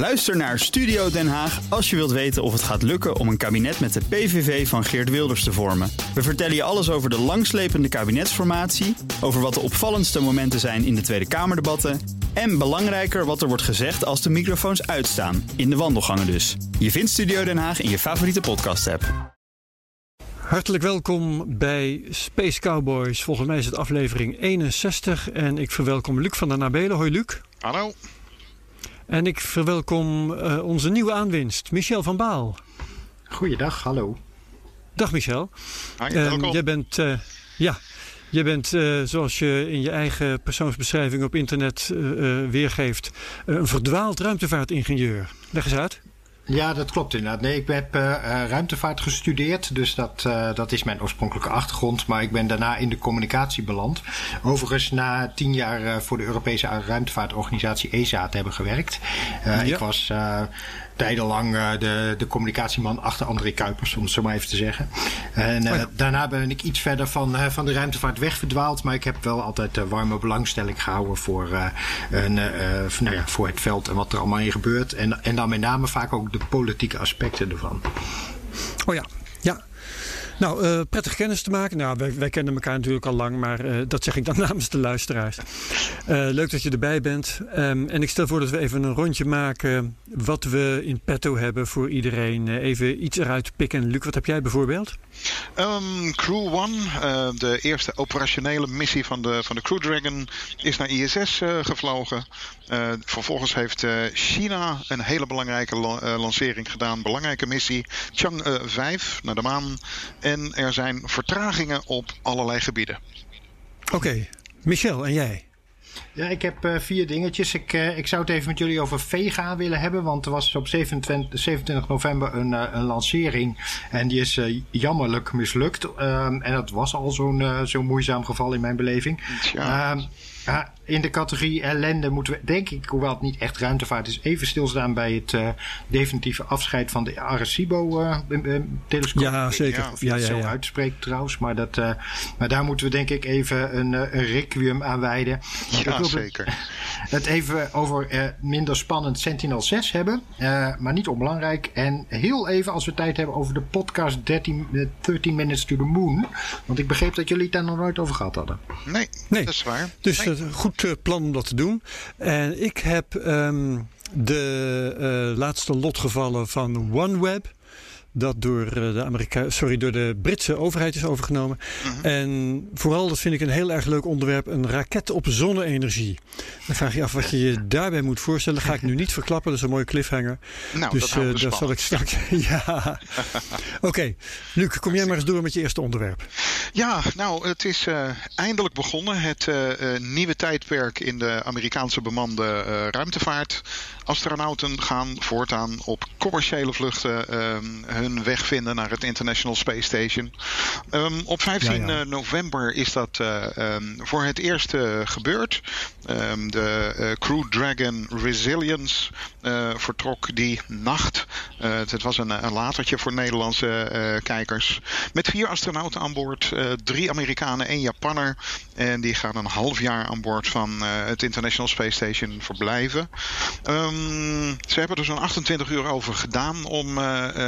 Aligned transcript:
Luister 0.00 0.36
naar 0.36 0.58
Studio 0.58 1.10
Den 1.10 1.28
Haag 1.28 1.60
als 1.68 1.90
je 1.90 1.96
wilt 1.96 2.10
weten 2.10 2.42
of 2.42 2.52
het 2.52 2.62
gaat 2.62 2.82
lukken 2.82 3.16
om 3.16 3.28
een 3.28 3.36
kabinet 3.36 3.80
met 3.80 3.92
de 3.92 4.00
PVV 4.08 4.68
van 4.68 4.84
Geert 4.84 5.10
Wilders 5.10 5.44
te 5.44 5.52
vormen. 5.52 5.90
We 6.14 6.22
vertellen 6.22 6.54
je 6.54 6.62
alles 6.62 6.90
over 6.90 7.10
de 7.10 7.18
langslepende 7.18 7.88
kabinetsformatie, 7.88 8.96
over 9.20 9.40
wat 9.40 9.54
de 9.54 9.60
opvallendste 9.60 10.20
momenten 10.20 10.60
zijn 10.60 10.84
in 10.84 10.94
de 10.94 11.00
Tweede 11.00 11.28
Kamerdebatten 11.28 12.00
en 12.32 12.58
belangrijker 12.58 13.24
wat 13.24 13.42
er 13.42 13.48
wordt 13.48 13.62
gezegd 13.62 14.04
als 14.04 14.22
de 14.22 14.30
microfoons 14.30 14.86
uitstaan, 14.86 15.50
in 15.56 15.70
de 15.70 15.76
wandelgangen 15.76 16.26
dus. 16.26 16.56
Je 16.78 16.90
vindt 16.90 17.10
Studio 17.10 17.44
Den 17.44 17.58
Haag 17.58 17.80
in 17.80 17.90
je 17.90 17.98
favoriete 17.98 18.40
podcast-app. 18.40 19.34
Hartelijk 20.36 20.82
welkom 20.82 21.58
bij 21.58 22.04
Space 22.10 22.60
Cowboys. 22.60 23.22
Volgens 23.22 23.46
mij 23.46 23.58
is 23.58 23.66
het 23.66 23.76
aflevering 23.76 24.40
61 24.40 25.30
en 25.30 25.58
ik 25.58 25.70
verwelkom 25.70 26.20
Luc 26.20 26.36
van 26.36 26.48
der 26.48 26.58
Nabelen. 26.58 26.96
Hoi 26.96 27.10
Luc. 27.10 27.40
Hallo. 27.58 27.92
En 29.10 29.26
ik 29.26 29.40
verwelkom 29.40 30.32
uh, 30.32 30.64
onze 30.64 30.90
nieuwe 30.90 31.12
aanwinst, 31.12 31.70
Michel 31.72 32.02
van 32.02 32.16
Baal. 32.16 32.56
Goeiedag, 33.24 33.82
hallo. 33.82 34.16
Dag 34.94 35.12
Michel. 35.12 35.50
Hi, 35.98 36.14
welkom. 36.14 36.44
Uh, 36.44 36.52
jij 36.52 36.62
bent, 36.62 36.98
uh, 36.98 37.18
ja, 37.56 37.78
jij 38.28 38.44
bent 38.44 38.72
uh, 38.72 39.02
zoals 39.04 39.38
je 39.38 39.66
in 39.70 39.80
je 39.80 39.90
eigen 39.90 40.42
persoonsbeschrijving 40.42 41.24
op 41.24 41.34
internet 41.34 41.90
weergeeft, 42.50 43.10
een 43.46 43.66
verdwaald 43.66 44.20
ruimtevaartingenieur. 44.20 45.30
Leg 45.50 45.64
eens 45.64 45.74
uit. 45.74 46.00
Ja, 46.44 46.74
dat 46.74 46.90
klopt 46.90 47.14
inderdaad. 47.14 47.40
Nee, 47.40 47.56
ik 47.56 47.66
heb 47.66 47.96
uh, 47.96 48.14
ruimtevaart 48.48 49.00
gestudeerd, 49.00 49.74
dus 49.74 49.94
dat, 49.94 50.24
uh, 50.26 50.54
dat 50.54 50.72
is 50.72 50.82
mijn 50.82 51.02
oorspronkelijke 51.02 51.48
achtergrond. 51.48 52.06
Maar 52.06 52.22
ik 52.22 52.30
ben 52.30 52.46
daarna 52.46 52.76
in 52.76 52.88
de 52.88 52.98
communicatie 52.98 53.62
beland. 53.62 54.02
Overigens 54.42 54.90
na 54.90 55.32
tien 55.34 55.54
jaar 55.54 55.80
uh, 55.80 55.96
voor 55.96 56.18
de 56.18 56.24
Europese 56.24 56.68
ruimtevaartorganisatie 56.86 57.90
ESA 57.90 58.28
te 58.28 58.36
hebben 58.36 58.54
gewerkt. 58.54 58.98
Ja. 59.44 59.62
Ik 59.62 59.78
was 59.78 60.12
tijdenlang 61.00 61.54
uh, 61.54 61.70
de, 61.78 62.14
de 62.18 62.26
communicatieman 62.26 63.02
achter 63.02 63.26
André 63.26 63.50
Kuipers, 63.50 63.94
om 63.94 64.02
het 64.02 64.12
zo 64.12 64.22
maar 64.22 64.34
even 64.34 64.48
te 64.48 64.56
zeggen. 64.56 64.88
En 65.34 65.66
uh, 65.66 65.72
oh 65.72 65.82
daarna 65.96 66.28
ben 66.28 66.50
ik 66.50 66.62
iets 66.62 66.80
verder 66.80 67.06
van, 67.06 67.34
uh, 67.34 67.46
van 67.46 67.64
de 67.64 67.72
ruimtevaart 67.72 68.18
wegverdwaald. 68.18 68.82
Maar 68.82 68.94
ik 68.94 69.04
heb 69.04 69.24
wel 69.24 69.42
altijd 69.42 69.88
warme 69.88 70.18
belangstelling 70.18 70.82
gehouden 70.82 71.16
voor, 71.16 71.48
een, 72.10 72.34
nou 73.00 73.16
ja, 73.16 73.26
voor 73.26 73.46
het 73.46 73.60
veld 73.60 73.88
en 73.88 73.94
wat 73.94 74.12
er 74.12 74.18
allemaal 74.18 74.38
in 74.38 74.52
gebeurt. 74.52 74.92
En, 74.92 75.24
en 75.24 75.36
dan 75.36 75.48
met 75.48 75.60
name 75.60 75.86
vaak 75.86 76.12
ook 76.12 76.32
de 76.32 76.40
politieke 76.48 76.98
aspecten 76.98 77.50
ervan. 77.50 77.80
Oh 78.86 78.94
ja, 78.94 79.04
ja. 79.40 79.60
Nou, 80.40 80.64
uh, 80.64 80.80
prettig 80.90 81.14
kennis 81.14 81.42
te 81.42 81.50
maken. 81.50 81.76
Nou, 81.76 81.98
wij, 82.18 82.30
kennen 82.30 82.54
elkaar 82.54 82.76
natuurlijk 82.76 83.06
al 83.06 83.12
lang, 83.12 83.36
maar 83.36 83.64
uh, 83.64 83.76
dat 83.88 84.04
zeg 84.04 84.16
ik 84.16 84.24
dan 84.24 84.38
namens 84.48 84.68
de 84.68 84.78
luisteraars. 84.78 85.38
Uh, 86.08 86.26
leuk 86.30 86.50
dat 86.50 86.62
je 86.62 86.70
erbij 86.70 87.00
bent. 87.00 87.40
Um, 87.56 87.88
en 87.88 88.02
ik 88.02 88.10
stel 88.10 88.26
voor 88.26 88.40
dat 88.40 88.50
we 88.50 88.58
even 88.58 88.82
een 88.82 88.94
rondje 88.94 89.24
maken 89.24 89.96
wat 90.04 90.44
we 90.44 90.80
in 90.84 91.00
petto 91.04 91.36
hebben 91.36 91.66
voor 91.66 91.90
iedereen. 91.90 92.48
even 92.48 93.04
iets 93.04 93.18
eruit 93.18 93.52
pikken. 93.56 93.86
Luc, 93.86 94.04
wat 94.04 94.14
heb 94.14 94.26
jij 94.26 94.42
bijvoorbeeld? 94.42 94.96
Crew 96.14 96.54
One, 96.54 97.34
de 97.34 97.58
eerste 97.60 97.92
operationele 97.94 98.66
missie 98.66 99.04
van 99.04 99.22
de, 99.22 99.42
van 99.42 99.56
de 99.56 99.62
Crew 99.62 99.78
Dragon, 99.78 100.28
is 100.56 100.76
naar 100.76 100.88
ISS 100.88 101.40
gevlogen. 101.62 102.26
vervolgens 103.04 103.54
heeft 103.54 103.86
China 104.12 104.80
een 104.88 105.00
hele 105.00 105.26
belangrijke 105.26 105.76
la 105.76 106.16
lancering 106.18 106.70
gedaan. 106.70 107.02
Belangrijke 107.02 107.46
missie. 107.46 107.86
Chang'e 108.12 108.60
5 108.64 109.20
naar 109.22 109.34
de 109.34 109.42
maan. 109.42 109.78
En 110.20 110.54
er 110.54 110.72
zijn 110.72 111.02
vertragingen 111.04 111.86
op 111.86 112.12
allerlei 112.22 112.60
gebieden. 112.60 112.98
Oké. 113.92 114.28
Michel, 114.62 115.06
en 115.06 115.12
jij? 115.12 115.49
Ja, 116.12 116.28
ik 116.28 116.42
heb 116.42 116.64
uh, 116.64 116.78
vier 116.78 117.06
dingetjes. 117.06 117.54
Ik, 117.54 117.72
uh, 117.72 117.98
ik 117.98 118.06
zou 118.06 118.22
het 118.22 118.30
even 118.30 118.48
met 118.48 118.58
jullie 118.58 118.80
over 118.80 119.00
Vega 119.00 119.56
willen 119.56 119.80
hebben. 119.80 120.02
Want 120.02 120.26
er 120.26 120.32
was 120.32 120.54
op 120.54 120.68
27, 120.68 121.40
27 121.40 121.88
november 121.88 122.34
een, 122.34 122.52
uh, 122.52 122.64
een 122.72 122.82
lancering. 122.84 123.78
En 123.90 124.08
die 124.08 124.20
is 124.20 124.40
jammerlijk 124.70 125.32
mislukt. 125.32 125.84
Um, 125.84 126.42
en 126.42 126.52
dat 126.52 126.70
was 126.70 126.94
al 126.94 127.10
zo'n 127.10 127.44
zo'n 127.64 127.86
moeizaam 127.86 128.24
geval 128.24 128.52
in 128.52 128.60
mijn 128.60 128.76
beleving. 128.76 129.22
Ja. 129.52 129.96
Ja, 130.50 130.72
in 130.90 131.00
de 131.00 131.10
categorie 131.10 131.62
ellende 131.62 132.10
moeten 132.10 132.32
we, 132.32 132.40
denk 132.42 132.70
ik, 132.70 132.84
hoewel 132.84 133.10
het 133.10 133.20
niet 133.20 133.38
echt 133.38 133.58
ruimtevaart 133.58 134.08
is, 134.08 134.20
even 134.22 134.46
stilstaan 134.46 134.94
bij 134.94 135.12
het 135.12 135.32
uh, 135.32 135.48
definitieve 135.86 136.44
afscheid 136.44 136.90
van 136.90 137.04
de 137.04 137.20
Arecibo-telescoop. 137.20 139.22
Uh, 139.22 139.30
ja, 139.30 139.50
zeker. 139.50 139.90
Of 139.92 140.00
je 140.00 140.06
ja, 140.06 140.14
ja, 140.14 140.20
het 140.20 140.30
zo 140.30 140.36
ja. 140.36 140.48
uitspreekt 140.48 141.02
trouwens. 141.02 141.38
Maar, 141.38 141.54
dat, 141.54 141.76
uh, 141.76 141.90
maar 142.38 142.48
daar 142.48 142.64
moeten 142.64 142.86
we 142.86 142.92
denk 142.92 143.10
ik 143.10 143.24
even 143.24 143.78
een, 143.78 143.92
een 143.92 144.24
requiem 144.24 144.82
aan 144.82 145.00
wijden. 145.00 145.40
Ja, 145.84 146.02
zeker. 146.02 146.46
Het, 146.46 147.10
het 147.22 147.26
even 147.26 147.74
over 147.74 148.34
minder 148.40 148.76
spannend 148.76 149.18
Sentinel 149.18 149.62
6 149.62 149.92
hebben. 149.92 150.22
maar 150.78 150.92
niet 150.92 151.08
onbelangrijk. 151.08 151.70
En 151.74 152.04
heel 152.08 152.48
even, 152.48 152.72
als 152.72 152.84
we 152.84 152.94
tijd 152.94 153.16
hebben, 153.16 153.34
over 153.34 153.54
de 153.54 153.60
podcast 153.60 154.26
13, 154.26 154.66
13 155.00 155.34
Minutes 155.34 155.64
to 155.64 155.76
the 155.76 155.82
Moon. 155.82 156.26
Want 156.64 156.78
ik 156.78 156.86
begreep 156.86 157.14
dat 157.14 157.28
jullie 157.28 157.44
het 157.44 157.52
daar 157.52 157.64
nog 157.64 157.76
nooit 157.76 157.98
over 157.98 158.14
gehad 158.14 158.34
hadden. 158.34 158.58
Nee, 158.84 159.08
nee. 159.28 159.44
dat 159.44 159.54
is 159.54 159.62
waar. 159.62 159.90
Dus 160.00 160.24
nee. 160.24 160.39
Goed 160.52 160.82
uh, 160.82 160.92
plan 161.02 161.22
om 161.22 161.32
dat 161.32 161.46
te 161.46 161.54
doen. 161.54 161.82
En 162.16 162.62
ik 162.62 162.78
heb 162.78 163.14
um, 163.14 163.88
de 164.12 165.30
uh, 165.32 165.38
laatste 165.38 165.76
lotgevallen 165.76 166.48
van 166.48 166.92
OneWeb 166.92 167.50
dat 168.12 168.42
door 168.42 168.74
de, 168.74 169.04
Amerika 169.04 169.50
sorry, 169.50 169.76
door 169.76 169.92
de 169.92 170.18
Britse 170.22 170.56
overheid 170.56 170.94
is 170.94 171.04
overgenomen. 171.04 171.58
Mhm. 171.84 172.06
En 172.06 172.68
vooral, 172.74 173.08
dat 173.08 173.18
vind 173.18 173.34
ik 173.34 173.40
een 173.40 173.48
heel 173.48 173.72
erg 173.72 173.84
leuk 173.84 174.04
onderwerp, 174.04 174.46
een 174.46 174.68
raket 174.68 175.10
op 175.10 175.26
zonne-energie. 175.28 176.18
Dan 176.66 176.76
vraag 176.76 176.94
je 176.94 177.02
af 177.02 177.12
wat 177.12 177.30
je 177.30 177.38
je 177.38 177.66
daarbij 177.66 178.02
moet 178.02 178.20
voorstellen. 178.20 178.58
Dat 178.58 178.68
ga 178.68 178.74
ik 178.74 178.82
nu 178.82 178.94
niet 178.94 179.12
verklappen, 179.12 179.50
dat 179.50 179.60
is 179.60 179.64
een 179.64 179.70
mooie 179.72 179.84
cliffhanger. 179.84 180.38
Nou, 180.72 180.92
dus 180.92 181.10
dat, 181.10 181.22
uh, 181.22 181.42
daar 181.42 181.52
zal 181.52 181.70
ik 181.70 181.78
straks. 181.78 182.16
ja. 182.48 182.70
Oké, 183.76 183.86
okay. 183.86 184.16
Luc, 184.52 184.78
kom 184.78 184.94
jij 184.94 185.06
maar 185.06 185.16
eens 185.16 185.24
door 185.24 185.42
met 185.42 185.52
je 185.52 185.60
eerste 185.60 185.80
onderwerp. 185.80 186.26
Ja, 186.72 187.02
nou, 187.16 187.48
het 187.48 187.64
is 187.64 187.86
uh, 187.86 188.08
eindelijk 188.34 188.74
begonnen. 188.74 189.20
Het 189.20 189.46
uh, 189.46 189.98
nieuwe 189.98 190.36
tijdperk 190.36 191.00
in 191.00 191.18
de 191.18 191.42
Amerikaanse 191.44 192.00
bemande 192.00 192.62
ruimtevaart. 192.90 193.60
Astronauten 194.10 194.82
gaan 194.82 195.16
voortaan 195.18 195.78
op 195.84 196.04
commerciële 196.18 196.72
vluchten 196.72 197.24
hun 197.86 198.22
weg 198.22 198.46
vinden 198.46 198.74
naar 198.76 198.90
het 198.90 199.04
International 199.04 199.56
Space 199.56 199.80
Station. 199.80 200.32
Um, 200.90 201.20
op 201.24 201.42
15 201.42 201.86
ja, 201.86 201.98
ja. 201.98 202.04
november 202.04 202.74
is 202.74 202.92
dat 202.92 203.18
uh, 203.20 203.46
um, 203.56 203.96
voor 203.98 204.24
het 204.24 204.38
eerst 204.38 204.74
uh, 204.74 205.00
gebeurd. 205.04 205.62
Um, 206.10 206.50
de 206.50 206.94
uh, 206.98 207.12
Crew 207.12 207.48
Dragon 207.48 208.06
Resilience 208.22 209.10
vertrok 209.76 210.36
die 210.36 210.60
nacht. 210.66 211.26
het 211.58 212.02
was 212.02 212.18
een, 212.18 212.44
een 212.44 212.52
latertje 212.52 212.98
voor 212.98 213.12
Nederlandse 213.12 214.20
kijkers. 214.22 214.80
Met 215.12 215.28
vier 215.28 215.48
astronauten 215.48 216.00
aan 216.00 216.12
boord. 216.12 216.52
drie 216.84 217.10
Amerikanen, 217.10 217.66
één 217.66 217.80
Japanner. 217.80 218.36
En 218.74 219.00
die 219.00 219.14
gaan 219.14 219.36
een 219.36 219.46
half 219.46 219.80
jaar 219.80 220.06
aan 220.06 220.20
boord 220.20 220.48
van 220.48 220.82
het 220.82 221.22
International 221.22 221.68
Space 221.68 221.90
Station 221.90 222.38
verblijven. 222.40 223.10
Ze 224.68 224.78
hebben 224.78 224.96
er 224.96 225.04
zo'n 225.04 225.18
28 225.18 225.70
uur 225.70 225.84
over 225.86 226.14
gedaan 226.14 226.64
om 226.64 226.98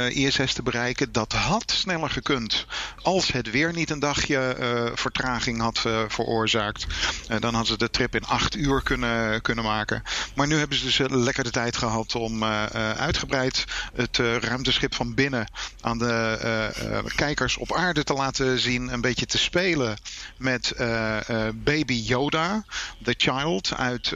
ISS 0.09 0.53
te 0.53 0.63
bereiken. 0.63 1.11
Dat 1.11 1.31
had 1.31 1.71
sneller 1.71 2.09
gekund 2.09 2.65
als 3.01 3.31
het 3.31 3.51
weer 3.51 3.73
niet 3.73 3.89
een 3.89 3.99
dagje 3.99 4.57
uh, 4.59 4.91
vertraging 4.95 5.59
had 5.59 5.79
veroorzaakt. 6.07 6.85
Uh, 7.29 7.39
dan 7.39 7.53
hadden 7.53 7.65
ze 7.65 7.77
de 7.77 7.89
trip 7.89 8.15
in 8.15 8.25
acht 8.25 8.55
uur 8.55 8.83
kunnen, 8.83 9.41
kunnen 9.41 9.63
maken. 9.63 10.03
Maar 10.35 10.47
nu 10.47 10.57
hebben 10.57 10.77
ze 10.77 10.83
dus 10.83 10.99
lekker 11.09 11.43
de 11.43 11.49
tijd 11.49 11.77
gehad 11.77 12.15
om 12.15 12.43
uitgebreid 12.43 13.65
het 13.95 14.17
ruimteschip 14.17 14.95
van 14.95 15.13
binnen 15.13 15.47
aan 15.81 15.97
de 15.97 17.11
kijkers 17.15 17.57
op 17.57 17.73
aarde 17.73 18.03
te 18.03 18.13
laten 18.13 18.59
zien. 18.59 18.93
Een 18.93 19.01
beetje 19.01 19.25
te 19.25 19.37
spelen 19.37 19.97
met 20.37 20.73
Baby 21.53 21.93
Yoda, 21.93 22.65
The 23.03 23.15
Child 23.17 23.73
uit 23.75 24.09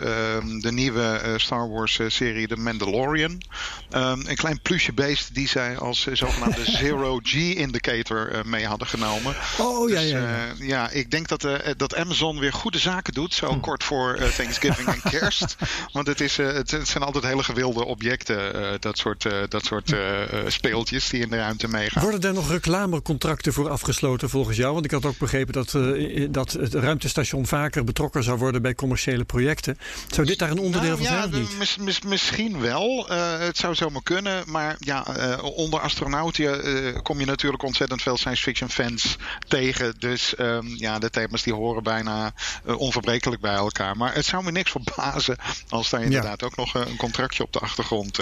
de 0.62 0.72
nieuwe 0.72 1.34
Star 1.38 1.70
Wars 1.70 2.00
serie 2.08 2.48
The 2.48 2.56
Mandalorian. 2.56 3.42
een 3.90 4.36
klein 4.36 4.62
plusje 4.62 4.94
beest 4.94 5.34
die 5.34 5.48
zij 5.48 5.78
als 5.78 6.08
zogenaamde 6.08 6.72
Zero 6.78 7.20
G 7.24 7.34
indicator 7.34 8.42
mee 8.46 8.66
hadden 8.66 8.88
genomen. 8.88 9.36
Oh 9.58 9.90
ja, 9.90 10.00
dus, 10.00 10.10
ja. 10.10 10.20
ja. 10.20 10.54
Ja 10.58 10.90
ik 10.90 11.12
denk 11.12 11.28
dat, 11.28 11.48
dat 11.78 11.96
Amazon 11.96 12.40
weer 12.40 12.54
goede 12.54 12.80
zaken 12.80 12.97
doet, 13.06 13.34
zo 13.34 13.52
hm. 13.52 13.60
kort 13.60 13.84
voor 13.84 14.18
Thanksgiving 14.36 14.88
en 14.88 15.02
Kerst. 15.12 15.56
Want 15.94 16.08
het, 16.08 16.22
is, 16.22 16.38
het, 16.38 16.72
het, 16.72 16.88
zijn 16.88 17.04
altijd 17.04 17.24
hele 17.24 17.44
gewilde 17.44 17.86
objecten, 17.86 18.82
dat 18.82 18.98
soort, 18.98 19.26
dat 19.50 19.66
soort 19.66 19.96
speeltjes 20.48 21.10
die 21.10 21.22
in 21.22 21.30
de 21.30 21.38
ruimte 21.38 21.68
meegaan. 21.68 22.04
Worden 22.04 22.22
er 22.22 22.34
nog 22.34 22.50
reclamecontracten 22.50 23.54
voor 23.54 23.70
afgesloten 23.70 24.30
volgens 24.30 24.58
jou? 24.58 24.74
Want 24.74 24.86
ik 24.86 24.92
had 24.92 25.06
ook 25.06 25.18
begrepen 25.18 25.54
dat, 25.54 25.72
dat 26.30 26.52
het 26.52 26.74
ruimtestation 26.74 27.46
vaker 27.46 27.84
betrokken 27.84 28.24
zou 28.24 28.38
worden 28.38 28.62
bij 28.62 28.76
commerciële 28.76 29.24
projecten. 29.24 29.78
Zou 30.08 30.28
dit 30.28 30.40
daar 30.40 30.52
een 30.52 30.60
onderdeel 30.60 30.98
nou, 30.98 31.04
van 31.04 31.14
ja, 31.14 31.22
zijn? 31.22 31.34
Of 31.34 31.40
niet? 31.40 31.58
Mis, 31.58 31.78
mis, 31.78 32.02
misschien 32.02 32.60
wel. 32.60 33.06
het 33.40 33.58
zou 33.58 33.76
zomaar 33.76 34.04
kunnen. 34.04 34.44
Maar 34.46 34.76
ja, 34.80 35.06
onder 35.42 35.80
astronauten 35.80 37.02
kom 37.02 37.20
je 37.20 37.26
natuurlijk 37.26 37.64
ontzettend 37.64 38.02
veel 38.02 38.18
science 38.18 38.44
fiction 38.44 38.70
fans 38.70 39.16
tegen. 39.48 39.94
Dus 40.00 40.36
ehm, 40.36 40.68
ja, 40.68 41.00
de 41.00 41.10
thema's 41.10 41.44
die 41.44 41.54
horen 41.54 41.84
bijna 41.84 42.34
onverbrekelijk 42.88 43.42
bij 43.42 43.54
elkaar. 43.54 43.98
Maar 43.98 44.14
het 44.14 44.26
zou 44.26 44.44
me 44.44 44.52
niks 44.52 44.72
verbazen 44.72 45.38
als 45.70 45.90
daar 45.90 46.04
inderdaad 46.04 46.44
ook 46.44 46.56
nog 46.56 46.74
een 46.74 46.96
contractje 46.98 47.44
op 47.44 47.54
de 47.54 47.60
achtergrond 47.60 48.16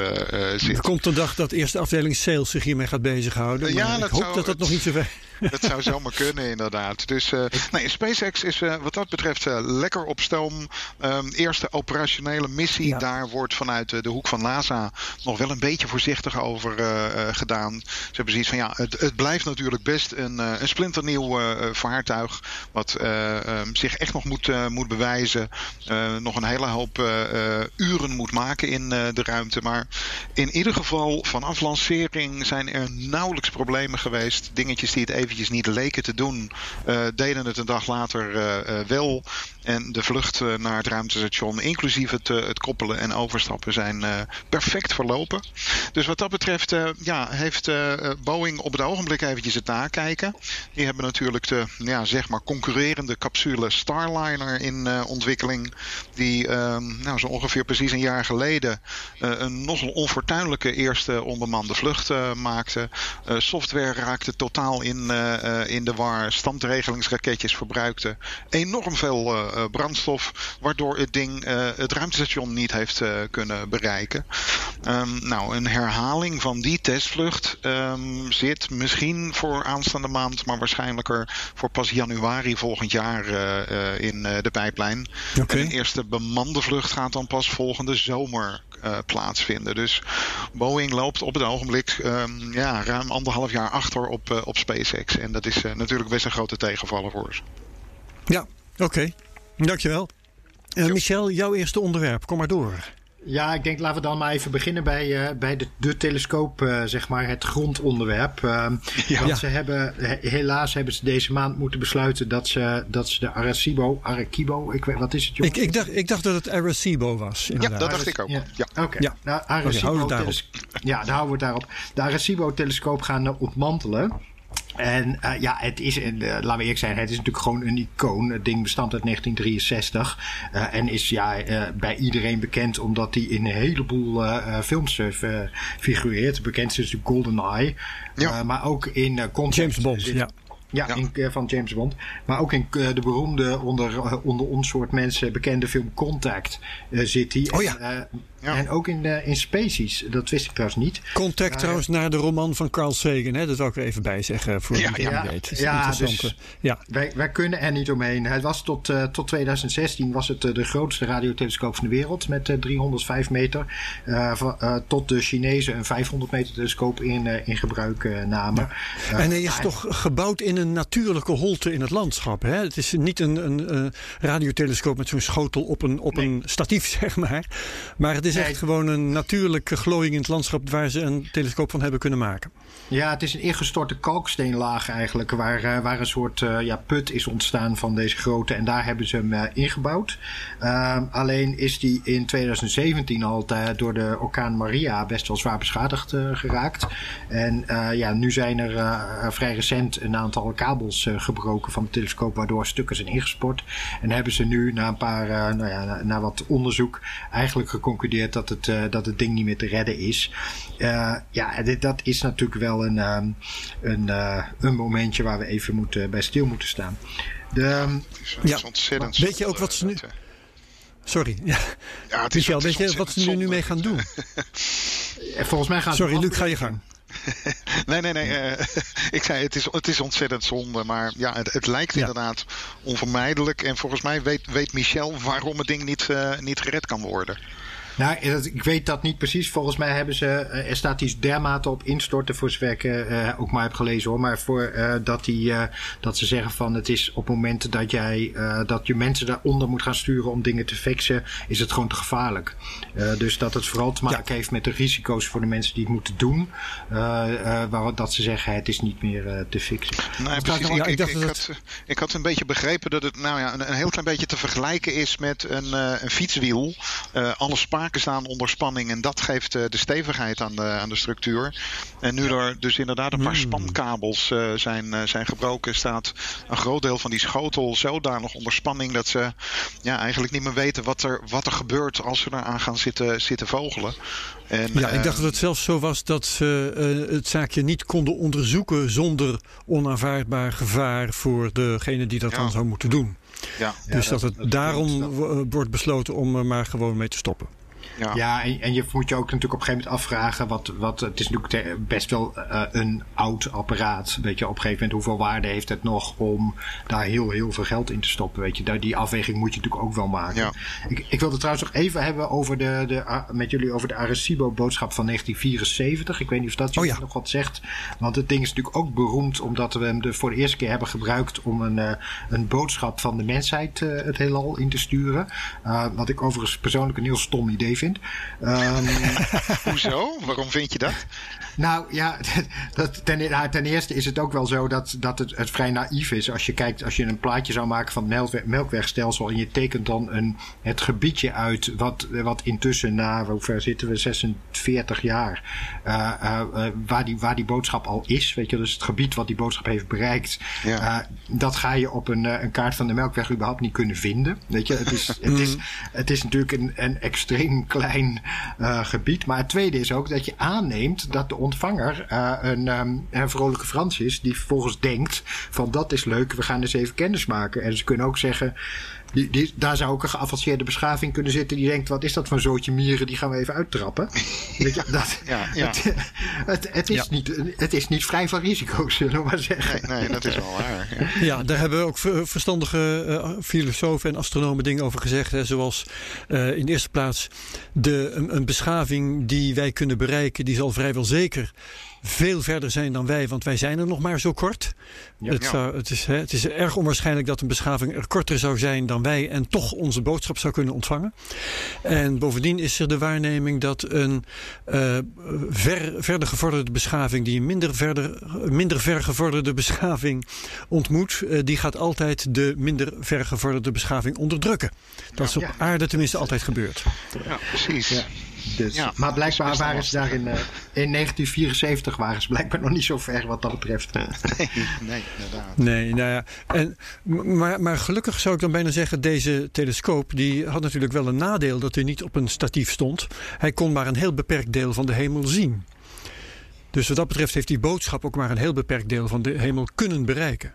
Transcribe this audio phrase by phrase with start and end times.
[0.56, 0.76] zit.
[0.76, 3.74] Er komt een dag dat eerste afdeling sales zich hiermee gaat bezighouden.
[3.74, 5.08] Ja, ik hoop dat dat nog niet zo ver
[5.52, 7.08] dat zou zomaar kunnen, inderdaad.
[7.08, 10.68] Dus uh, nee, SpaceX is uh, wat dat betreft uh, lekker op stoom.
[11.02, 12.98] Um, eerste operationele missie.
[12.98, 14.92] Daar wordt vanuit de hoek van NASA
[15.24, 16.74] nog wel een beetje voorzichtig over
[17.34, 17.82] gedaan.
[17.86, 21.40] Ze hebben zoiets van ja, het, het blijft natuurlijk best een, een splinternieuw
[21.74, 22.44] vaartuig.
[22.72, 25.50] Wat um, zich echt nog moet, moet bewijzen.
[26.20, 26.98] nog een hele hoop
[27.76, 29.62] uren moet maken in de ruimte.
[29.62, 29.88] Maar
[30.34, 34.50] in ieder geval vanaf lancering zijn er nauwelijks problemen geweest.
[34.54, 36.52] Dingetjes die het even eventjes niet leken te doen,
[36.88, 39.24] uh, deden het een dag later uh, wel.
[39.64, 45.44] En de vlucht naar het ruimtestation, inclusief het, het koppelen en overstappen, zijn perfect verlopen.
[45.92, 47.72] Dus wat dat betreft ja, heeft
[48.24, 50.36] Boeing op het ogenblik eventjes het nakijken.
[50.74, 55.74] Die hebben natuurlijk de ja, zeg maar concurrerende capsule Starliner in ontwikkeling.
[56.14, 58.82] Die ehm, nou, zo ongeveer precies een jaar geleden
[59.20, 62.90] een nogal onfortuinlijke eerste onbemande vlucht maakte.
[63.38, 65.15] software raakte totaal in eh, eh,
[65.68, 66.32] in de war.
[66.32, 68.18] Standregelingsraketjes verbruikten
[68.50, 70.58] enorm veel eh, brandstof.
[70.62, 71.44] Waardoor het ding
[71.76, 73.02] het ruimtestation niet heeft
[73.32, 74.26] kunnen bereiken.
[74.88, 81.52] Um, nou, een herhaling van die testvlucht um, zit misschien voor aanstaande maand, maar waarschijnlijker
[81.54, 83.26] voor pas januari volgend jaar
[84.00, 85.08] in de pijplijn.
[85.42, 85.60] Okay.
[85.60, 89.76] En een eerste bemande vlucht gaat dan pas volgende zomer uh, plaatsvinden.
[89.76, 90.02] Dus
[90.54, 95.18] Boeing loopt op het ogenblik um, ja, ruim anderhalf jaar achter op, uh, op SpaceX.
[95.18, 97.42] En dat is uh, natuurlijk best een grote tegenvaller voor ze.
[98.26, 98.84] Ja, oké.
[98.84, 99.14] Okay.
[99.58, 100.10] Dankjewel.
[100.76, 102.26] Michel, jouw eerste onderwerp.
[102.26, 102.94] Kom maar door.
[103.26, 106.62] Ja, ik denk laten we dan maar even beginnen bij, uh, bij de, de telescoop,
[106.62, 108.42] uh, zeg maar, het grondonderwerp.
[108.42, 108.72] Uh,
[109.08, 109.26] ja.
[109.26, 113.34] Want ze hebben, helaas hebben ze deze maand moeten besluiten dat ze, dat ze de
[113.34, 115.54] Arecibo, Arecibo, ik weet, wat is het jongen?
[115.54, 117.50] Ik, ik, dacht, ik dacht dat het Arecibo was.
[117.50, 117.80] Inderdaad.
[117.80, 118.30] Ja, dat dacht ik ook.
[118.30, 118.44] Ja.
[118.56, 118.66] ja.
[118.72, 119.02] Oké, okay.
[119.02, 119.16] ja.
[119.24, 120.34] nou Arecibo, okay,
[120.82, 121.68] ja, daar houden we het daarop.
[121.94, 124.34] De Arecibo-telescoop gaan ontmantelen.
[124.76, 127.78] En uh, ja, het is, uh, laten we eerlijk zijn, het is natuurlijk gewoon een
[127.78, 128.30] icoon.
[128.30, 131.38] Het ding bestamt uit 1963 uh, en is ja,
[131.78, 134.24] bij iedereen bekend omdat hij in een heleboel
[134.64, 135.02] films
[135.80, 136.42] figureert.
[136.42, 137.76] Bekend is natuurlijk GoldenEye,
[138.16, 138.44] ja.
[138.44, 139.56] maar ook in Contact.
[139.56, 140.30] James Bond, ja.
[140.76, 141.96] Ja, In, uh, van James Bond.
[142.26, 146.60] Maar ook in uh, de beroemde, onder, uh, onder ons soort mensen bekende film Contact
[146.92, 147.48] zit hij.
[147.52, 147.78] Oh ja.
[147.78, 148.08] En
[148.70, 151.02] ook in, uh, in Species, dat wist ik trouwens niet.
[151.14, 153.46] Contact trouwens naar de roman van Carl Sagan, hè?
[153.46, 155.52] dat wil ik er even bij zeggen voor ja, wie ja, weet.
[155.58, 156.78] Ja, dus ja.
[156.88, 158.26] Wij, wij kunnen er niet omheen.
[158.26, 162.58] Het was tot, uh, tot 2016 was het de grootste radiotelescoop van de wereld met
[162.60, 163.66] 305 meter.
[164.88, 168.70] tot de Chinezen een 500 meter telescoop in, in gebruik namen.
[169.12, 169.18] Ja.
[169.18, 172.42] en hij is toch gebouwd in een natuurlijke holte in het landschap.
[172.42, 172.56] Hè?
[172.56, 173.36] Het is niet een,
[173.76, 176.26] een radiotelescoop met zo'n schotel op een, op nee.
[176.26, 177.46] een statief, zeg maar.
[177.98, 181.28] Maar het is is echt gewoon een natuurlijke glooiing in het landschap waar ze een
[181.32, 182.52] telescoop van hebben kunnen maken.
[182.88, 187.12] Ja, het is een ingestorte kalksteenlaag eigenlijk, waar, uh, waar een soort uh, ja, put
[187.12, 188.54] is ontstaan van deze grootte.
[188.54, 190.18] En daar hebben ze hem uh, ingebouwd.
[191.12, 193.46] Alleen is die in 2017 al
[193.76, 196.88] door de orkaan Maria best wel zwaar beschadigd geraakt.
[197.28, 202.66] En ja, nu zijn er vrij recent een aantal kabels gebroken van de telescoop, waardoor
[202.66, 203.64] stukken zijn ingesport.
[204.02, 207.02] En hebben ze nu na een paar, nou ja, na, na, wat onderzoek
[207.32, 210.32] eigenlijk geconcludeerd dat het, dat het ding niet meer te redden is.
[211.32, 213.36] ja, dit, dat is natuurlijk wel een, um,
[213.82, 216.98] een, uh, een momentje waar we even moeten, bij stil moeten staan.
[217.54, 218.04] De, um,
[218.44, 219.96] ja, ontzettend weet je ook wat ze nu...
[221.04, 221.38] Sorry.
[221.44, 221.58] Ja.
[222.10, 224.00] ja het is, Michel, weet je wat ze nu, nu mee gaan doen?
[225.50, 226.80] Volgens mij gaan Sorry, Luc, ga je gang.
[227.86, 228.30] nee, nee, nee.
[228.30, 228.66] Uh,
[229.12, 230.84] ik zei het is, het is ontzettend zonde.
[230.84, 232.00] Maar ja, het, het lijkt ja.
[232.00, 232.46] inderdaad
[232.84, 233.64] onvermijdelijk.
[233.64, 237.38] En volgens mij weet, weet Michel waarom het ding niet, uh, niet gered kan worden.
[237.96, 238.16] Nou,
[238.54, 239.50] ik weet dat niet precies.
[239.50, 243.30] Volgens mij hebben ze, eh, er staat iets dermate op instorten, voor zover ik uh,
[243.38, 244.20] ook maar heb gelezen hoor.
[244.20, 245.64] Maar voor uh, dat, die, uh,
[246.00, 248.34] dat ze zeggen van het is op momenten dat jij,
[248.66, 251.96] dat je mensen daaronder moet gaan sturen om dingen te fixen, is het gewoon te
[251.96, 252.56] gevaarlijk.
[253.18, 254.34] dus dat het vooral te maken ja.
[254.34, 256.50] heeft met de risico's voor de mensen die het moeten doen.
[257.70, 259.96] waar dat ze zeggen het is niet meer te fixen.
[260.24, 260.70] Nee, precies.
[260.70, 261.50] Ik, ik, ik, ik, had,
[261.86, 264.38] ik had een beetje begrepen dat het nou ja, een, een heel klein beetje te
[264.38, 266.76] vergelijken is met een, een fietswiel.
[267.38, 268.90] alle spaar staan onder spanning.
[268.90, 271.62] En dat geeft de stevigheid aan de, aan de structuur.
[272.00, 273.42] En nu er dus inderdaad een paar Hmm.
[273.42, 276.14] spankabels zijn, zijn gebroken, staat
[276.48, 279.34] een groot deel van die schotel zodanig onder spanning dat ze
[279.82, 283.22] ja, eigenlijk niet meer weten wat er, wat er gebeurt als ze eraan gaan zitten,
[283.22, 283.94] zitten vogelen.
[284.48, 286.72] En, Ja, ik dacht dat het zelfs zo was dat ze
[287.08, 292.38] eh, het zaakje niet konden onderzoeken zonder onaanvaardbaar gevaar voor degene die dat Ja.
[292.38, 293.16] dan zou moeten doen.
[293.60, 297.48] ja, dus dat, het daarom dat- wordt besloten om er maar gewoon mee te stoppen.
[297.98, 298.16] Ja.
[298.16, 300.48] Ja, en, en je moet je ook natuurlijk op een gegeven moment afvragen.
[300.48, 304.20] Wat, wat, het is natuurlijk best wel eh, een oud apparaat.
[304.22, 306.56] Weet je, op een gegeven moment hoeveel waarde heeft het nog om
[306.88, 308.42] daar heel, heel veel geld in te stoppen.
[308.42, 310.36] Weet je, daar, die afweging moet je natuurlijk ook wel maken.
[310.42, 310.52] Ja.
[310.88, 313.96] Ik, ik wilde trouwens nog even hebben over de, de, A- met jullie over de
[313.96, 316.20] Arecibo-boodschap van 1974.
[316.20, 317.02] Ik weet niet of dat jullie Oh ja.
[317.02, 317.62] nog wat zegt.
[318.00, 320.70] Want het ding is natuurlijk ook beroemd omdat we hem de, voor de eerste keer
[320.70, 321.92] hebben gebruikt om een, eh,
[322.30, 325.28] een boodschap van de mensheid eh, het heelal in te sturen.
[325.64, 328.00] Eh, wat ik overigens persoonlijk een heel stom idee vind.
[328.42, 328.86] Ehm,
[329.70, 330.18] Hoezo?
[330.26, 330.94] Waarom vind je dat?
[331.56, 332.18] nou ja,
[332.74, 335.72] dat, ten, nou, ten eerste is het ook wel zo dat, dat het, het vrij
[335.72, 336.32] naïef is.
[336.32, 339.48] Als je kijkt, als je een plaatje zou maken van het melkwe- melkwegstelsel en je
[339.48, 345.02] tekent dan een, het gebiedje uit wat, wat intussen na, hoe ver zitten we, 46
[345.02, 345.44] jaar,
[345.84, 348.34] eh, eh, eh, waar, die, waar die boodschap al is.
[348.34, 351.08] Weet je, dus het gebied wat die boodschap heeft bereikt, Ja.
[351.28, 354.38] dat ga je op een, een kaart van de melkweg überhaupt niet kunnen vinden.
[354.48, 355.56] Weet je, het is, het is,
[355.92, 358.22] het is natuurlijk een, een extreem klein
[358.58, 359.26] eh, gebied.
[359.26, 363.30] Maar het tweede is ook dat je aanneemt dat de ontvanger eh, een, ehm, een
[363.30, 364.22] vrolijke Frans is.
[364.22, 367.62] Die vervolgens denkt van dat is leuk, we gaan eens even kennis maken.
[367.62, 368.56] En ze kunnen ook zeggen,
[369.14, 371.58] die, die, daar zou ook een geavanceerde beschaving kunnen zitten.
[371.58, 374.10] Die denkt, wat is dat voor een zootje mieren, die gaan we even uittrappen.
[374.58, 375.68] Weet je, dat, Ja, ja.
[375.68, 375.84] Het,
[376.46, 379.90] het, het is niet, het is niet vrij van risico's, zullen we maar zeggen.
[379.90, 381.10] Nee, nee, dat is wel waar.
[381.20, 381.26] Ja.
[381.26, 385.32] Ja, daar hebben ook ver- verstandige eh, filosofen en astronomen dingen over gezegd.
[385.32, 385.86] Hè, zoals
[386.28, 387.28] eh, in de eerste plaats
[387.72, 391.52] de, een, een beschaving die wij kunnen bereiken, die zal vrijwel zeker
[392.06, 394.74] veel verder zijn dan wij, want wij zijn er nog maar zo kort.
[395.24, 398.58] het, zou, het, is, hè, het is erg onwaarschijnlijk dat een beschaving er korter zou
[398.58, 401.14] zijn dan wij en toch onze boodschap zou kunnen ontvangen.
[401.82, 404.24] En bovendien is er de waarneming dat een
[404.66, 404.98] eh,
[405.50, 408.20] ver, verder gevorderde beschaving die een minder, verder,
[408.52, 410.28] minder ver gevorderde beschaving
[410.68, 414.72] ontmoet, eh, die gaat altijd de minder ver gevorderde beschaving onderdrukken.
[415.14, 416.84] Dat is op aarde tenminste altijd gebeurd.
[417.26, 417.90] Ja, precies.
[417.90, 418.04] Ja.
[418.58, 420.40] Dus, Ja, maar blijkbaar waren ze daar in, eh,
[420.74, 423.94] in 1974 waren ze blijkbaar nog niet zo ver wat dat betreft.
[423.94, 424.08] Nee,
[424.82, 425.58] nee, inderdaad.
[425.58, 426.26] Nee, nou ja.
[426.48, 426.78] En,
[427.38, 431.16] maar, maar gelukkig zou ik dan bijna zeggen, deze telescoop die had natuurlijk wel een
[431.16, 433.08] nadeel dat hij niet op een statief stond.
[433.38, 435.64] Hij kon maar een heel beperkt deel van de hemel zien.
[436.72, 439.32] Dus wat dat betreft heeft die boodschap ook maar een heel beperkt deel van de
[439.38, 440.54] hemel kunnen bereiken.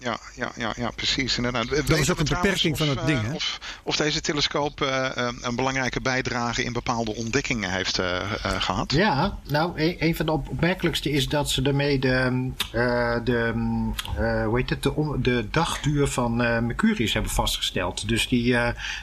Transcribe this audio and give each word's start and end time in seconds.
Ja, 0.00 0.18
ja, 0.34 0.52
ja, 0.56 0.72
ja, 0.76 0.90
precies. 0.90 1.36
Inderdaad. 1.36 1.68
was 1.68 1.78
Weten 1.86 2.12
ook 2.12 2.18
een 2.18 2.24
beperking 2.24 2.78
van 2.78 2.88
het 2.88 3.06
ding, 3.06 3.18
eh, 3.18 3.24
hè? 3.26 3.32
Of, 3.34 3.60
of 3.82 3.96
deze 3.96 4.20
telescoop 4.20 4.80
eh, 4.80 5.16
eh, 5.16 5.28
een 5.40 5.56
belangrijke 5.56 6.00
bijdrage 6.00 6.64
in 6.64 6.72
bepaalde 6.72 7.14
ontdekkingen 7.14 7.70
heeft 7.70 7.98
eh, 7.98 8.16
eh, 8.16 8.62
gehad. 8.62 8.92
Ja, 8.92 9.38
nou, 9.48 9.80
een, 9.80 9.96
een 9.98 10.16
van 10.16 10.26
de 10.26 10.32
op- 10.32 10.48
opmerkelijkste 10.48 11.10
is 11.10 11.28
dat 11.28 11.50
ze 11.50 11.62
ermee 11.62 11.98
de, 11.98 12.50
eh, 12.72 13.16
de, 13.24 13.52
eh, 14.16 14.44
hoe 14.44 14.58
heet 14.58 14.70
het, 14.70 14.82
de, 14.82 15.16
de 15.22 15.48
dagduur 15.50 16.06
van 16.06 16.42
eh, 16.42 16.58
Mercurius 16.58 17.12
hebben 17.12 17.30
vastgesteld. 17.32 18.08
Dus 18.08 18.28
die, 18.28 18.52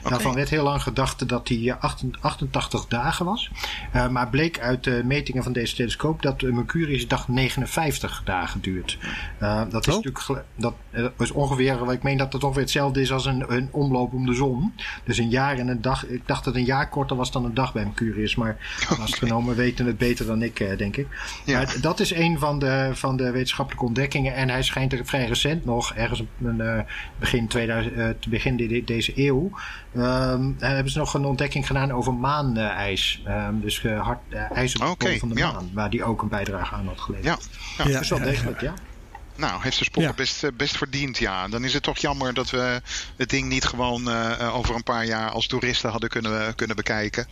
daarvan 0.02 0.34
werd 0.34 0.48
heel 0.48 0.64
lang 0.64 0.82
gedacht 0.82 1.28
dat 1.28 1.46
die 1.46 1.70
eh, 1.70 1.80
88 1.82 2.22
88 2.22 2.86
dagen 2.86 3.24
was. 3.26 3.50
Eh, 3.92 4.08
maar 4.08 4.28
bleek 4.28 4.58
uit 4.60 4.84
de 4.84 5.02
metingen 5.04 5.42
van 5.42 5.52
deze 5.52 5.74
telescoop 5.74 6.22
dat 6.22 6.42
Mercurius 6.42 7.08
dag 7.08 7.28
59 7.28 8.22
dagen 8.24 8.60
duurt. 8.60 8.98
Eh, 9.38 9.62
dat 9.70 9.86
is 9.86 9.94
Oh. 9.94 9.94
natuurlijk 9.96 10.24
gel- 10.24 10.74
dat, 10.90 11.12
eh, 11.16 11.20
is 11.26 11.30
ongeveer, 11.30 11.92
ik 11.92 12.02
meen 12.02 12.16
dat 12.16 12.32
het 12.32 12.44
ongeveer 12.44 12.62
hetzelfde 12.62 13.00
is 13.00 13.12
als 13.12 13.26
een, 13.26 13.44
een 13.52 13.68
omloop 13.72 14.12
om 14.12 14.26
de 14.26 14.34
zon. 14.34 14.72
Dus 15.04 15.18
een 15.18 15.28
jaar 15.28 15.58
en 15.58 15.68
een 15.68 15.80
dag. 15.80 16.06
Ik 16.06 16.22
dacht 16.26 16.44
dat 16.44 16.54
een 16.54 16.64
jaar 16.64 16.88
korter 16.88 17.16
was 17.16 17.32
dan 17.32 17.44
een 17.44 17.54
dag 17.54 17.72
bij 17.72 17.84
Mercurius. 17.84 18.34
Maar 18.34 18.56
astronomen 19.00 19.56
weten 19.56 19.86
het 19.86 19.98
beter 19.98 20.26
dan 20.26 20.42
ik, 20.42 20.60
eh, 20.60 20.78
denk 20.78 20.96
ik. 20.96 21.06
Ja. 21.44 21.56
Maar 21.58 21.76
dat 21.80 22.00
is 22.00 22.14
een 22.14 22.38
van 22.38 22.58
de, 22.58 22.90
van 22.92 23.16
de 23.16 23.30
wetenschappelijke 23.30 23.86
ontdekkingen. 23.86 24.34
En 24.34 24.48
hij 24.48 24.62
schijnt 24.62 24.92
er 24.92 25.06
vrij 25.06 25.26
recent 25.26 25.64
nog, 25.64 25.94
ergens 25.94 26.22
een, 26.44 26.60
eh, 26.60 26.80
begin, 27.18 27.46
2000, 27.48 27.94
eh, 27.96 28.08
begin 28.28 28.56
de- 28.56 28.82
deze 28.84 29.12
eeuw. 29.26 29.50
ehm, 29.94 30.50
hebben 30.58 30.92
ze 30.92 30.98
nog 30.98 31.14
een 31.14 31.24
ontdekking 31.24 31.66
gedaan 31.66 31.92
over 31.92 32.14
maanijs. 32.14 33.22
Ehm, 33.24 33.60
dus 33.60 33.82
hard, 33.82 34.18
ijs 34.52 34.76
op 34.76 34.98
de 34.98 35.06
pool 35.06 35.18
van 35.18 35.28
de 35.28 35.34
ja. 35.36 35.52
maan. 35.52 35.70
Waar 35.72 35.90
die 35.90 36.04
ook 36.04 36.22
een 36.22 36.28
bijdrage 36.28 36.74
aan 36.74 36.86
had 36.86 37.00
geleverd. 37.00 37.26
Ja, 37.76 37.84
ja. 37.84 37.90
Ja. 37.90 37.98
Dus 37.98 38.08
wel 38.08 38.18
degelijk, 38.18 38.60
ja. 38.60 38.74
Nou, 39.38 39.62
heeft 39.62 39.78
de 39.78 39.84
sporen 39.84 40.08
Ja. 40.08 40.14
best, 40.14 40.44
eh, 40.44 40.50
best 40.56 40.76
verdiend, 40.76 41.18
ja. 41.18 41.48
Dan 41.48 41.64
is 41.64 41.74
het 41.74 41.82
toch 41.82 41.98
jammer 41.98 42.34
dat 42.34 42.50
we 42.50 42.80
het 43.16 43.30
ding 43.30 43.48
niet 43.48 43.64
gewoon 43.64 44.08
eh, 44.10 44.40
eh, 44.40 44.56
over 44.56 44.74
een 44.74 44.82
paar 44.82 45.04
jaar 45.06 45.30
als 45.30 45.46
toeristen 45.46 45.90
hadden 45.90 46.08
kunnen, 46.08 46.54
kunnen 46.54 46.76
bekijken. 46.76 47.26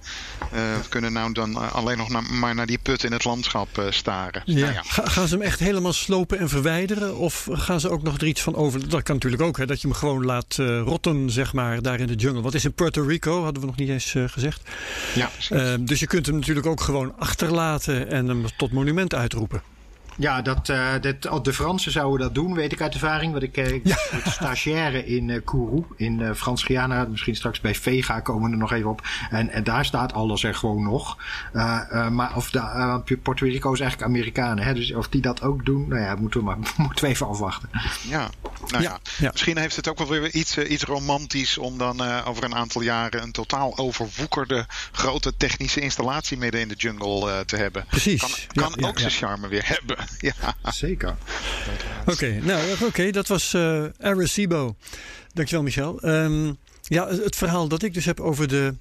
We 0.51 0.89
kunnen 0.89 1.13
nou 1.13 1.33
dan 1.33 1.73
alleen 1.73 1.97
nog 1.97 2.09
naar, 2.09 2.23
maar 2.23 2.55
naar 2.55 2.67
die 2.67 2.79
put 2.79 3.05
in 3.05 3.13
het 3.13 3.25
landschap 3.25 3.69
staren. 3.91 4.43
Ja. 4.45 4.61
Nou 4.61 4.73
ja. 4.73 4.83
Ga- 4.85 5.07
gaan 5.09 5.29
ze 5.29 5.35
hem 5.35 5.45
echt 5.45 5.59
helemaal 5.59 5.93
slopen 5.93 6.39
en 6.39 6.49
verwijderen? 6.49 7.17
Of 7.17 7.49
gaan 7.53 7.81
ze 7.81 7.91
ook 7.91 8.03
nog 8.03 8.17
er 8.19 8.27
iets 8.27 8.41
van 8.43 8.55
over? 8.55 8.89
Dat 8.89 9.03
kan 9.03 9.15
natuurlijk 9.15 9.43
ook, 9.43 9.57
hè, 9.57 9.67
dat 9.67 9.81
je 9.81 9.89
hem 9.89 9.97
gewoon 9.97 10.25
laat 10.25 10.55
rotten, 10.85 11.31
zeg 11.31 11.53
maar, 11.53 11.83
daar 11.83 12.01
in 12.01 12.07
de 12.07 12.15
jungle. 12.15 12.43
Wat 12.43 12.55
is 12.55 12.65
in 12.65 12.73
Puerto 12.73 13.03
Rico, 13.03 13.43
hadden 13.43 13.61
we 13.61 13.67
nog 13.69 13.77
niet 13.77 13.89
eens 13.89 14.15
gezegd. 14.27 14.61
Ja, 15.15 15.31
dus 15.81 16.01
je 16.01 16.07
kunt 16.07 16.27
hem 16.27 16.35
natuurlijk 16.35 16.67
ook 16.67 16.81
gewoon 16.81 17.15
achterlaten 17.19 18.11
en 18.11 18.29
hem 18.29 18.45
tot 18.57 18.73
monument 18.73 19.15
uitroepen. 19.15 19.63
Ja, 20.19 20.43
dat, 20.43 20.69
eh, 20.69 20.89
dat, 21.01 21.29
oh, 21.29 21.43
de 21.43 21.53
Fransen 21.53 21.93
zouden 21.93 22.27
dat 22.27 22.35
doen, 22.35 22.55
weet 22.55 22.73
ik 22.73 22.81
uit 22.81 22.93
ervaring. 22.95 23.33
Want 23.33 23.43
ik, 23.45 23.57
eh, 23.57 23.73
ik 23.73 23.87
Ja. 23.87 23.97
stagiaire 24.31 25.07
in 25.07 25.31
eh 25.31 25.41
Kourou, 25.45 25.85
in 25.97 26.21
eh 26.23 26.33
Frans-Guyana. 26.35 27.05
Misschien 27.05 27.37
straks 27.37 27.61
bij 27.61 27.75
Vega 27.75 28.21
komen 28.21 28.47
we 28.47 28.51
er 28.51 28.61
nog 28.61 28.73
even 28.73 28.91
op. 28.91 29.03
En, 29.31 29.49
en 29.49 29.65
daar 29.65 29.85
staat 29.85 30.13
alles 30.13 30.43
er 30.43 30.55
gewoon 30.55 30.83
nog. 30.83 31.19
Eh, 31.53 31.81
eh, 31.91 32.09
maar 32.09 32.37
of 32.37 32.51
de, 32.51 33.01
Puerto 33.23 33.45
Rico 33.45 33.73
is 33.73 33.81
eigenlijk 33.81 34.11
Amerikanen. 34.11 34.65
Hè? 34.65 34.75
Dus 34.75 34.95
of 34.95 35.09
die 35.09 35.21
dat 35.21 35.43
ook 35.43 35.65
doen, 35.65 35.89
nou 35.89 36.01
ja, 36.01 36.15
moeten 36.15 36.41
we, 36.41 36.47
maar, 36.47 36.59
moeten 36.77 37.05
we 37.05 37.11
even 37.11 37.27
afwachten. 37.29 37.69
Ja, 38.09 38.29
nou 38.67 38.83
ja. 38.83 38.91
Ja, 38.91 38.99
ja. 39.19 39.31
Misschien 39.33 39.59
heeft 39.59 39.77
het 39.77 39.89
ook 39.89 39.99
wel 39.99 40.09
weer 40.09 40.31
iets, 40.31 40.59
iets 40.59 40.83
romantisch 40.85 41.59
om 41.59 41.79
dan 41.79 42.05
eh, 42.05 42.29
over 42.29 42.45
een 42.45 42.55
aantal 42.55 42.83
jaren 42.83 43.23
een 43.23 43.33
totaal 43.33 43.79
overwoekerde 43.79 44.67
grote 44.93 45.37
technische 45.37 45.81
installatie 45.81 46.39
midden 46.39 46.61
in 46.61 46.69
de 46.69 46.75
jungle 46.75 47.31
eh, 47.31 47.41
te 47.41 47.57
hebben. 47.57 47.85
Precies. 47.89 48.21
Kan, 48.21 48.31
kan 48.53 48.73
ja, 48.77 48.89
ook 48.89 48.99
ja. 48.99 49.01
zijn 49.01 49.13
charme 49.13 49.49
weer 49.49 49.67
hebben. 49.67 49.97
Ja. 50.19 50.55
Zeker. 50.73 51.17
Oké, 52.07 52.39
nou 52.43 52.85
oké, 52.85 53.11
dat 53.11 53.29
was 53.29 53.55
eh 53.55 53.85
Arecibo. 54.01 54.77
Dankjewel 55.33 55.65
Michel. 55.65 56.01
Ehm, 56.01 56.53
ja, 56.83 57.09
het 57.09 57.37
verhaal 57.37 57.69
dat 57.69 57.83
ik 57.83 57.95
dus 57.95 58.05
heb 58.05 58.21
over 58.21 58.49
de 58.49 58.75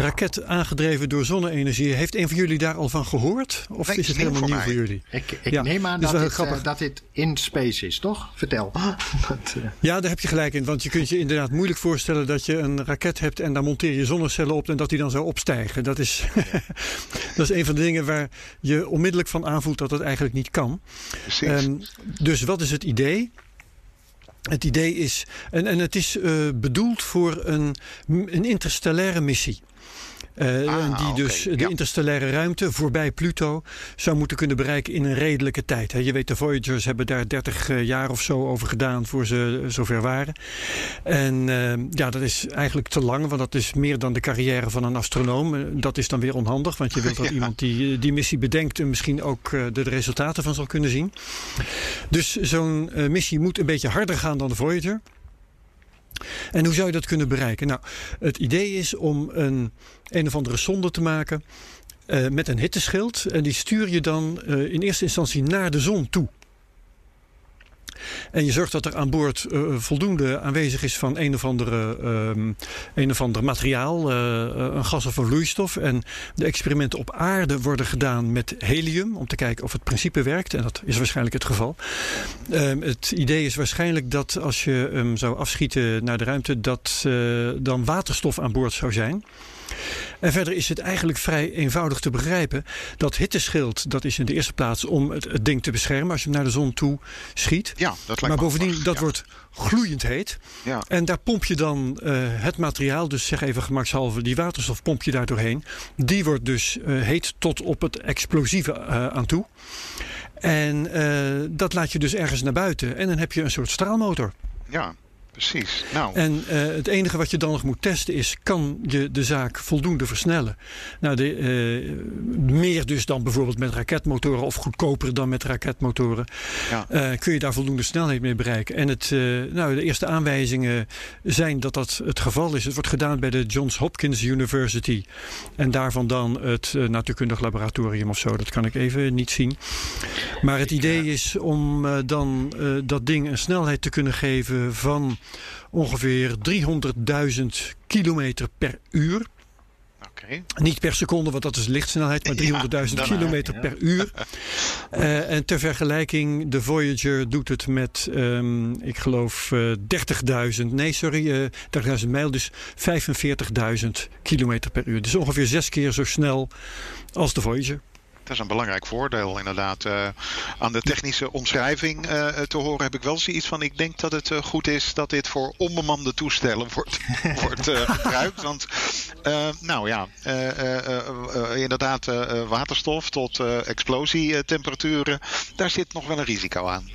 raket 0.00 0.44
aangedreven 0.44 1.08
door 1.08 1.24
zonne-energie. 1.24 1.92
Heeft 1.94 2.14
een 2.16 2.28
van 2.28 2.36
jullie 2.36 2.58
daar 2.58 2.74
al 2.74 2.88
van 2.88 3.06
gehoord? 3.06 3.66
Of 3.70 3.88
Nee, 3.88 3.96
is 3.96 4.06
het 4.08 4.16
helemaal 4.16 4.38
voor 4.38 4.48
nieuw 4.48 4.56
mij. 4.56 4.64
voor 4.64 4.74
jullie? 4.74 5.02
Ik, 5.10 5.38
ik 5.42 5.52
Ja, 5.52 5.62
neem 5.62 5.86
aan 5.86 6.00
dit 6.00 6.08
is 6.08 6.12
dat 6.14 6.22
dit, 6.22 6.32
grappig. 6.32 6.56
eh, 6.58 6.62
dat 6.62 6.78
dit 6.78 7.02
in 7.12 7.36
space 7.36 7.86
is, 7.86 7.98
toch? 7.98 8.30
Vertel. 8.34 8.70
Dat, 9.28 9.54
eh, 9.56 9.62
Ja, 9.80 10.00
daar 10.00 10.10
heb 10.10 10.20
je 10.20 10.28
gelijk 10.28 10.54
in. 10.54 10.64
Want 10.64 10.82
je 10.82 10.88
kunt 10.90 11.08
je 11.08 11.18
inderdaad 11.18 11.50
moeilijk 11.50 11.78
voorstellen 11.78 12.26
dat 12.26 12.46
je 12.46 12.58
een 12.58 12.84
raket 12.84 13.18
hebt 13.20 13.40
en 13.40 13.52
daar 13.52 13.62
monteer 13.62 13.92
je 13.92 14.04
zonnecellen 14.04 14.54
op 14.54 14.68
en 14.68 14.76
dat 14.76 14.88
die 14.88 14.98
dan 14.98 15.10
zou 15.10 15.24
opstijgen. 15.24 15.84
Dat 15.84 15.98
is, 15.98 16.24
dat 17.36 17.50
is 17.50 17.56
een 17.56 17.64
van 17.64 17.74
de 17.74 17.80
dingen 17.82 18.04
waar 18.06 18.28
je 18.60 18.88
onmiddellijk 18.88 19.28
van 19.28 19.46
aanvoelt 19.46 19.78
dat 19.78 19.90
het 19.90 20.00
eigenlijk 20.00 20.34
niet 20.34 20.50
kan. 20.50 20.80
Precies. 21.22 21.48
Ehm, 21.48 21.74
dus 22.22 22.42
wat 22.42 22.60
is 22.60 22.70
het 22.70 22.84
idee? 22.84 23.30
Het 24.40 24.64
idee 24.64 24.94
is, 24.94 25.26
en, 25.50 25.66
en 25.66 25.78
het 25.78 25.94
is 25.96 26.16
eh, 26.18 26.32
bedoeld 26.54 27.02
voor 27.02 27.40
een, 27.44 27.74
een 28.08 28.44
interstellaire 28.44 29.20
missie. 29.20 29.60
Eh, 30.34 30.66
Ah, 30.68 30.98
die 30.98 31.24
dus 31.24 31.42
de 31.42 31.58
ja. 31.58 31.68
interstellaire 31.68 32.30
ruimte 32.30 32.72
voorbij 32.72 33.10
Pluto 33.12 33.62
zou 33.96 34.16
moeten 34.16 34.36
kunnen 34.36 34.56
bereiken 34.56 34.92
in 34.94 35.04
een 35.04 35.14
redelijke 35.14 35.64
tijd. 35.64 35.92
Je 35.92 36.12
weet, 36.12 36.28
de 36.28 36.36
Voyagers 36.36 36.84
hebben 36.84 37.06
daar 37.06 37.28
30 37.28 37.68
eh, 37.68 37.82
jaar 37.84 38.10
of 38.10 38.20
zo 38.22 38.48
over 38.48 38.66
gedaan 38.68 39.06
voor 39.06 39.26
ze 39.26 39.64
zover 39.68 40.00
waren. 40.00 40.34
En 41.02 41.48
eh, 41.48 41.72
ja, 41.90 42.10
dat 42.10 42.22
is 42.22 42.46
eigenlijk 42.46 42.88
te 42.88 43.00
lang, 43.00 43.26
want 43.26 43.38
dat 43.40 43.54
is 43.54 43.74
meer 43.74 43.98
dan 43.98 44.12
de 44.12 44.20
carrière 44.20 44.70
van 44.70 44.84
een 44.84 44.96
astronoom. 44.96 45.54
Eh, 45.54 45.60
Dat 45.72 45.98
is 45.98 46.08
dan 46.08 46.20
weer 46.20 46.34
onhandig, 46.34 46.76
want 46.76 46.94
je 46.94 47.00
wilt 47.00 47.16
dat 47.20 47.26
Ja. 47.26 47.32
iemand 47.32 47.58
die 47.58 47.92
eh, 47.94 48.00
die 48.00 48.12
missie 48.12 48.38
bedenkt 48.38 48.78
en 48.80 48.88
misschien 48.88 49.22
ook 49.22 49.52
eh, 49.52 49.64
de 49.72 49.82
resultaten 49.82 50.42
van 50.42 50.54
zal 50.54 50.66
kunnen 50.66 50.90
zien. 50.90 51.12
Dus 52.10 52.36
zo'n 52.36 52.90
eh, 52.94 53.08
missie 53.08 53.40
moet 53.40 53.58
een 53.58 53.66
beetje 53.66 53.88
harder 53.88 54.16
gaan 54.18 54.38
dan 54.38 54.48
de 54.48 54.54
Voyager. 54.54 55.00
En 56.52 56.64
hoe 56.64 56.74
zou 56.74 56.86
je 56.86 56.92
dat 56.92 57.06
kunnen 57.06 57.28
bereiken? 57.28 57.66
Nou, 57.66 57.80
het 58.20 58.36
idee 58.36 58.72
is 58.72 58.94
om 58.96 59.30
een, 59.32 59.72
een 60.08 60.26
of 60.26 60.34
andere 60.34 60.56
sonde 60.56 60.90
te 60.90 61.02
maken 61.02 61.44
eh, 62.06 62.28
met 62.28 62.48
een 62.48 62.58
hitteschild. 62.58 63.24
En 63.24 63.42
die 63.42 63.52
stuur 63.52 63.88
je 63.88 64.00
dan 64.00 64.42
eh, 64.42 64.72
in 64.72 64.80
eerste 64.80 65.04
instantie 65.04 65.42
naar 65.42 65.70
de 65.70 65.80
zon 65.80 66.08
toe. 66.10 66.28
En 68.32 68.44
je 68.44 68.52
zorgt 68.52 68.72
dat 68.72 68.86
er 68.86 68.96
aan 68.96 69.10
boord 69.10 69.44
eh, 69.44 69.60
voldoende 69.76 70.40
aanwezig 70.40 70.82
is 70.82 70.98
van 70.98 71.18
een 71.18 71.34
of 71.34 71.44
andere, 71.44 71.96
ehm, 72.02 72.52
een 72.94 73.10
of 73.10 73.20
ander 73.20 73.44
materiaal, 73.44 74.10
eh, 74.10 74.74
een 74.74 74.84
gas 74.84 75.06
of 75.06 75.16
een 75.16 75.26
vloeistof. 75.26 75.76
En 75.76 76.02
de 76.34 76.44
experimenten 76.44 76.98
op 76.98 77.12
aarde 77.12 77.60
worden 77.60 77.86
gedaan 77.86 78.32
met 78.32 78.54
helium 78.58 79.16
om 79.16 79.26
te 79.26 79.36
kijken 79.36 79.64
of 79.64 79.72
het 79.72 79.84
principe 79.84 80.22
werkt. 80.22 80.54
En 80.54 80.62
dat 80.62 80.82
is 80.84 80.96
waarschijnlijk 80.96 81.34
het 81.34 81.44
geval. 81.44 81.76
Ehm, 82.50 82.80
het 82.80 83.12
idee 83.16 83.44
is 83.44 83.54
waarschijnlijk 83.54 84.10
dat 84.10 84.38
als 84.40 84.64
je 84.64 84.90
hem 84.92 85.16
zou 85.16 85.38
afschieten 85.38 86.04
naar 86.04 86.18
de 86.18 86.24
ruimte, 86.24 86.60
dat 86.60 87.02
eh, 87.06 87.12
dan 87.58 87.84
waterstof 87.84 88.38
aan 88.38 88.52
boord 88.52 88.72
zou 88.72 88.92
zijn. 88.92 89.24
En 90.20 90.32
verder 90.32 90.54
is 90.54 90.68
het 90.68 90.78
eigenlijk 90.78 91.18
vrij 91.18 91.52
eenvoudig 91.52 91.98
te 91.98 92.10
begrijpen. 92.10 92.64
Dat 92.96 93.16
hitteschild, 93.16 93.90
dat 93.90 94.04
is 94.04 94.18
in 94.18 94.24
de 94.24 94.34
eerste 94.34 94.52
plaats 94.52 94.84
om 94.84 95.10
het, 95.10 95.24
het 95.24 95.44
ding 95.44 95.62
te 95.62 95.70
beschermen 95.70 96.10
als 96.10 96.22
je 96.22 96.28
hem 96.28 96.36
naar 96.36 96.44
de 96.44 96.50
zon 96.50 96.72
toe 96.72 96.98
schiet. 97.34 97.72
ja, 97.76 97.88
dat 97.88 98.06
lijkt 98.06 98.20
Maar 98.20 98.36
bovendien, 98.36 98.82
dat 98.82 98.94
ja. 98.94 99.00
wordt 99.00 99.24
gloeiend 99.50 100.02
heet. 100.02 100.38
Ja. 100.62 100.82
En 100.88 101.04
daar 101.04 101.18
pomp 101.18 101.44
je 101.44 101.56
dan 101.56 101.98
eh, 102.02 102.12
het 102.26 102.56
materiaal, 102.56 103.08
dus 103.08 103.26
zeg 103.26 103.40
even 103.40 103.62
gemakshalve, 103.62 104.22
die 104.22 104.36
waterstof 104.36 104.82
pomp 104.82 105.02
je 105.02 105.10
daar 105.10 105.26
doorheen. 105.26 105.64
Die 105.96 106.24
wordt 106.24 106.44
dus 106.44 106.78
eh, 106.78 107.00
heet 107.00 107.34
tot 107.38 107.62
op 107.62 107.80
het 107.80 108.00
explosieve 108.00 108.72
eh, 108.72 109.06
aan 109.06 109.26
toe. 109.26 109.46
En 110.34 110.82
dat 111.50 111.72
laat 111.72 111.92
je 111.92 111.98
dus 111.98 112.14
ergens 112.14 112.42
naar 112.42 112.52
buiten. 112.52 112.96
En 112.96 113.08
dan 113.08 113.18
heb 113.18 113.32
je 113.32 113.42
een 113.42 113.50
soort 113.50 113.70
straalmotor. 113.70 114.32
ja, 114.68 114.94
precies. 115.40 115.84
Nou, 115.92 116.14
En 116.14 116.44
eh, 116.48 116.58
het 116.58 116.86
enige 116.86 117.16
wat 117.16 117.30
je 117.30 117.36
dan 117.36 117.50
nog 117.50 117.62
moet 117.62 117.82
testen 117.82 118.14
is: 118.14 118.36
kan 118.42 118.78
je 118.82 119.10
de 119.10 119.24
zaak 119.24 119.58
voldoende 119.58 120.06
versnellen? 120.06 120.56
Nou, 121.00 121.16
de, 121.16 121.34
eh, 121.34 122.50
meer 122.52 122.86
dus 122.86 123.06
dan 123.06 123.22
bijvoorbeeld 123.22 123.58
met 123.58 123.74
raketmotoren 123.74 124.42
of 124.42 124.54
goedkoper 124.54 125.14
dan 125.14 125.28
met 125.28 125.44
raketmotoren. 125.44 126.24
Ja. 126.70 126.86
Eh, 126.88 127.18
kun 127.18 127.32
je 127.32 127.38
daar 127.38 127.52
voldoende 127.52 127.82
snelheid 127.82 128.20
mee 128.20 128.34
bereiken? 128.34 128.74
En 128.76 128.88
het, 128.88 129.10
nou, 129.52 129.74
de 129.74 129.82
eerste 129.82 130.06
aanwijzingen 130.06 130.88
zijn 131.22 131.60
dat 131.60 131.74
dat 131.74 132.00
het 132.04 132.20
geval 132.20 132.54
is. 132.54 132.64
Het 132.64 132.74
wordt 132.74 132.88
gedaan 132.88 133.20
bij 133.20 133.30
de 133.30 133.42
Johns 133.42 133.76
Hopkins 133.76 134.22
University. 134.22 135.04
En 135.56 135.70
daarvan 135.70 136.06
dan 136.06 136.40
het 136.42 136.74
natuurkundig 136.88 137.40
laboratorium 137.40 138.08
of 138.08 138.18
zo. 138.18 138.36
Dat 138.36 138.50
kan 138.50 138.64
ik 138.64 138.74
even 138.74 139.14
niet 139.14 139.30
zien. 139.30 139.56
Maar 140.40 140.58
het 140.58 140.70
idee 140.70 141.04
is 141.04 141.38
om 141.38 141.86
dan 142.06 142.52
dat 142.84 143.06
ding 143.06 143.28
een 143.28 143.38
snelheid 143.38 143.82
te 143.82 143.90
kunnen 143.90 144.12
geven 144.12 144.74
van 144.74 145.18
ongeveer 145.70 146.34
300.000 146.42 147.46
kilometer 147.86 148.48
per 148.58 148.78
uur. 148.90 149.26
Niet 150.54 150.80
per 150.80 150.94
seconde, 150.94 151.30
want 151.30 151.42
dat 151.42 151.56
is 151.56 151.66
lichtsnelheid, 151.66 152.26
maar 152.26 152.36
300.000 152.36 152.68
daarna, 152.68 153.02
kilometer 153.02 153.54
ja. 153.54 153.60
per 153.60 153.76
uur. 153.78 154.10
Eh, 154.90 155.30
en 155.30 155.44
ter 155.44 155.58
vergelijking, 155.58 156.50
de 156.50 156.62
Voyager 156.62 157.28
doet 157.28 157.48
het 157.48 157.66
met, 157.66 158.08
ehm, 158.14 158.72
ik 158.72 158.98
geloof, 158.98 159.52
eh 159.52 159.72
30.000, 160.60 160.66
nee 160.72 160.92
sorry, 160.92 161.30
eh 161.30 161.48
30.000 162.00 162.08
mijl, 162.08 162.30
dus 162.30 162.50
45.000 162.74 164.08
kilometer 164.22 164.70
per 164.70 164.86
uur. 164.86 165.02
Dus 165.02 165.14
ongeveer 165.14 165.46
zes 165.46 165.68
keer 165.68 165.92
zo 165.92 166.04
snel 166.04 166.48
als 167.12 167.32
de 167.32 167.40
Voyager. 167.40 167.80
Dat 168.30 168.38
is 168.38 168.44
een 168.44 168.56
belangrijk 168.56 168.86
voordeel 168.86 169.38
inderdaad. 169.38 169.84
Eh, 169.84 170.08
aan 170.58 170.72
de 170.72 170.80
technische 170.80 171.32
omschrijving 171.32 172.06
eh, 172.06 172.28
te 172.28 172.56
horen 172.56 172.82
heb 172.82 172.94
ik 172.94 173.02
wel 173.02 173.18
zoiets 173.18 173.46
van... 173.46 173.62
ik 173.62 173.78
denk 173.78 173.98
dat 173.98 174.12
het 174.12 174.30
eh, 174.30 174.42
goed 174.42 174.66
is 174.66 174.94
dat 174.94 175.10
dit 175.10 175.28
voor 175.28 175.54
onbemande 175.56 176.14
toestellen 176.14 176.68
wordt, 176.74 176.98
wordt 177.40 177.68
eh, 177.68 177.80
gebruikt. 177.80 178.42
Want 178.42 178.66
eh, 179.22 179.48
nou 179.60 179.88
ja, 179.88 180.08
eh, 180.22 180.48
eh, 180.48 180.86
eh, 180.86 180.98
eh, 181.34 181.56
inderdaad 181.56 182.08
eh, 182.08 182.40
eh, 182.40 182.48
waterstof 182.48 183.10
tot 183.10 183.40
eh, 183.40 183.68
explosietemperaturen... 183.68 185.20
daar 185.56 185.70
zit 185.70 185.92
nog 185.92 186.06
wel 186.06 186.18
een 186.18 186.24
risico 186.24 186.66
aan. 186.66 186.90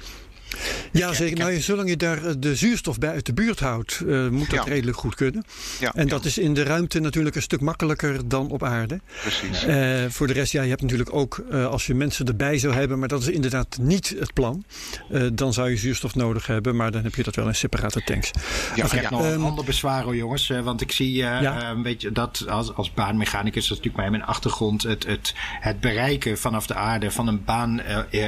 Ja, 0.92 1.14
zeker. 1.14 1.38
Nou, 1.38 1.60
zolang 1.62 1.90
je 1.90 1.98
daar 1.98 2.26
eh, 2.26 2.34
de 2.40 2.56
zuurstof 2.56 2.98
bij 2.98 3.10
uit 3.10 3.26
de 3.26 3.34
buurt 3.34 3.60
houdt, 3.60 4.02
eh, 4.08 4.28
moet 4.30 4.50
dat 4.50 4.66
Ja. 4.66 4.72
redelijk 4.72 4.98
goed 4.98 5.16
kunnen. 5.16 5.44
Ja, 5.80 5.94
En 5.94 6.04
ja, 6.04 6.10
dat 6.10 6.26
is 6.26 6.38
in 6.38 6.54
de 6.54 6.64
ruimte 6.64 7.00
natuurlijk 7.00 7.36
een 7.36 7.42
stuk 7.42 7.62
makkelijker 7.62 8.28
dan 8.28 8.50
op 8.50 8.64
aarde. 8.64 9.00
precies. 9.22 9.64
Eh, 9.64 10.04
voor 10.10 10.28
de 10.28 10.34
rest, 10.34 10.52
ja, 10.52 10.62
je 10.62 10.70
hebt 10.70 10.82
natuurlijk 10.82 11.14
ook 11.14 11.44
eh, 11.52 11.66
als 11.68 11.86
je 11.86 11.94
mensen 11.94 12.26
erbij 12.26 12.58
zou 12.58 12.74
hebben, 12.74 13.00
maar 13.00 13.08
dat 13.08 13.22
is 13.22 13.28
inderdaad 13.28 13.78
niet 13.82 14.16
het 14.20 14.34
plan. 14.34 14.64
Eh, 15.10 15.24
dan 15.34 15.54
zou 15.54 15.70
je 15.70 15.78
zuurstof 15.78 16.16
nodig 16.16 16.48
hebben, 16.48 16.76
maar 16.76 16.92
dan 16.92 17.04
heb 17.04 17.16
je 17.16 17.24
dat 17.24 17.36
wel 17.36 17.48
in 17.48 17.56
separate 17.56 18.02
tanks. 18.04 18.32
Ja, 18.76 18.86
Ik 18.86 18.92
heb 18.92 19.02
ja. 19.04 19.10
nog 19.10 19.24
een 19.24 19.32
Ehm, 19.32 19.44
ander 19.44 19.66
bezwaar 19.66 20.04
hoor, 20.04 20.16
jongens. 20.16 20.50
eh, 20.50 20.62
want 20.62 20.82
ik 20.82 20.92
zie 20.92 21.12
Ja. 21.14 21.70
een 21.72 21.82
beetje 21.82 22.12
dat 22.12 22.46
als, 22.48 22.74
als 22.74 22.94
baanmechanicus, 22.94 23.54
dat 23.54 23.78
is 23.78 23.84
natuurlijk 23.84 23.96
bij 23.96 24.10
mijn 24.10 24.24
achtergrond, 24.24 24.84
het, 24.84 25.06
het, 25.06 25.34
het 25.60 25.80
bereiken 25.80 26.38
vanaf 26.38 26.68
de 26.68 26.74
aarde 26.76 27.12
van 27.12 27.28
een 27.28 27.44
baan 27.44 27.82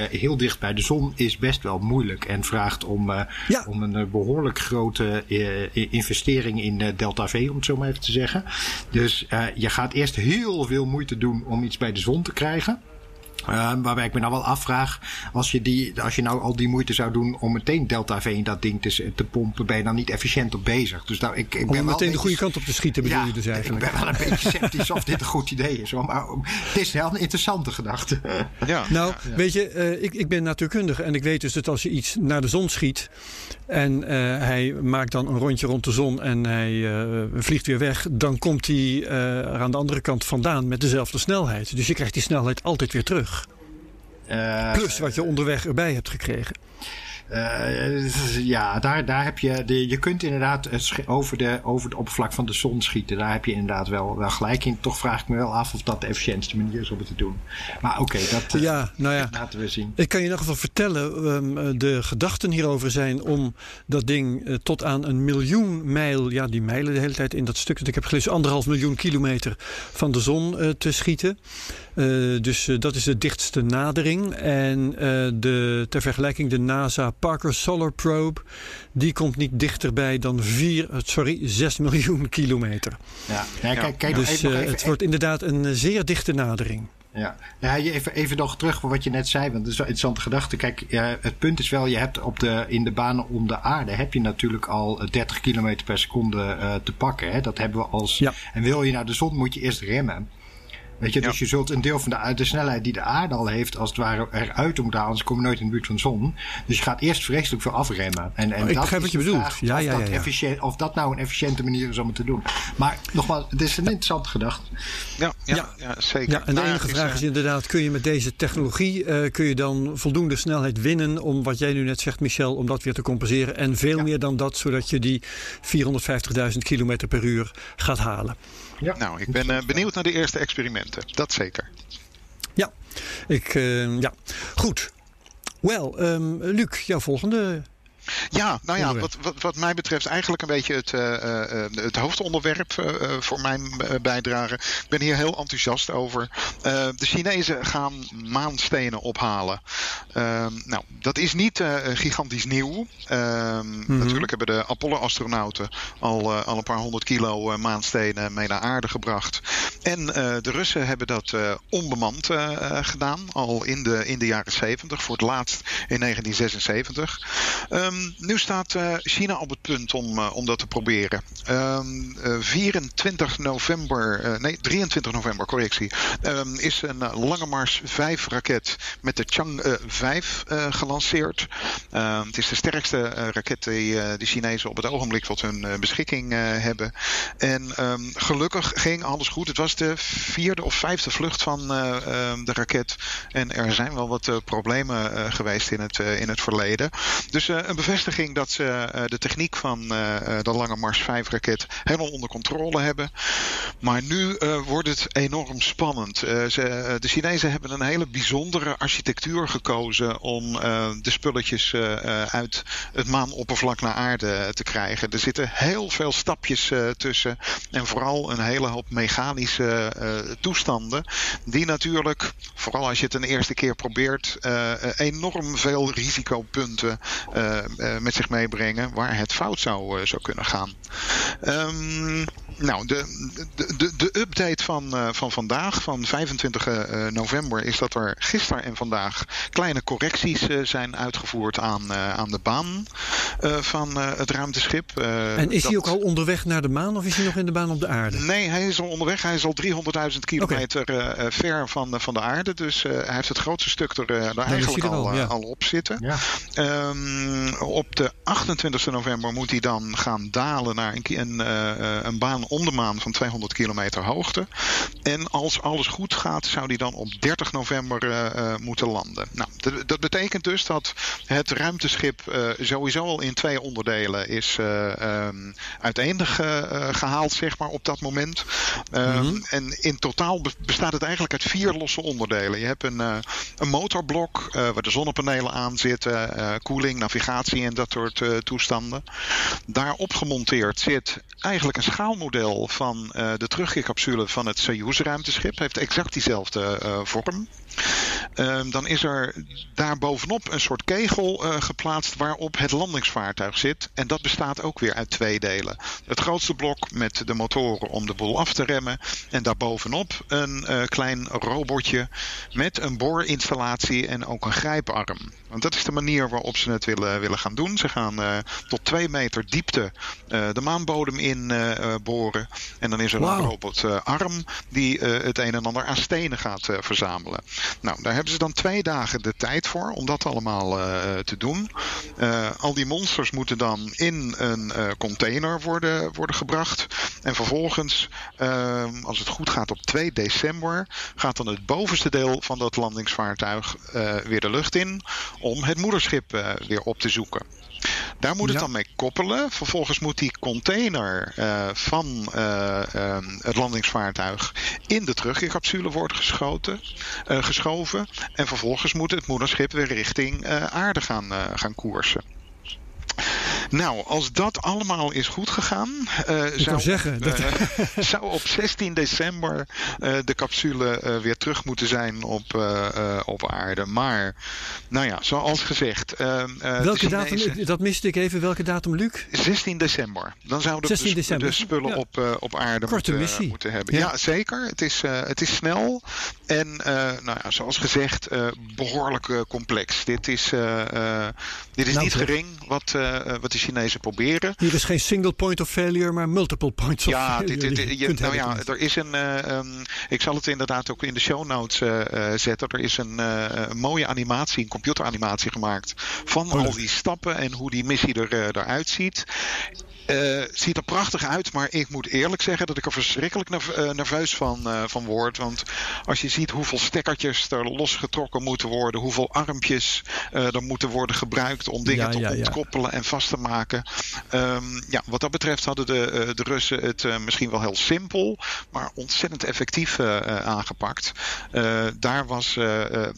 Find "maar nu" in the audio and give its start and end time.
203.80-204.38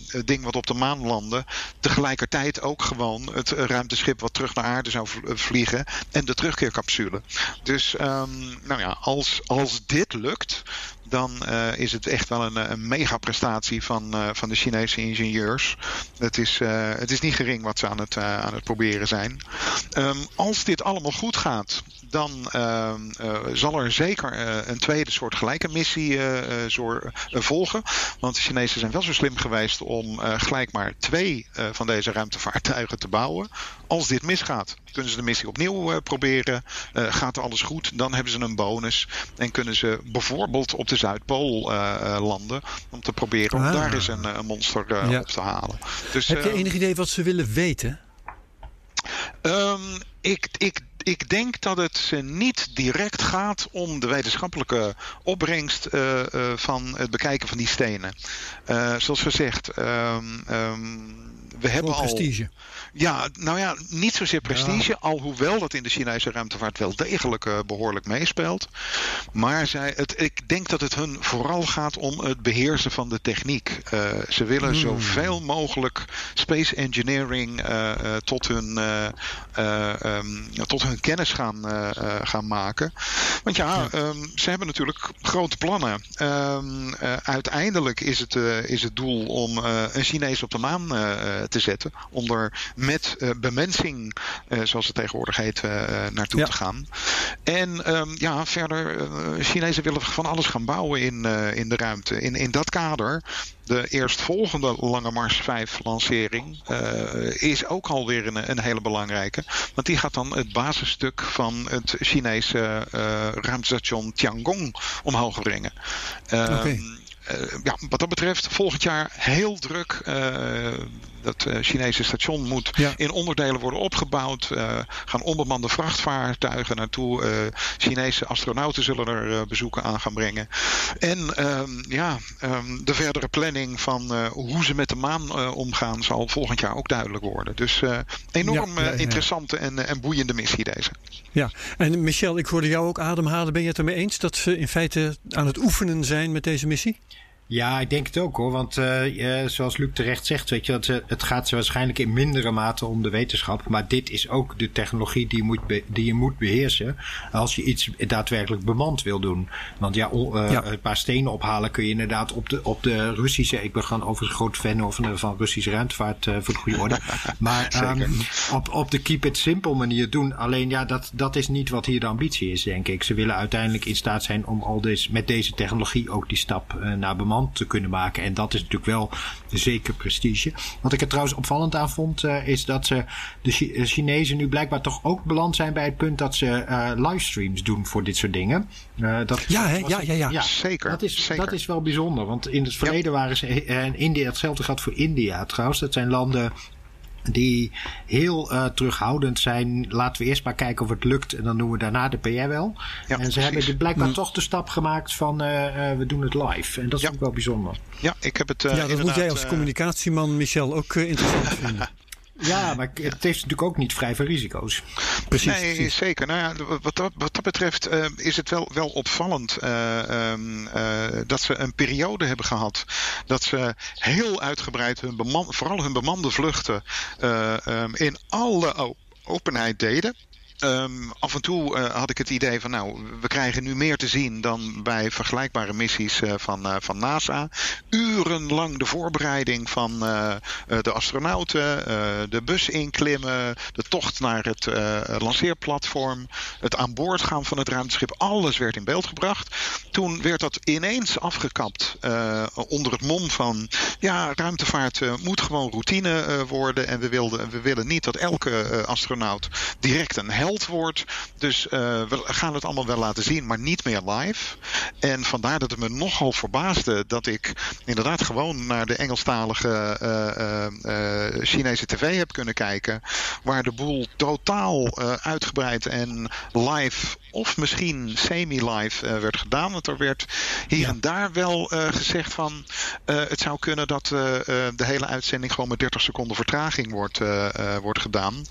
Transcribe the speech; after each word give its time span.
het 0.08 0.28
ding 0.28 0.44
wat 0.44 0.56
op 0.56 0.68
de 0.68 0.74
maan 0.74 1.06
landde, 1.06 1.46
tegelijkertijd 1.80 2.62
ook 2.62 2.82
gewoon 2.82 3.30
het 3.34 3.50
ruimteschip 3.50 4.20
wat 4.20 4.34
terug 4.34 4.56
naar 4.56 4.66
aarde 4.66 4.90
zou 4.90 5.08
vliegen 5.24 5.86
en 6.12 6.26
de 6.26 6.34
terugkeer 6.34 6.72
capsule. 6.80 7.22
Dus 7.64 7.96
um, 8.00 8.60
nou 8.64 8.80
ja, 8.80 8.98
als, 9.02 9.42
als 9.46 9.86
dit 9.86 10.14
lukt, 10.14 10.64
dan 11.10 11.32
uh, 11.50 11.78
is 11.78 11.92
het 11.92 12.08
echt 12.08 12.30
wel 12.30 12.46
een, 12.46 12.72
een 12.72 12.88
mega 12.88 13.18
prestatie 13.18 13.84
van, 13.84 14.16
uh, 14.16 14.30
van 14.34 14.50
de 14.50 14.56
Chinese 14.56 15.02
ingenieurs. 15.02 15.76
Het 16.18 16.38
is, 16.38 16.60
uh, 16.60 16.92
het 16.96 17.12
is 17.12 17.20
niet 17.20 17.36
gering 17.36 17.64
wat 17.64 17.80
ze 17.80 17.88
aan 17.88 18.00
het, 18.00 18.18
aan 18.18 18.54
het 18.54 18.64
proberen 18.64 19.08
zijn. 19.08 19.42
Um, 19.98 20.18
als 20.36 20.64
dit 20.64 20.84
allemaal 20.84 21.12
goed 21.12 21.38
gaat, 21.38 21.84
dan 22.10 22.50
uh, 22.56 22.94
zal 23.54 23.80
er 23.80 23.92
zeker 23.92 24.38
een 24.70 24.80
tweede 24.80 25.12
soort 25.12 25.36
gelijke 25.36 25.68
missie 25.68 26.20
volgen. 27.30 27.82
Want 28.20 28.36
de 28.36 28.42
Chinezen 28.42 28.80
zijn 28.80 28.92
wel 28.92 29.02
zo 29.02 29.14
slim 29.14 29.38
geweest 29.38 29.82
om 29.82 30.20
gelijk 30.20 30.72
maar 30.72 30.94
twee 31.00 31.48
van 31.72 31.88
deze 31.88 32.12
ruimtevaartuigen 32.12 33.00
te 33.00 33.08
bouwen. 33.08 33.50
Als 33.90 34.08
dit 34.08 34.24
misgaat, 34.24 34.76
kunnen 34.92 35.12
ze 35.12 35.18
de 35.18 35.24
missie 35.24 35.48
opnieuw 35.48 36.00
proberen. 36.02 36.64
gaat 36.94 37.38
er 37.38 37.44
alles 37.44 37.62
goed, 37.62 37.98
dan 37.98 38.14
hebben 38.14 38.34
ze 38.34 38.40
een 38.40 38.56
bonus. 38.56 39.08
En 39.38 39.52
kunnen 39.52 39.76
ze 39.76 40.00
bijvoorbeeld 40.04 40.74
op 40.76 40.88
de 40.88 40.96
Zuidpool 40.96 41.72
landen. 42.20 42.62
Om 42.90 43.02
te 43.02 43.14
proberen 43.14 43.58
om 43.58 43.64
ah. 43.64 43.74
daar 43.74 43.94
eens 43.94 44.08
een, 44.08 44.38
een 44.38 44.46
monster 44.46 45.10
ja. 45.10 45.20
op 45.20 45.28
te 45.28 45.42
halen. 45.42 45.80
Dus, 46.12 46.28
Heb 46.28 46.44
je 46.44 46.54
enig 46.54 46.74
idee 46.74 46.96
wat 46.96 47.10
ze 47.10 47.24
willen 47.24 47.54
weten? 47.54 48.00
Um, 49.42 49.98
ik, 50.22 50.48
ik 50.58 50.82
ik 51.04 51.30
denk 51.30 51.62
dat 51.62 51.78
het 51.78 52.12
niet 52.24 52.76
direct 52.76 53.22
gaat 53.22 53.68
om 53.72 54.00
de 54.00 54.08
wetenschappelijke 54.08 54.96
opbrengst 55.24 55.88
uh, 55.92 56.20
uh, 56.34 56.52
van 56.56 56.96
het 56.98 57.10
bekijken 57.10 57.48
van 57.48 57.58
die 57.58 57.68
stenen. 57.68 58.14
Uh, 58.68 58.96
zoals 58.98 59.22
gezegd, 59.22 59.78
um, 59.78 60.44
um, 60.52 61.39
we 61.60 61.70
hebben 61.70 61.94
al. 61.94 62.00
prestige. 62.00 62.50
Ja, 62.94 63.28
nou 63.40 63.60
ja, 63.60 63.76
niet 63.90 64.14
zozeer 64.14 64.42
prestige, 64.42 64.98
alhoewel 65.00 65.60
dat 65.60 65.74
in 65.74 65.84
de 65.84 65.90
Chinese 65.90 66.32
ruimtevaart 66.32 66.78
wel 66.78 66.96
degelijk 66.96 67.46
uh, 67.46 67.60
behoorlijk 67.66 68.06
meespeelt. 68.06 68.68
Maar 69.32 69.68
zij, 69.68 69.94
het, 69.96 70.22
ik 70.22 70.50
denk 70.50 70.70
dat 70.70 70.82
het 70.82 70.96
hun 70.96 71.18
vooral 71.20 71.62
gaat 71.62 71.98
om 71.98 72.20
het 72.20 72.42
beheersen 72.42 72.92
van 72.92 73.10
de 73.10 73.22
techniek. 73.22 73.82
Uh, 73.94 74.10
ze 74.30 74.44
willen 74.44 74.72
hmm. 74.72 74.80
zoveel 74.80 75.42
mogelijk 75.42 76.06
space 76.34 76.76
engineering 76.76 77.70
uh, 77.70 78.16
tot, 78.24 78.48
hun, 78.48 78.78
um, 79.58 80.48
tot 80.68 80.84
hun 80.84 81.00
kennis 81.00 81.34
gaan, 81.34 81.64
gaan 82.24 82.48
maken. 82.48 82.94
Want 83.44 83.56
ja, 83.56 83.88
ja. 83.92 84.00
Um, 84.00 84.32
ze 84.36 84.50
hebben 84.50 84.68
natuurlijk 84.68 85.10
grote 85.22 85.58
plannen. 85.58 86.04
Um, 86.22 86.96
uiteindelijk 87.24 88.02
is 88.02 88.20
het, 88.20 88.36
is 88.66 88.84
het 88.84 88.96
doel 88.96 89.26
om 89.26 89.58
een 89.58 90.04
Chinees 90.04 90.44
op 90.44 90.52
de 90.52 90.58
maan 90.58 90.88
te 91.50 91.60
zetten. 91.60 91.94
Onder 92.10 92.72
met 92.76 93.16
uh, 93.18 93.30
bemensing, 93.38 94.16
uh, 94.48 94.60
zoals 94.64 94.86
het 94.86 94.96
tegenwoordig 94.96 95.36
heet, 95.36 95.62
uh, 95.66 95.72
naartoe 96.12 96.40
ja. 96.40 96.46
te 96.46 96.52
gaan. 96.52 96.88
En 97.44 97.96
um, 97.96 98.16
ja, 98.18 98.46
verder, 98.46 99.08
Chinezen 99.44 99.84
willen 99.84 100.02
van 100.02 100.26
alles 100.26 100.46
gaan 100.46 100.66
bouwen 100.66 101.02
in, 101.02 101.26
in 101.56 101.70
de 101.70 101.76
ruimte. 101.76 102.22
In, 102.22 102.36
in 102.36 102.52
dat 102.52 102.70
kader 102.70 103.24
de 103.66 103.88
eerstvolgende 103.88 104.76
Lange 104.80 105.12
Mars 105.12 105.36
5 105.36 105.80
lancering 105.84 106.62
is 107.34 107.66
ook 107.66 107.88
alweer 107.88 108.28
een, 108.28 108.50
een 108.50 108.60
hele 108.60 108.82
belangrijke. 108.82 109.44
Want 109.74 109.88
die 109.88 109.98
gaat 109.98 110.14
dan 110.14 110.38
het 110.38 110.54
basisstuk 110.54 111.22
van 111.22 111.68
het 111.70 111.96
Chinese 112.00 112.88
ruimtestation 113.42 114.14
Tiangong 114.14 114.76
omhoog 115.04 115.42
brengen. 115.42 115.74
Uh, 116.34 116.42
okay. 116.42 116.80
ja, 117.64 117.78
wat 117.90 118.00
dat 118.00 118.10
betreft, 118.10 118.48
volgend 118.48 118.84
jaar 118.84 119.10
heel 119.14 119.58
druk. 119.58 120.02
Dat 121.22 121.46
uh, 121.48 121.58
Chinese 121.62 122.04
station 122.04 122.48
moet 122.48 122.70
ja. 122.74 122.94
in 122.96 123.12
onderdelen 123.12 123.60
worden 123.60 123.80
opgebouwd. 123.80 124.50
Uh, 124.52 124.80
gaan 125.06 125.22
onbemande 125.22 125.70
vrachtvaartuigen 125.70 126.76
naartoe. 126.76 127.24
Uh, 127.24 127.30
Chinese 127.78 128.26
astronauten 128.26 128.84
zullen 128.84 129.08
er 129.08 129.48
bezoeken 129.48 129.84
aan 129.84 130.00
gaan 130.00 130.14
brengen. 130.14 130.50
En 131.00 131.48
um, 131.48 131.84
ja, 131.88 132.18
um, 132.44 132.86
de 132.86 132.94
verdere 132.94 133.28
planning 133.28 133.82
van 133.82 134.28
hoe 134.28 134.64
ze 134.64 134.76
met 134.76 134.90
de 134.90 134.96
maan 134.96 135.54
omgaan 135.54 136.04
zal 136.04 136.28
volgend 136.28 136.60
jaar 136.60 136.76
ook 136.76 136.88
duidelijk 136.88 137.24
worden. 137.24 137.56
Dus 137.56 137.82
enorm 138.32 138.76
ja, 138.76 138.84
ja, 138.84 138.92
interessante 138.92 139.58
en, 139.58 139.88
en 139.88 140.02
boeiende 140.02 140.34
missie 140.34 140.64
deze. 140.64 140.92
Ja, 141.32 141.52
en 141.78 142.04
Michel, 142.04 142.38
ik 142.38 142.46
hoorde 142.46 142.68
jou 142.68 142.88
ook 142.88 143.00
ademhalen. 143.00 143.54
Ben 143.54 143.62
je 143.62 143.68
het 143.68 143.78
ermee 143.78 143.96
eens 143.96 144.18
dat 144.18 144.36
ze 144.36 144.58
in 144.58 144.68
feite 144.68 145.18
aan 145.30 145.46
het 145.46 145.58
oefenen 145.58 146.04
zijn 146.04 146.32
met 146.32 146.44
deze 146.44 146.68
missie? 146.68 146.98
Ja, 147.52 147.80
ik 147.80 147.90
denk 147.90 148.08
het 148.08 148.18
ook 148.18 148.38
hoor. 148.38 148.52
Want 148.52 148.78
uh, 148.78 149.46
zoals 149.46 149.78
Luc 149.78 149.90
terecht 149.94 150.26
zegt, 150.26 150.50
weet 150.50 150.66
je, 150.66 150.72
het, 150.72 150.88
het 151.08 151.24
gaat 151.24 151.48
ze 151.48 151.56
waarschijnlijk 151.56 152.00
in 152.00 152.14
mindere 152.14 152.52
mate 152.52 152.86
om 152.86 153.02
de 153.02 153.10
wetenschap. 153.10 153.68
Maar 153.68 153.88
dit 153.88 154.10
is 154.10 154.30
ook 154.30 154.60
de 154.60 154.72
technologie 154.72 155.28
die 155.28 155.38
je 155.38 155.44
moet, 155.44 155.60
die 155.86 156.06
je 156.06 156.14
moet 156.14 156.38
beheersen 156.38 156.98
als 157.32 157.56
je 157.56 157.64
iets 157.64 157.90
daadwerkelijk 158.08 158.66
bemand 158.66 159.04
wil 159.04 159.20
doen. 159.20 159.50
Want 159.78 159.96
ja, 159.96 160.10
uh, 160.14 160.52
ja. 160.52 160.66
een 160.66 160.80
paar 160.80 160.98
stenen 160.98 161.32
ophalen 161.32 161.72
kun 161.72 161.84
je 161.84 161.90
inderdaad 161.90 162.34
op 162.34 162.50
de, 162.50 162.64
op 162.64 162.84
de 162.84 163.14
Russische. 163.14 163.64
Ik 163.64 163.74
ben 163.74 163.84
gewoon 163.84 164.08
overigens 164.08 164.38
groot 164.38 164.58
fan 164.58 164.94
van, 164.94 165.18
van 165.18 165.36
Russische 165.38 165.72
ruimtevaart 165.72 166.26
uh, 166.26 166.36
voor 166.42 166.54
de 166.54 166.60
goede 166.60 166.80
orde. 166.80 167.00
maar 167.38 167.98
um, 168.00 168.16
op, 168.54 168.74
op 168.74 168.92
de 168.92 169.00
keep 169.00 169.26
it 169.26 169.38
simple 169.38 169.74
manier 169.74 170.10
doen. 170.10 170.36
Alleen 170.36 170.70
ja, 170.70 170.86
dat, 170.86 171.12
dat 171.14 171.36
is 171.36 171.48
niet 171.48 171.70
wat 171.70 171.86
hier 171.86 172.00
de 172.00 172.06
ambitie 172.06 172.52
is, 172.52 172.64
denk 172.64 172.88
ik. 172.88 173.04
Ze 173.04 173.14
willen 173.14 173.36
uiteindelijk 173.36 173.86
in 173.86 173.96
staat 173.96 174.24
zijn 174.24 174.46
om 174.46 174.62
al 174.62 174.82
deze, 174.82 175.12
met 175.12 175.28
deze 175.28 175.52
technologie 175.52 176.10
ook 176.10 176.30
die 176.30 176.38
stap 176.38 176.74
naar 176.98 177.16
bemand 177.16 177.38
te 177.48 177.68
kunnen 177.68 177.90
maken. 177.90 178.24
En 178.24 178.34
dat 178.34 178.54
is 178.54 178.60
natuurlijk 178.60 178.92
wel 178.92 179.10
zeker 179.50 179.94
prestige. 179.94 180.54
Wat 180.82 180.94
ik 180.94 181.02
er 181.02 181.08
trouwens 181.08 181.36
opvallend 181.36 181.76
aan 181.76 181.90
vond, 181.90 182.24
uh, 182.24 182.48
is 182.48 182.66
dat 182.66 182.86
ze 182.86 183.04
de 183.42 183.52
Chinezen 183.86 184.38
nu 184.38 184.48
blijkbaar 184.48 184.82
toch 184.82 185.00
ook 185.04 185.24
beland 185.24 185.56
zijn 185.56 185.74
bij 185.74 185.86
het 185.86 185.98
punt 185.98 186.18
dat 186.18 186.36
ze 186.36 186.66
uh, 186.70 186.92
livestreams 186.96 187.64
doen 187.64 187.86
voor 187.86 188.04
dit 188.04 188.18
soort 188.18 188.34
dingen. 188.34 188.70
Uh, 188.96 189.20
dat, 189.26 189.46
ja, 189.48 189.68
hè? 189.68 189.78
Ja, 189.78 190.02
ja, 190.02 190.14
ja, 190.14 190.30
ja. 190.30 190.42
Zeker. 190.42 190.90
Dat 190.90 191.02
is, 191.02 191.26
zeker. 191.26 191.46
dat 191.46 191.54
is 191.54 191.66
wel 191.66 191.82
bijzonder. 191.82 192.26
Want 192.26 192.48
in 192.48 192.64
het 192.64 192.76
verleden 192.76 193.12
ja. 193.12 193.18
waren 193.18 193.38
ze, 193.38 193.64
en 193.64 193.96
India, 193.96 194.26
hetzelfde 194.26 194.64
gaat 194.64 194.82
voor 194.82 194.94
India 194.94 195.46
trouwens. 195.46 195.80
Dat 195.80 195.94
zijn 195.94 196.10
landen 196.10 196.52
die 197.24 197.72
heel 198.06 198.54
uh, 198.54 198.66
terughoudend 198.66 199.40
zijn. 199.40 199.86
Laten 199.90 200.22
we 200.22 200.28
eerst 200.28 200.44
maar 200.44 200.56
kijken 200.56 200.86
of 200.86 200.92
het 200.92 201.04
lukt 201.04 201.34
en 201.34 201.44
dan 201.44 201.58
doen 201.58 201.72
we 201.72 201.78
daarna 201.78 202.10
de 202.10 202.18
PR 202.18 202.30
wel. 202.30 202.74
Ja, 203.08 203.18
en 203.18 203.32
ze 203.32 203.40
precies. 203.40 203.66
hebben 203.66 203.78
blijkbaar 203.78 204.08
mm. 204.08 204.14
toch 204.14 204.32
de 204.32 204.42
stap 204.42 204.70
gemaakt 204.70 205.14
van 205.14 205.44
uh, 205.44 205.92
uh, 205.92 205.98
we 205.98 206.06
doen 206.06 206.22
het 206.22 206.34
live. 206.34 206.82
En 206.82 206.90
dat 206.90 207.00
is 207.00 207.06
ja. 207.06 207.12
ook 207.14 207.20
wel 207.20 207.32
bijzonder. 207.32 207.78
Ja, 208.00 208.16
ik 208.20 208.38
heb 208.38 208.48
het. 208.48 208.62
ja, 208.62 208.88
dat 208.88 209.02
moet 209.04 209.16
jij 209.16 209.30
als 209.30 209.46
communicatieman, 209.46 210.38
Michel, 210.38 210.76
ook 210.76 210.96
interessant 210.96 211.48
vinden. 211.64 211.90
Ja, 212.40 212.74
maar 212.74 212.92
het 212.94 213.24
heeft 213.24 213.24
natuurlijk 213.24 213.62
ook 213.62 213.78
niet 213.78 213.94
vrij 213.94 214.16
veel 214.16 214.26
risico's. 214.26 214.84
Precies. 215.28 215.52
Nee, 215.52 215.76
precies. 215.76 215.96
zeker. 215.96 216.28
Nou 216.28 216.40
ja, 216.40 216.66
wat, 216.82 216.96
dat, 216.96 217.12
wat 217.16 217.34
dat 217.34 217.44
betreft 217.44 217.92
uh, 217.94 218.06
is 218.16 218.36
het 218.36 218.50
wel, 218.50 218.72
wel 218.74 218.88
opvallend 218.88 219.58
uh, 219.64 220.32
um, 220.32 220.68
uh, 220.68 221.06
dat 221.28 221.42
ze 221.42 221.58
een 221.58 221.74
periode 221.74 222.26
hebben 222.26 222.46
gehad 222.46 222.86
dat 223.26 223.44
ze 223.44 223.76
heel 223.94 224.42
uitgebreid 224.42 225.02
hun 225.02 225.16
beman, 225.16 225.46
vooral 225.50 225.84
hun 225.84 225.94
bemande 225.94 226.32
vluchten 226.32 226.84
um, 227.66 227.96
in 227.96 228.18
alle 228.30 228.96
openheid 229.24 229.80
deden. 229.80 230.16
Um, 230.64 231.12
af 231.20 231.36
en 231.36 231.42
toe 231.42 231.78
uh, 231.78 231.86
had 231.86 232.10
ik 232.10 232.18
het 232.18 232.30
idee 232.30 232.60
van, 232.60 232.72
nou, 232.72 233.00
we 233.22 233.28
krijgen 233.28 233.64
nu 233.64 233.76
meer 233.76 233.98
te 233.98 234.08
zien 234.08 234.42
dan 234.42 234.84
bij 234.84 235.12
vergelijkbare 235.12 235.74
missies 235.74 236.22
uh, 236.22 236.34
van, 236.38 236.68
uh, 236.68 236.76
van 236.80 236.98
NASA. 236.98 237.50
Urenlang 237.90 238.78
de 238.78 238.86
voorbereiding 238.86 239.70
van 239.70 240.00
de 240.00 240.92
astronauten, 240.94 241.84
de 242.30 242.42
bus 242.42 242.70
inklimmen, 242.70 243.56
de 243.72 243.84
tocht 243.84 244.20
naar 244.20 244.44
het 244.44 244.66
lanceerplatform, 245.22 246.28
het 246.60 246.76
aan 246.76 246.94
boord 246.94 247.22
gaan 247.22 247.46
van 247.46 247.58
het 247.58 247.70
ruimteschip. 247.70 248.14
Alles 248.18 248.58
werd 248.58 248.76
in 248.76 248.84
beeld 248.84 249.08
gebracht. 249.08 249.56
Toen 249.92 250.22
werd 250.22 250.40
dat 250.40 250.60
ineens 250.64 251.20
afgekapt 251.20 251.98
onder 252.54 252.92
het 252.92 253.02
mom 253.02 253.30
van, 253.30 253.70
ja, 254.00 254.32
ruimtevaart 254.36 255.02
moet 255.24 255.42
gewoon 255.42 255.70
routine 255.70 256.46
worden 256.48 256.88
en 256.88 257.00
we, 257.00 257.10
wilden, 257.10 257.50
we 257.50 257.62
willen 257.62 257.88
niet 257.88 258.04
dat 258.04 258.16
elke 258.16 258.84
astronaut 258.86 259.48
direct 259.80 260.18
een 260.18 260.30
wordt. 260.58 261.06
Dus 261.38 261.66
uh, 261.66 261.72
we 262.10 262.22
gaan 262.24 262.54
het 262.54 262.66
allemaal 262.66 262.86
wel 262.86 262.98
laten 262.98 263.24
zien, 263.24 263.46
maar 263.46 263.60
niet 263.60 263.84
meer 263.84 264.02
live. 264.02 264.56
En 265.00 265.24
vandaar 265.24 265.60
dat 265.60 265.72
het 265.72 265.80
me 265.80 265.90
nogal 265.90 266.32
verbaasde 266.32 267.04
dat 267.08 267.26
ik 267.26 267.54
inderdaad 267.86 268.24
gewoon 268.24 268.66
naar 268.66 268.86
de 268.86 268.96
Engelstalige 268.96 269.98
uh, 270.02 270.68
uh, 270.92 271.44
Chinese 271.44 271.86
tv 271.86 272.18
heb 272.18 272.32
kunnen 272.32 272.54
kijken. 272.54 273.02
Waar 273.44 273.64
de 273.64 273.72
boel 273.72 274.08
totaal 274.16 274.98
uitgebreid 275.22 275.86
en 275.86 276.32
live 276.52 277.18
of 277.32 277.58
misschien 277.58 278.12
semi-live 278.16 279.20
werd 279.20 279.38
gedaan. 279.38 279.72
Want 279.72 279.88
er 279.88 279.98
werd 279.98 280.26
hier 280.68 280.88
en 280.88 281.00
daar 281.00 281.32
wel 281.32 281.64
gezegd 281.92 282.34
van 282.34 282.66
het 283.06 283.40
zou 283.40 283.60
kunnen 283.60 283.88
dat 283.88 284.06
de 284.06 284.74
hele 284.76 285.06
uitzending 285.06 285.54
gewoon 285.54 285.70
met 285.70 285.80
30 285.80 286.02
seconden 286.02 286.36
vertraging 286.36 286.92
wordt, 286.92 287.20
wordt 287.82 288.02
gedaan. 288.02 288.46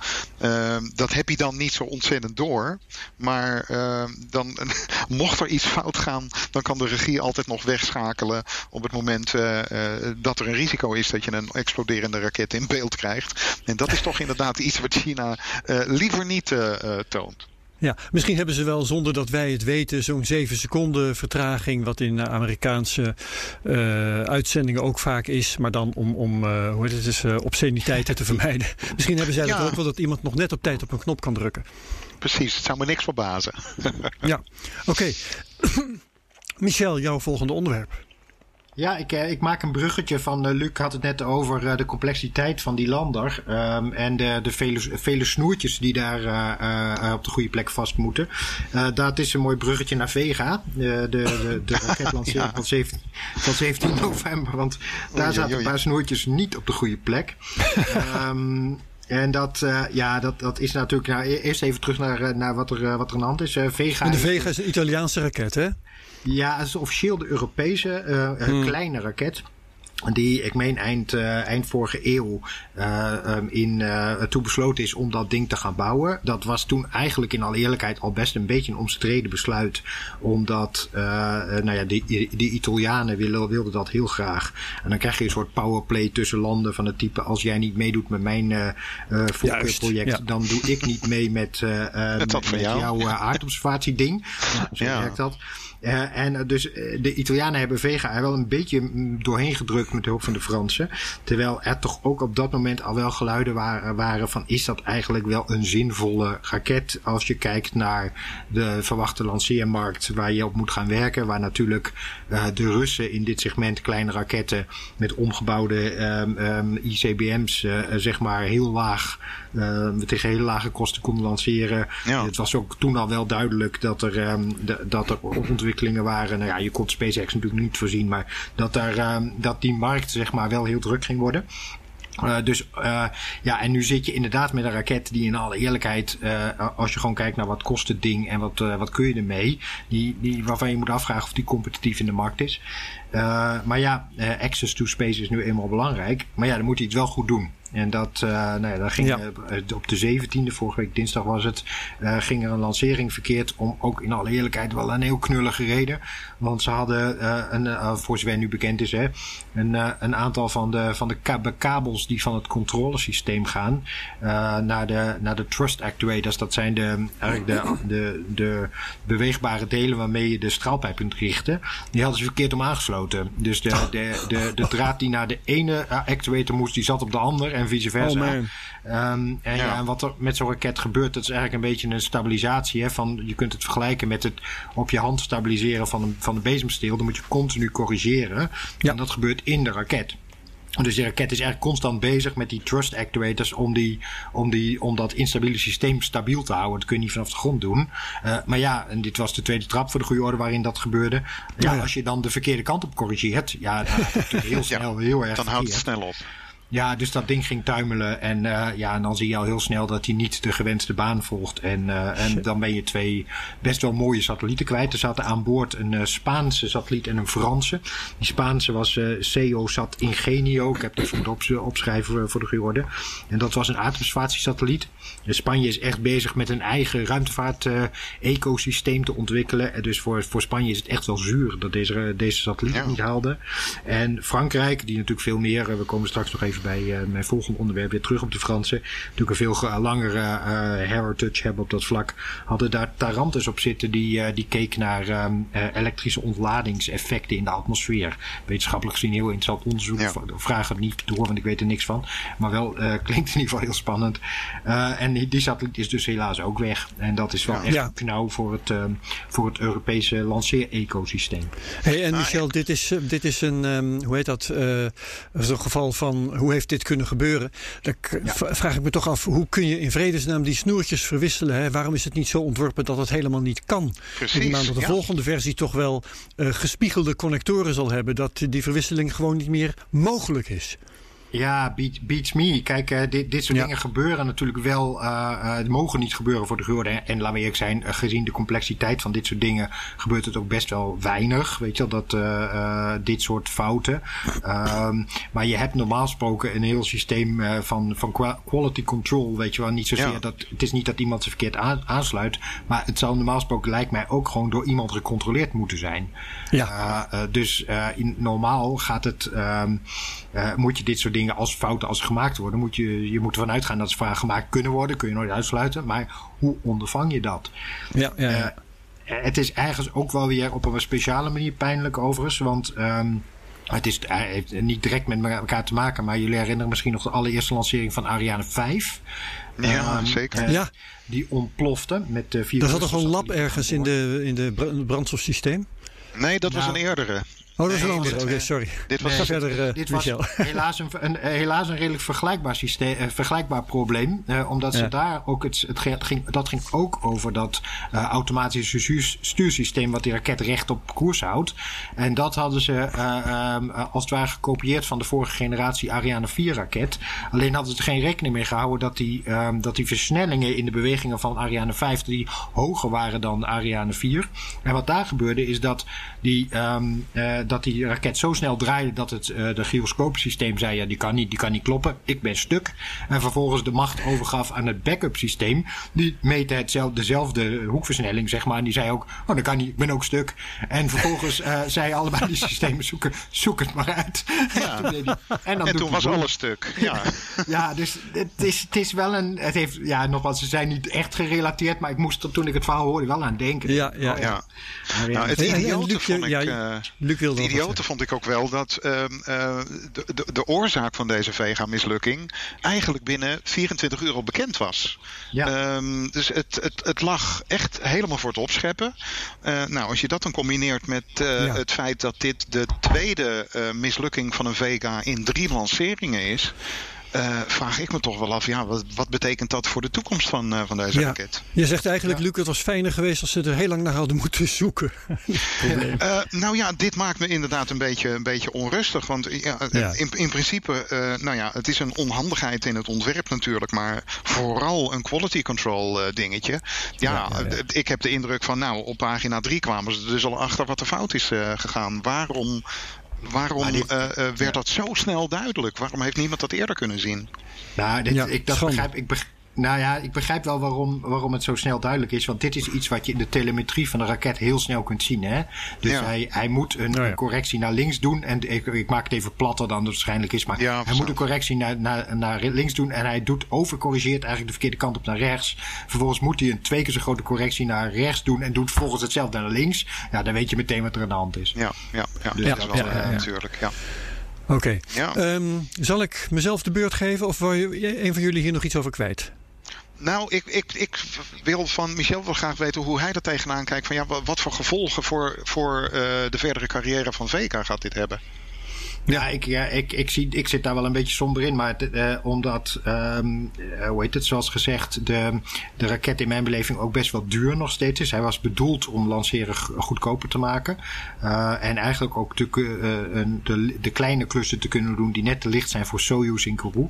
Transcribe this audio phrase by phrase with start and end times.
[0.94, 2.78] dat heb je dan niet zo ontzettend door.
[3.16, 4.58] Maar uh, dan,
[5.08, 9.34] mocht er iets fout gaan, dan kan de regie altijd nog wegschakelen op het moment
[9.34, 13.60] uh, uh, dat er een risico is dat je een exploderende raket in beeld krijgt.
[13.64, 15.38] En dat is toch inderdaad iets wat China
[15.86, 16.52] liever niet
[17.08, 17.46] toont.
[17.78, 22.00] Ja, misschien hebben ze wel zonder dat wij het weten zo'n 7 seconden vertraging, wat
[22.00, 23.14] in Amerikaanse
[23.64, 27.36] uh, uitzendingen ook vaak is, maar dan om, om uh, hoe heet het, dus, uh,
[27.44, 28.66] obsceniteiten te vermijden.
[28.94, 29.58] Misschien hebben zij ja.
[29.58, 31.64] dat ook wel dat iemand nog net op tijd op een knop kan drukken.
[32.18, 33.54] Precies, het zou me niks verbazen.
[34.20, 34.42] ja,
[34.86, 34.90] oké.
[34.90, 35.14] Okay.
[36.56, 38.06] Michel, jouw volgende onderwerp.
[38.78, 40.46] Ja, ik, eh, ik maak een bruggetje van.
[40.46, 43.44] Uh, Luc had het net over uh, de complexiteit van die lander.
[43.48, 47.96] Um, en de, de vele, vele snoertjes die daar uh, op de goede plek vast
[47.96, 48.28] moeten.
[48.94, 50.62] dat is een mooi bruggetje naar Vega.
[50.74, 52.54] de, de, de raketlancering ja.
[52.54, 53.00] van, 17,
[53.36, 54.56] van 17 november.
[54.56, 54.78] Want
[55.14, 57.36] daar zaten een paar snoertjes niet op de goede plek.
[58.28, 61.08] um, En dat, uh, ja, dat, dat is natuurlijk.
[61.08, 63.56] Nou, e-, eerst even terug naar, naar wat, er, wat er aan de hand is.
[63.56, 64.04] Uh, Vega.
[64.04, 65.68] En de Vega is een Italiaanse raket, hè?
[66.22, 68.64] Ja, het is officieel de Europese uh, hmm.
[68.64, 69.42] kleine raket.
[70.12, 72.40] Die, ik meen, eind, uh, eind vorige eeuw
[72.78, 76.20] uh, um, in, uh, toe besloten is om dat ding te gaan bouwen.
[76.22, 79.82] Dat was toen eigenlijk in alle eerlijkheid al best een beetje een omstreden besluit.
[80.18, 84.52] Omdat, nou ja, de, de Italianen wilden, wilden dat heel graag.
[84.82, 87.76] En dan krijg je een soort powerplay tussen landen van het type: als jij niet
[87.76, 88.74] meedoet met mijn
[89.08, 90.20] voorkeurproject, ja.
[90.24, 91.60] dan doe ik niet mee met,
[92.18, 94.26] met, met jouw aardobservatie-ding.
[94.54, 95.00] Ja, zo ja.
[95.00, 95.36] werkt dat.
[95.80, 96.62] Uh, en dus
[97.00, 100.90] de Italianen hebben Vega er wel een beetje doorheen gedrukt met hulp van de Fransen.
[101.24, 104.82] Terwijl er toch ook op dat moment al wel geluiden waren, waren van is dat
[104.82, 108.12] eigenlijk wel een zinvolle raket als je kijkt naar
[108.48, 111.26] de verwachte lanceermarkt waar je op moet gaan werken.
[111.26, 111.92] Waar natuurlijk
[112.54, 118.70] de Russen in dit segment kleine raketten met omgebouwde um, um, ICBM's zeg maar heel
[118.70, 119.18] laag
[119.58, 121.86] uh, tegen hele lage kosten konden lanceren.
[122.04, 122.24] Ja.
[122.24, 126.38] Het was ook toen al wel duidelijk dat er, um, de, dat er ontwikkelingen waren.
[126.38, 130.10] Nou ja, je kon SpaceX natuurlijk niet voorzien, maar dat, daar, um, dat die markt
[130.10, 131.44] zeg maar wel heel druk ging worden.
[132.24, 133.04] Uh, dus uh,
[133.42, 136.92] ja, en nu zit je inderdaad met een raket die in alle eerlijkheid, uh, als
[136.92, 140.16] je gewoon kijkt naar wat kost het ding en wat, wat kun je ermee, die,
[140.20, 142.60] die, waarvan je moet afvragen of die competitief in de markt is.
[143.64, 144.08] maar ja,
[144.40, 146.26] access to space is nu eenmaal belangrijk.
[146.34, 147.50] Maar ja, dan moet hij het wel goed doen.
[147.72, 149.18] En dat, uh, nou ja, dan ging ja.
[149.18, 151.64] uh, op de 17e, vorige week dinsdag was het,
[152.00, 155.64] uh, ging er een lancering verkeerd om ook in alle eerlijkheid wel een heel knullige
[155.64, 156.00] reden.
[156.38, 159.06] Want ze hadden, een, voor zover nu bekend is, hè,
[159.54, 163.84] een, een aantal van de, van de kabels die van het controlesysteem gaan
[164.64, 166.36] naar, de, naar de Trust Actuators.
[166.36, 168.68] Dat zijn de, eigenlijk de, de, de
[169.04, 171.60] beweegbare delen waarmee je de straalpijp kunt richten.
[171.90, 173.30] Die hadden ze verkeerd om aangesloten.
[173.34, 177.10] Dus de, de, de, de draad die naar de ene actuator moest, die zat op
[177.12, 178.20] de andere en vice versa.
[178.20, 178.44] Oh um,
[178.84, 179.54] en, ja.
[179.54, 179.76] ja.
[179.76, 182.82] en wat er met zo'n raket gebeurt, dat is eigenlijk een beetje een stabilisatie.
[182.82, 184.40] Hè, van, je kunt het vergelijken met het
[184.74, 186.96] op je hand stabiliseren van een, van een bezemsteel.
[186.96, 188.50] Dan moet je continu corrigeren.
[188.78, 188.90] Ja.
[188.90, 190.16] En dat gebeurt in de raket.
[190.82, 193.98] Dus de raket is eigenlijk constant bezig met die thrust actuators om, die,
[194.32, 196.78] om, die, om dat instabiele systeem stabiel te houden.
[196.78, 197.88] Dat kun je niet vanaf de grond doen.
[198.24, 200.78] Uh, maar ja, en dit was de tweede trap voor de goede orde waarin dat
[200.78, 201.22] gebeurde.
[201.58, 201.80] Ja, ja.
[201.80, 205.26] als je dan de verkeerde kant op corrigeert, ja, dan gaat het heel snel heel
[205.26, 205.36] erg.
[205.36, 206.14] Dan houdt het snel op.
[206.70, 208.20] Ja, dus dat ding ging tuimelen.
[208.20, 210.94] En uh, ja, en dan zie je al heel snel dat hij niet de gewenste
[210.94, 211.60] baan volgt.
[211.60, 213.26] En, uh, en dan ben je twee
[213.60, 214.92] best wel mooie satellieten kwijt.
[214.92, 217.80] Er zaten aan boord een uh, Spaanse satelliet en een Franse.
[218.18, 220.74] Die Spaanse was uh, Sat Ingenio.
[220.74, 222.86] Ik heb dat voor het opschrijven voor de geworden.
[223.28, 224.88] En dat was een aardobservatiesatelliet.
[225.26, 229.82] Spanje is echt bezig met een eigen ruimtevaart-ecosysteem te ontwikkelen.
[229.82, 232.86] Dus voor, voor Spanje is het echt wel zuur dat deze, deze satelliet ja.
[232.86, 233.36] niet haalde.
[233.84, 237.58] En Frankrijk, die natuurlijk veel meer, we komen straks nog even even bij mijn volgende
[237.58, 238.82] onderwerp weer terug op de Fransen.
[239.02, 240.38] Natuurlijk een veel langere
[240.86, 242.14] heritage hebben op dat vlak.
[242.44, 245.32] Hadden daar Tarantus op zitten die, die keek naar ehm,
[245.74, 248.16] elektrische ontladingseffecten in de atmosfeer.
[248.44, 250.00] Wetenschappelijk gezien heel interessant onderzoek.
[250.00, 250.12] Ja.
[250.36, 252.04] Vraag het niet door, want ik weet er niks van.
[252.38, 252.70] Maar wel
[253.08, 254.18] klinkt in ieder geval heel spannend.
[254.98, 256.88] en die satelliet is dus helaas ook weg.
[256.96, 257.90] En dat is wel echt ja.
[257.94, 258.90] knauw voor het, ehm,
[259.28, 261.48] voor het Europese lanceer-ecosysteem.
[261.82, 264.82] Hey, en Michel, dit is, eh, dit is een, um, hoe heet dat, uh,
[265.32, 267.50] een geval van hoe heeft dit kunnen gebeuren?
[267.82, 267.94] Dan
[268.32, 271.54] vraag ik me toch af, hoe kun je in vredesnaam die snoertjes verwisselen?
[271.54, 271.70] Hè?
[271.70, 273.94] Waarom is het niet zo ontworpen dat het helemaal niet kan?
[274.16, 274.44] Precies.
[274.44, 276.02] Ik dat de volgende versie toch wel
[276.36, 280.76] uh, gespiegelde connectoren zal hebben, dat die verwisseling gewoon niet meer mogelijk is.
[281.30, 282.62] Ja, beat, beats me.
[282.62, 285.02] Kijk, uh, dit, dit soort dingen gebeuren natuurlijk wel.
[285.02, 286.90] Uh, uh, mogen niet gebeuren voor de gewone.
[286.90, 290.48] En laten we eerlijk zijn, gezien de complexiteit van dit soort dingen, gebeurt het ook
[290.48, 291.58] best wel weinig.
[291.58, 294.02] Weet je wel, dat dit soort fouten.
[294.46, 299.36] Um, maar je hebt normaal gesproken een heel systeem van, van quality control.
[299.36, 300.18] Weet je wel, niet zozeer ja.
[300.18, 300.46] dat.
[300.50, 301.56] Het is niet dat iemand ze verkeerd
[301.86, 302.38] aansluit.
[302.66, 306.10] Maar het zal normaal gesproken, lijkt mij, ook gewoon door iemand gecontroleerd moeten zijn.
[306.50, 307.08] Ja.
[307.30, 307.64] dus
[307.96, 309.30] in, normaal gaat het.
[309.34, 309.82] Um,
[310.56, 313.34] moet je dit soort dingen dingen als fouten als gemaakt worden, moet je, je moet
[313.34, 314.96] ervan uitgaan dat ze vaak gemaakt kunnen worden.
[314.96, 315.84] Kun je nooit uitsluiten.
[315.84, 317.50] Maar hoe ondervang je dat?
[317.92, 318.54] Ja, ja, ja.
[319.06, 322.38] Uh, het is ergens ook wel weer op een speciale manier pijnlijk overigens.
[322.38, 323.22] Want um,
[323.64, 326.04] het is, uh, heeft niet direct met elkaar te maken.
[326.04, 329.00] Maar jullie herinneren misschien nog de allereerste lancering van Ariane 5.
[329.60, 330.42] Ja, um, zeker.
[330.42, 330.70] Uh, ja.
[331.06, 332.62] Die ontplofte met de vier.
[332.62, 334.52] Er zat toch een lab ergens in de, in de
[334.86, 335.66] brandstofsysteem?
[336.14, 337.22] Nee, dat was nou, een eerdere.
[337.60, 338.20] Oh, dat is een andere.
[338.20, 338.68] Oké, sorry.
[338.86, 340.04] Dit was, verder, uh, dit was
[340.36, 344.22] helaas, een, een, helaas een redelijk vergelijkbaar, systeem, uh, vergelijkbaar probleem.
[344.26, 347.60] Uh, omdat ze daar ook het, het ging, dat ging ook over dat
[347.92, 351.54] automatische stuursysteem wat die raket recht op koers houdt.
[351.94, 356.54] En dat hadden ze um, als het ware gekopieerd van de vorige generatie Ariane 4
[356.54, 356.98] raket.
[357.30, 360.64] Alleen hadden ze er geen rekening mee gehouden dat die, um, dat die versnellingen in
[360.64, 364.28] de bewegingen van Ariane 5 die hoger waren dan Ariane 4.
[364.62, 365.86] En wat daar gebeurde is dat
[366.20, 367.06] die um,
[367.48, 371.14] dat die raket zo snel draaide dat het uh, de gyroscoopsysteem zei: ja, die kan
[371.14, 371.96] niet, die kan niet kloppen.
[372.04, 372.74] Ik ben stuk.
[373.08, 375.64] En vervolgens de macht overgaf aan het backup systeem.
[375.92, 378.58] Die meette hetzelfde, dezelfde hoekversnelling, zeg maar.
[378.58, 380.34] En die zei ook: oh, dat kan niet, ik ben ook stuk.
[380.68, 384.24] En vervolgens uh, zei allebei die systemen: zoeken, zoek het maar uit.
[384.54, 384.82] Ja.
[384.82, 386.74] en, en, dan en toen was alles stuk.
[386.80, 387.02] Ja,
[387.46, 389.38] ja dus het is, het is wel een.
[389.38, 392.54] Het heeft, ja, nogmaals, ze zijn niet echt gerelateerd, maar ik moest er toen ik
[392.54, 393.72] het verhaal hoorde wel aan denken.
[393.72, 394.12] Ja, ja.
[394.12, 394.44] Oh, ja.
[395.06, 396.28] Nou, het idiote vond ik.
[396.28, 399.04] Ja, Luc wilde idiote vond ik ook wel dat uh,
[399.92, 404.98] de, de, de, oorzaak van deze Vega-mislukking eigenlijk binnen 24 uur al bekend was.
[405.30, 405.76] Ja.
[405.76, 408.94] Um, dus het, het, het lag echt helemaal voor het opscheppen.
[409.44, 411.54] Uh, nou, als je dat dan combineert met uh, ja.
[411.54, 416.54] het feit dat dit de tweede mislukking van een Vega in drie lanceringen is.
[417.18, 420.28] Uh, vraag ik me toch wel af, ja, wat, wat betekent dat voor de toekomst
[420.28, 421.06] van, uh, van deze ja.
[421.06, 421.42] raket?
[421.52, 422.24] Je zegt eigenlijk, ja.
[422.24, 424.92] Luc, het was fijner geweest als ze er heel lang naar hadden moeten zoeken.
[426.02, 429.06] uh, nou ja, dit maakt me inderdaad een beetje, een beetje onrustig.
[429.06, 429.58] Want ja,
[429.92, 430.86] In, in principe,
[431.20, 436.00] nou ja, het is een onhandigheid in het ontwerp natuurlijk, maar vooral een quality control
[436.14, 436.60] dingetje.
[436.96, 437.28] Ja,
[437.66, 440.80] ik heb de indruk van, nou, op pagina 3 kwamen ze dus al achter wat
[440.80, 442.02] er fout is gegaan.
[442.02, 442.62] Waarom
[443.20, 445.78] Waarom dit, uh, uh, werd dat zo snel duidelijk?
[445.78, 447.28] Waarom heeft niemand dat eerder kunnen zien?
[447.74, 451.32] Nou, dit, ja, ik, dat begrijp, ik, begrijp, nou ja, ik begrijp wel waarom, waarom
[451.32, 452.24] het zo snel duidelijk is.
[452.24, 455.02] Want dit is iets wat je in de telemetrie van de raket heel snel kunt
[455.02, 455.22] zien.
[455.22, 455.42] Hè?
[455.80, 456.04] Dus ja.
[456.04, 457.14] hij, hij moet een, nou ja.
[457.14, 458.22] correctie naar links doen.
[458.22, 460.46] En ik, ik, maak het even platter dan het waarschijnlijk is.
[460.46, 462.90] Maar ja, hij moet een correctie naar, naar, naar links doen.
[462.90, 465.56] En hij doet overcorrigeert eigenlijk de verkeerde kant op naar rechts.
[465.86, 468.42] Vervolgens moet hij een twee keer zo grote correctie naar rechts doen.
[468.42, 469.86] En doet vervolgens hetzelfde naar links.
[470.12, 471.52] Ja, dan weet je meteen wat er aan de hand is.
[471.56, 472.32] Ja, ja, ja.
[472.34, 473.56] Dus dat is wel uh, natuurlijk.
[473.60, 473.70] Ja.
[474.48, 474.78] Oké.
[474.94, 475.34] Okay.
[475.34, 478.64] Um, zal ik mezelf de beurt geven of wil je, een van jullie hier nog
[478.64, 479.32] iets over kwijt?
[479.98, 480.98] Nou, ik, ik, ik
[481.42, 483.86] wil van Michel wel graag weten hoe hij er tegenaan kijkt.
[483.86, 485.90] Van ja, wat voor gevolgen voor, voor uh,
[486.30, 488.20] de verdere carrière van VK gaat dit hebben?
[489.04, 491.56] Ja, ik, ja ik, ik, zie, ik zit daar wel een beetje somber in.
[491.56, 495.40] Maar uh, omdat, um, uh, hoe heet het, zoals gezegd, de,
[495.76, 498.10] de raket in mijn beleving ook best wel duur nog steeds is.
[498.10, 500.78] Hij was bedoeld om lanceren goedkoper te maken.
[501.24, 502.48] Uh, en eigenlijk ook te,
[503.44, 506.56] de, de kleine klussen te kunnen doen die net te licht zijn voor Soyuz in
[506.56, 506.88] Kourou.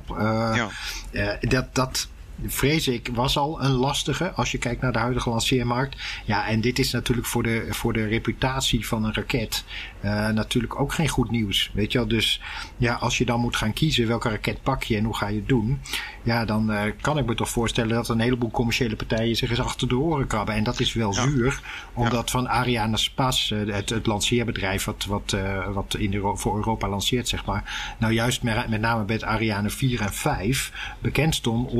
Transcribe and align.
ja. 1.11 1.37
dat, 1.41 1.75
dat 1.75 2.07
vrees 2.45 2.87
ik, 2.87 3.09
was 3.13 3.37
al 3.37 3.63
een 3.63 3.71
lastige 3.71 4.31
als 4.31 4.51
je 4.51 4.57
kijkt 4.57 4.81
naar 4.81 4.91
de 4.91 4.99
huidige 4.99 5.29
lanceermarkt. 5.29 6.01
Ja, 6.25 6.47
en 6.47 6.61
dit 6.61 6.79
is 6.79 6.91
natuurlijk 6.91 7.27
voor 7.27 7.43
de, 7.43 7.67
voor 7.69 7.93
de 7.93 8.05
reputatie 8.05 8.87
van 8.87 9.03
een 9.03 9.13
raket 9.13 9.63
uh, 10.01 10.29
natuurlijk 10.29 10.79
ook 10.79 10.93
geen 10.93 11.07
goed 11.07 11.31
nieuws. 11.31 11.71
Weet 11.73 11.91
je 11.91 11.97
wel, 11.97 12.07
dus 12.07 12.41
ja, 12.77 12.93
als 12.93 13.17
je 13.17 13.25
dan 13.25 13.39
moet 13.39 13.55
gaan 13.55 13.73
kiezen 13.73 14.07
welke 14.07 14.29
raket 14.29 14.61
pak 14.63 14.83
je 14.83 14.97
en 14.97 15.03
hoe 15.03 15.15
ga 15.15 15.27
je 15.27 15.35
het 15.35 15.47
doen, 15.47 15.79
ja, 16.23 16.45
dan 16.45 16.71
uh, 16.71 16.81
kan 17.01 17.17
ik 17.17 17.25
me 17.25 17.35
toch 17.35 17.49
voorstellen 17.49 17.95
dat 17.95 18.09
een 18.09 18.19
heleboel 18.19 18.51
commerciële 18.51 18.95
partijen 18.95 19.35
zich 19.35 19.49
eens 19.49 19.59
achter 19.59 19.87
de 19.87 19.97
oren 19.97 20.27
krabben. 20.27 20.55
En 20.55 20.63
dat 20.63 20.79
is 20.79 20.93
wel 20.93 21.13
zuur, 21.13 21.61
omdat 21.93 22.31
van 22.31 22.49
Ariane 22.49 22.97
Spas, 22.97 23.51
uh, 23.51 23.73
het, 23.73 23.89
het 23.89 24.05
lanceerbedrijf 24.05 24.85
wat, 24.85 25.05
wat, 25.05 25.35
wat 25.73 25.95
in 25.97 26.13
Euro 26.13 26.35
voor 26.35 26.55
Europa 26.55 26.89
lanceert, 26.89 27.27
zeg 27.27 27.45
maar, 27.45 27.95
nou 27.99 28.13
juist 28.13 28.43
met, 28.43 28.69
met 28.69 28.81
name 28.81 29.03
met 29.07 29.23
Ariane 29.23 29.69
4 29.69 30.01
en 30.01 30.13
5 30.13 30.71
bekend 30.99 31.35
stond, 31.35 31.71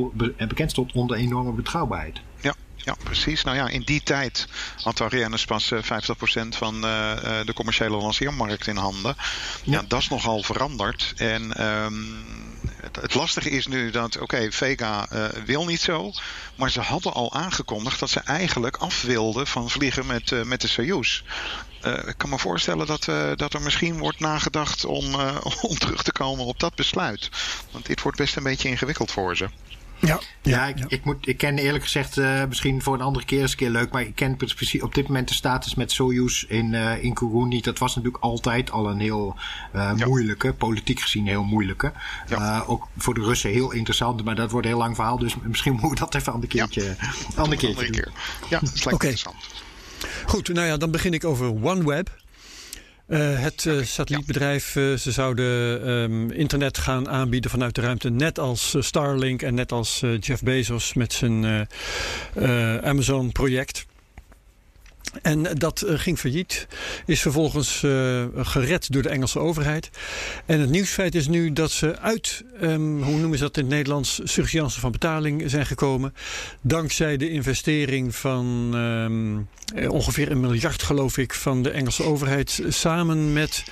bekend 0.50 0.72
stond 0.72 0.92
onder 0.92 1.18
enorme 1.18 1.52
betrouwbaarheid. 1.52 2.22
Ja, 2.42 2.56
ja, 2.76 2.96
precies. 3.04 3.44
Nou 3.44 3.58
ja, 3.58 3.68
in 3.68 3.82
die 3.82 4.04
tijd 4.04 4.48
had 4.84 5.02
Ariane 5.02 5.38
pas 5.46 5.74
50% 5.74 5.78
van 6.50 6.76
uh, 6.76 6.82
de 7.46 7.54
commerciële 7.54 7.98
lanceermarkt 7.98 8.68
in 8.68 8.76
handen. 8.76 9.16
Ja, 9.64 9.72
ja 9.72 9.84
dat 9.88 10.00
is 10.00 10.10
nogal 10.10 10.44
veranderd. 10.44 11.14
En 11.18 11.66
um, 11.84 12.24
het, 12.76 12.96
het, 12.96 13.14
lastige 13.14 13.50
is 13.50 13.68
nu 13.68 13.92
dat, 13.92 14.18
oké, 14.18 14.52
Vega 14.52 15.08
uh, 15.14 15.26
wil 15.46 15.66
niet 15.66 15.82
zo. 15.82 16.12
Maar 16.56 16.72
ze 16.72 16.82
hadden 16.82 17.14
al 17.14 17.34
aangekondigd 17.34 18.00
dat 18.00 18.10
ze 18.10 18.20
eigenlijk 18.20 18.78
af 18.78 19.02
wilden 19.02 19.48
van 19.48 19.70
vliegen 19.70 20.06
met, 20.06 20.32
uh, 20.32 20.44
met 20.44 20.62
de 20.62 20.68
Soyuz. 20.68 21.22
ik 22.06 22.14
kan 22.18 22.30
me 22.30 22.40
voorstellen 22.40 22.88
dat, 22.88 23.06
dat 23.36 23.54
er 23.54 23.62
misschien 23.62 23.98
wordt 23.98 24.20
nagedacht 24.20 24.86
om, 24.86 25.16
om 25.70 25.78
terug 25.78 26.04
te 26.04 26.12
komen 26.12 26.46
op 26.46 26.60
dat 26.60 26.76
besluit. 26.76 27.30
Want 27.72 27.86
dit 27.86 28.02
wordt 28.02 28.18
best 28.18 28.36
een 28.36 28.44
beetje 28.44 28.70
ingewikkeld 28.70 29.12
voor 29.12 29.38
ze. 29.38 29.50
Ja, 30.00 30.20
ja, 30.42 30.68
ik, 30.68 30.86
ik, 30.88 31.04
moet, 31.04 31.28
ik 31.28 31.38
ken 31.38 31.58
eerlijk 31.58 31.84
gezegd, 31.84 32.18
uh, 32.18 32.46
misschien 32.46 32.82
voor 32.82 32.94
een 32.94 33.02
andere 33.02 33.26
keer 33.26 33.42
eens 33.42 33.52
een 33.52 33.58
keer 33.58 33.70
leuk, 33.70 33.92
maar 33.92 34.02
ik 34.02 34.16
ken 34.16 34.36
precies 34.36 34.82
op 34.82 34.96
dit 34.96 35.08
moment 35.08 35.28
de 35.28 35.34
status 35.34 35.76
met 35.76 35.92
Soyuz 35.92 36.44
in, 36.44 36.74
uh, 36.74 37.04
in 37.04 37.14
Kourou 37.14 37.48
niet. 37.48 37.64
Dat 37.64 37.80
was 37.80 37.96
natuurlijk 37.96 38.24
altijd 38.24 38.72
al 38.72 38.90
een 38.90 39.00
heel 39.00 39.36
uh, 39.76 39.92
ja. 39.96 40.06
moeilijke, 40.06 40.54
politiek 40.54 41.00
gezien 41.00 41.28
heel 41.28 41.44
moeilijke. 41.44 41.92
Ja. 42.28 42.64
ook 42.68 42.88
voor 42.98 43.14
de 43.14 43.22
Russen 43.22 43.52
heel 43.52 43.72
interessant, 43.72 44.24
maar 44.24 44.36
dat 44.36 44.52
wordt 44.52 44.66
een 44.66 44.72
heel 44.72 44.82
lang 44.82 44.96
verhaal, 44.96 45.18
dus 45.18 45.36
misschien 45.44 45.74
moeten 45.82 45.90
we 45.90 45.96
dat 45.96 46.16
even 46.16 46.34
een 46.34 46.48
keertje, 46.48 46.84
ja. 46.84 46.96
ander 47.36 47.58
keertje 47.58 47.68
andere 47.68 47.90
keer. 47.90 48.12
Ja, 48.50 48.60
dat 48.60 48.86
lijkt 48.86 48.94
okay. 48.94 49.10
interessant. 49.10 49.36
Goed, 50.26 50.48
nou 50.48 50.68
ja, 50.68 50.78
dan 50.78 50.92
begin 50.92 51.14
ik 51.14 51.26
over 51.26 51.64
OneWeb. 51.64 52.19
Uh, 53.10 53.40
het 53.42 53.66
uh, 53.66 53.84
satellietbedrijf, 53.84 54.76
uh, 54.76 54.98
ze 54.98 55.12
zouden 55.12 55.46
um, 55.90 56.32
internet 56.32 56.78
gaan 56.78 57.10
aanbieden 57.10 57.52
vanuit 57.52 57.76
de 57.76 57.82
ruimte. 57.82 58.10
Net 58.10 58.40
als 58.40 58.76
Starlink 58.80 59.42
en 59.42 59.54
net 59.54 59.72
als 59.72 60.04
Jeff 60.20 60.44
Bezos 60.44 60.94
met 60.94 61.14
zijn 61.14 61.68
Amazon-project. 62.84 63.86
En 65.22 65.44
dat 65.58 65.84
uh, 65.86 66.00
ging 66.00 66.20
failliet. 66.20 66.68
Is 67.06 67.22
vervolgens 67.22 67.82
uh, 67.84 68.26
gered 68.36 68.92
door 68.92 69.02
de 69.02 69.10
Engelse 69.10 69.40
overheid. 69.40 69.90
En 70.46 70.60
het 70.60 70.70
nieuwsfeit 70.70 71.16
is 71.16 71.28
nu 71.28 71.54
dat 71.54 71.72
ze 71.72 72.00
uit, 72.00 72.44
um, 72.62 73.04
hoe 73.04 73.18
noemen 73.18 73.38
ze 73.38 73.44
dat 73.44 73.58
in 73.58 73.64
het 73.64 73.74
Nederlands, 73.74 74.22
surgeance 74.24 74.80
van 74.80 74.92
betaling 74.92 75.44
zijn 75.46 75.66
gekomen. 75.66 76.14
Dankzij 76.62 77.18
de 77.18 77.30
investering 77.30 78.16
van 78.16 78.74
um, 78.76 79.48
ongeveer 79.88 80.32
een 80.32 80.40
miljard, 80.40 80.84
geloof 80.84 81.18
ik, 81.18 81.34
van 81.34 81.64
de 81.64 81.70
Engelse 81.70 82.04
overheid. 82.04 82.62
Samen 82.68 83.34
met 83.34 83.64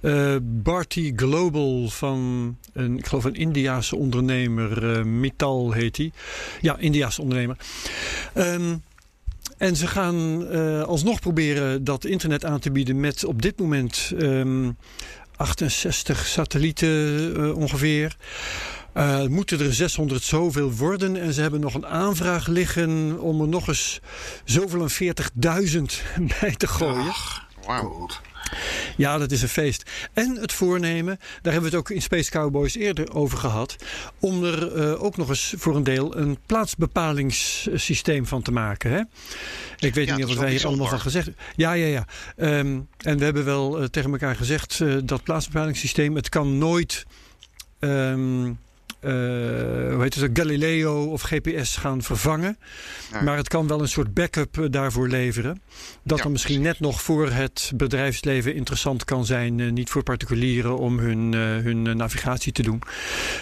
uh, 0.00 0.36
Barty 0.42 1.12
Global 1.16 1.88
van, 1.88 2.56
een, 2.72 2.98
ik 2.98 3.06
geloof, 3.06 3.24
een 3.24 3.34
Indiaanse 3.34 3.96
ondernemer. 3.96 5.06
Mittal 5.06 5.72
heet 5.72 5.96
hij. 5.96 6.12
Ja, 6.60 6.76
Indiaanse 6.78 7.22
ondernemer. 7.22 7.56
Um, 8.34 8.82
en 9.60 9.76
ze 9.76 9.86
gaan 9.86 10.42
uh, 10.42 10.82
alsnog 10.82 11.20
proberen 11.20 11.84
dat 11.84 12.04
internet 12.04 12.44
aan 12.44 12.58
te 12.58 12.70
bieden 12.70 13.00
met 13.00 13.24
op 13.24 13.42
dit 13.42 13.58
moment 13.58 14.12
um, 14.18 14.76
68 15.36 16.26
satellieten 16.26 16.88
uh, 17.36 17.56
ongeveer. 17.56 18.16
Uh, 18.94 19.26
moeten 19.26 19.60
er 19.60 19.74
600 19.74 20.22
zoveel 20.22 20.72
worden. 20.72 21.16
En 21.16 21.32
ze 21.32 21.40
hebben 21.40 21.60
nog 21.60 21.74
een 21.74 21.86
aanvraag 21.86 22.46
liggen 22.46 23.20
om 23.20 23.40
er 23.40 23.48
nog 23.48 23.68
eens 23.68 24.00
zoveel 24.44 24.82
en 24.82 25.14
40.000 25.70 25.80
bij 26.40 26.54
te 26.54 26.66
gooien. 26.66 27.08
Ach, 27.08 27.46
wow. 27.66 28.10
Ja, 28.96 29.18
dat 29.18 29.30
is 29.30 29.42
een 29.42 29.48
feest. 29.48 29.90
En 30.12 30.36
het 30.36 30.52
voornemen, 30.52 31.18
daar 31.42 31.52
hebben 31.52 31.70
we 31.70 31.76
het 31.76 31.86
ook 31.86 31.90
in 31.90 32.02
Space 32.02 32.30
Cowboys 32.30 32.74
eerder 32.74 33.14
over 33.14 33.38
gehad, 33.38 33.76
om 34.18 34.44
er 34.44 34.76
uh, 34.76 35.02
ook 35.02 35.16
nog 35.16 35.28
eens 35.28 35.54
voor 35.56 35.76
een 35.76 35.84
deel 35.84 36.16
een 36.16 36.38
plaatsbepalingssysteem 36.46 38.26
van 38.26 38.42
te 38.42 38.52
maken. 38.52 38.90
Hè? 38.90 39.00
Ik 39.86 39.94
weet 39.94 40.06
ja, 40.06 40.16
niet 40.16 40.24
of 40.24 40.36
wij 40.36 40.50
hier 40.50 40.66
allemaal 40.66 40.86
van 40.86 41.00
gezegd 41.00 41.30
Ja, 41.56 41.72
ja, 41.72 41.86
ja. 41.86 42.06
Um, 42.58 42.88
en 42.98 43.18
we 43.18 43.24
hebben 43.24 43.44
wel 43.44 43.80
uh, 43.80 43.86
tegen 43.86 44.10
elkaar 44.10 44.36
gezegd 44.36 44.80
uh, 44.80 44.96
dat 45.04 45.22
plaatsbepalingssysteem, 45.22 46.14
het 46.14 46.28
kan 46.28 46.58
nooit. 46.58 47.06
Um, 47.80 48.46
uh, 48.46 48.50
hoe 49.00 49.98
heet 50.00 50.14
het, 50.14 50.30
Galileo 50.32 51.04
of 51.04 51.22
GPS 51.22 51.76
gaan 51.76 52.02
vervangen. 52.02 52.58
Ja. 53.12 53.22
Maar 53.22 53.36
het 53.36 53.48
kan 53.48 53.66
wel 53.66 53.80
een 53.80 53.88
soort 53.88 54.14
backup 54.14 54.58
uh, 54.58 54.66
daarvoor 54.70 55.08
leveren. 55.08 55.62
Dat 56.02 56.16
ja, 56.16 56.22
dan 56.22 56.32
misschien 56.32 56.60
precies. 56.60 56.78
net 56.78 56.88
nog 56.88 57.02
voor 57.02 57.30
het 57.30 57.72
bedrijfsleven 57.74 58.54
interessant 58.54 59.04
kan 59.04 59.26
zijn. 59.26 59.58
Uh, 59.58 59.72
niet 59.72 59.90
voor 59.90 60.02
particulieren 60.02 60.78
om 60.78 60.98
hun, 60.98 61.32
hun 61.32 61.96
navigatie 61.96 62.52
te 62.52 62.62
doen. 62.62 62.82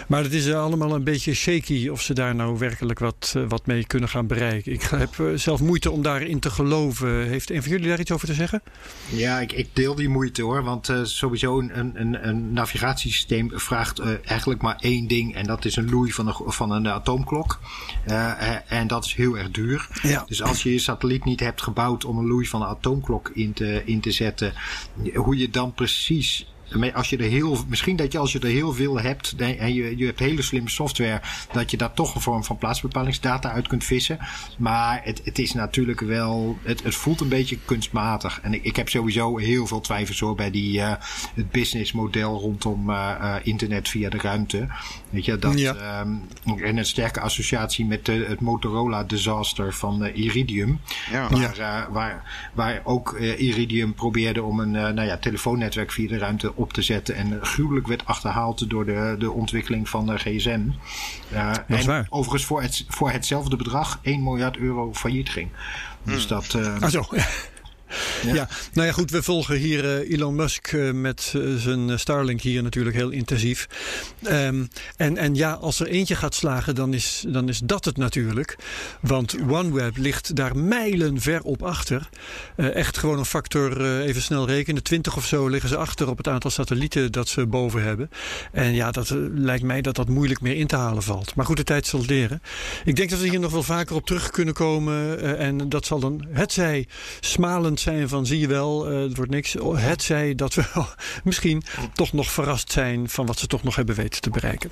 Maar 0.07 0.23
het 0.23 0.33
is 0.33 0.51
allemaal 0.51 0.95
een 0.95 1.03
beetje 1.03 1.33
shaky 1.33 1.87
of 1.87 2.01
ze 2.01 2.13
daar 2.13 2.35
nou 2.35 2.57
werkelijk 2.57 2.99
wat, 2.99 3.35
wat 3.47 3.65
mee 3.65 3.85
kunnen 3.85 4.09
gaan 4.09 4.27
bereiken. 4.27 4.71
Ik 4.71 4.81
heb 4.81 5.31
zelf 5.35 5.61
moeite 5.61 5.91
om 5.91 6.01
daarin 6.01 6.39
te 6.39 6.49
geloven. 6.49 7.27
Heeft 7.27 7.51
een 7.51 7.61
van 7.61 7.71
jullie 7.71 7.87
daar 7.87 7.99
iets 7.99 8.11
over 8.11 8.27
te 8.27 8.33
zeggen? 8.33 8.61
Ja, 9.09 9.39
ik, 9.39 9.51
ik 9.51 9.69
deel 9.73 9.95
die 9.95 10.09
moeite 10.09 10.41
hoor. 10.41 10.63
Want 10.63 10.93
sowieso 11.03 11.59
een, 11.59 11.99
een, 11.99 12.27
een 12.27 12.53
navigatiesysteem 12.53 13.51
vraagt 13.53 13.99
eigenlijk 14.23 14.61
maar 14.61 14.77
één 14.79 15.07
ding. 15.07 15.35
En 15.35 15.47
dat 15.49 15.65
is 15.65 15.75
een 15.75 15.89
loei 15.89 16.11
van 16.11 16.27
een, 16.27 16.35
van 16.45 16.71
een 16.71 16.87
atoomklok. 16.87 17.59
Uh, 18.07 18.71
en 18.71 18.87
dat 18.87 19.05
is 19.05 19.13
heel 19.13 19.37
erg 19.37 19.51
duur. 19.51 19.87
Ja. 20.01 20.23
Dus 20.27 20.43
als 20.43 20.63
je 20.63 20.71
je 20.71 20.79
satelliet 20.79 21.25
niet 21.25 21.39
hebt 21.39 21.61
gebouwd 21.61 22.05
om 22.05 22.17
een 22.17 22.27
loei 22.27 22.47
van 22.47 22.61
een 22.61 22.67
atoomklok 22.67 23.29
in 23.33 23.53
te, 23.53 23.81
in 23.85 23.99
te 23.99 24.11
zetten, 24.11 24.53
hoe 25.13 25.37
je 25.37 25.49
dan 25.49 25.73
precies 25.73 26.47
als 26.93 27.09
je 27.09 27.17
er 27.17 27.29
heel, 27.29 27.57
misschien 27.67 27.95
dat 27.95 28.11
je 28.11 28.17
als 28.17 28.31
je 28.31 28.39
er 28.39 28.47
heel 28.47 28.73
veel 28.73 28.99
hebt 28.99 29.35
en 29.35 29.73
je, 29.73 29.97
je 29.97 30.05
hebt 30.05 30.19
hele 30.19 30.41
slimme 30.41 30.69
software, 30.69 31.21
dat 31.51 31.71
je 31.71 31.77
daar 31.77 31.93
toch 31.93 32.15
een 32.15 32.21
vorm 32.21 32.43
van 32.43 32.57
plaatsbepalingsdata 32.57 33.51
uit 33.51 33.67
kunt 33.67 33.83
vissen. 33.83 34.19
Maar 34.57 35.01
het, 35.03 35.21
het 35.23 35.39
is 35.39 35.53
natuurlijk 35.53 35.99
wel, 35.99 36.57
het, 36.63 36.83
het 36.83 36.95
voelt 36.95 37.21
een 37.21 37.29
beetje 37.29 37.57
kunstmatig. 37.65 38.39
En 38.41 38.53
ik, 38.53 38.63
ik 38.63 38.75
heb 38.75 38.89
sowieso 38.89 39.37
heel 39.37 39.67
veel 39.67 39.81
twijfels 39.81 40.19
hoor 40.19 40.35
bij 40.35 40.51
die, 40.51 40.77
uh, 40.77 40.93
het 41.33 41.51
businessmodel 41.51 42.39
rondom 42.39 42.89
uh, 42.89 43.15
uh, 43.21 43.35
internet 43.43 43.89
via 43.89 44.09
de 44.09 44.17
ruimte. 44.17 44.67
Weet 45.09 45.25
je, 45.25 45.37
dat, 45.37 45.59
ja. 45.59 46.01
um, 46.01 46.27
en 46.61 46.77
een 46.77 46.85
sterke 46.85 47.19
associatie 47.19 47.85
met 47.85 48.05
de, 48.05 48.25
het 48.27 48.39
Motorola 48.39 49.03
disaster 49.03 49.73
van 49.73 50.05
Iridium. 50.05 50.79
Ja. 51.11 51.29
Waar, 51.29 51.55
ja. 51.57 51.87
waar, 51.91 52.49
waar 52.53 52.81
ook 52.83 53.17
Iridium 53.19 53.93
probeerde 53.93 54.43
om 54.43 54.59
een 54.59 54.71
nou 54.71 55.01
ja, 55.01 55.17
telefoonnetwerk 55.17 55.91
via 55.91 56.07
de 56.07 56.17
ruimte 56.17 56.55
op 56.55 56.73
te 56.73 56.81
zetten. 56.81 57.15
En 57.15 57.39
gruwelijk 57.41 57.87
werd 57.87 58.05
achterhaald 58.05 58.69
door 58.69 58.85
de, 58.85 59.15
de 59.19 59.31
ontwikkeling 59.31 59.89
van 59.89 60.05
de 60.05 60.17
gsm. 60.17 60.61
Uh, 61.33 61.53
en 61.67 61.85
waar. 61.85 62.07
overigens 62.09 62.45
voor, 62.45 62.61
het, 62.61 62.85
voor 62.87 63.11
hetzelfde 63.11 63.55
bedrag 63.55 63.99
1 64.01 64.23
miljard 64.23 64.57
euro 64.57 64.93
failliet 64.93 65.29
ging. 65.29 65.49
Dus 66.03 66.25
hmm. 66.25 66.35
dat... 66.35 66.53
Uh, 66.53 66.81
ah 66.81 66.89
zo, 66.89 67.03
ja. 68.25 68.49
nou 68.73 68.87
ja, 68.87 68.93
goed. 68.93 69.11
We 69.11 69.23
volgen 69.23 69.55
hier 69.55 69.83
uh, 69.83 70.11
Elon 70.11 70.35
Musk 70.35 70.71
uh, 70.71 70.91
met 70.91 71.33
uh, 71.35 71.55
zijn 71.55 71.99
Starlink 71.99 72.41
hier 72.41 72.63
natuurlijk 72.63 72.95
heel 72.95 73.09
intensief. 73.09 73.67
Um, 74.23 74.67
en, 74.95 75.17
en 75.17 75.35
ja, 75.35 75.53
als 75.53 75.79
er 75.79 75.87
eentje 75.87 76.15
gaat 76.15 76.35
slagen, 76.35 76.75
dan 76.75 76.93
is, 76.93 77.25
dan 77.27 77.49
is 77.49 77.59
dat 77.63 77.85
het 77.85 77.97
natuurlijk. 77.97 78.57
Want 79.01 79.35
OneWeb 79.49 79.97
ligt 79.97 80.35
daar 80.35 80.57
mijlen 80.57 81.21
ver 81.21 81.41
op 81.41 81.63
achter. 81.63 82.09
echt 82.55 82.97
gewoon 82.97 83.19
een 83.19 83.25
factor, 83.25 83.99
even 84.01 84.21
snel 84.21 84.47
rekenen, 84.47 84.83
20 84.83 85.17
of 85.17 85.25
zo 85.25 85.47
liggen 85.47 85.69
ze 85.69 85.77
achter 85.77 86.09
op 86.09 86.17
het 86.17 86.27
aantal 86.27 86.51
satellieten 86.51 87.11
dat 87.11 87.27
ze 87.27 87.47
boven 87.47 87.83
hebben. 87.83 88.09
En 88.51 88.73
ja, 88.73 88.91
dat 88.91 89.09
lijkt 89.33 89.63
mij 89.63 89.81
dat 89.81 89.95
dat 89.95 90.07
moeilijk 90.07 90.41
meer 90.41 90.55
in 90.55 90.67
te 90.67 90.75
halen 90.75 91.03
valt. 91.03 91.35
Maar 91.35 91.45
goed, 91.45 91.57
de 91.57 91.63
tijd 91.63 91.87
zal 91.87 92.03
leren. 92.05 92.41
Ik 92.85 92.95
denk 92.95 93.09
dat 93.09 93.19
we 93.19 93.29
hier 93.29 93.39
nog 93.39 93.51
wel 93.51 93.63
vaker 93.63 93.95
op 93.95 94.05
terug 94.05 94.29
kunnen 94.29 94.53
komen. 94.53 95.37
en 95.37 95.69
dat 95.69 95.85
zal 95.85 95.99
dan, 95.99 96.25
het 96.29 96.53
zij 96.53 96.87
smalend 97.19 97.79
zijn 97.79 98.08
van 98.09 98.25
zie 98.25 98.39
je 98.39 98.47
wel, 98.47 98.91
uh, 98.91 99.01
het 99.01 99.15
wordt 99.15 99.31
niks. 99.31 99.55
Het 99.75 100.03
zij 100.03 100.35
dat 100.35 100.53
we 100.53 100.63
misschien 101.23 101.63
toch 101.93 102.13
nog 102.13 102.31
verrast 102.31 102.71
zijn 102.71 103.09
van 103.09 103.25
wat 103.25 103.39
ze 103.39 103.47
toch 103.47 103.63
nog 103.63 103.75
hebben 103.75 103.95
weten 103.95 104.21
te 104.21 104.29
bereiken. 104.29 104.71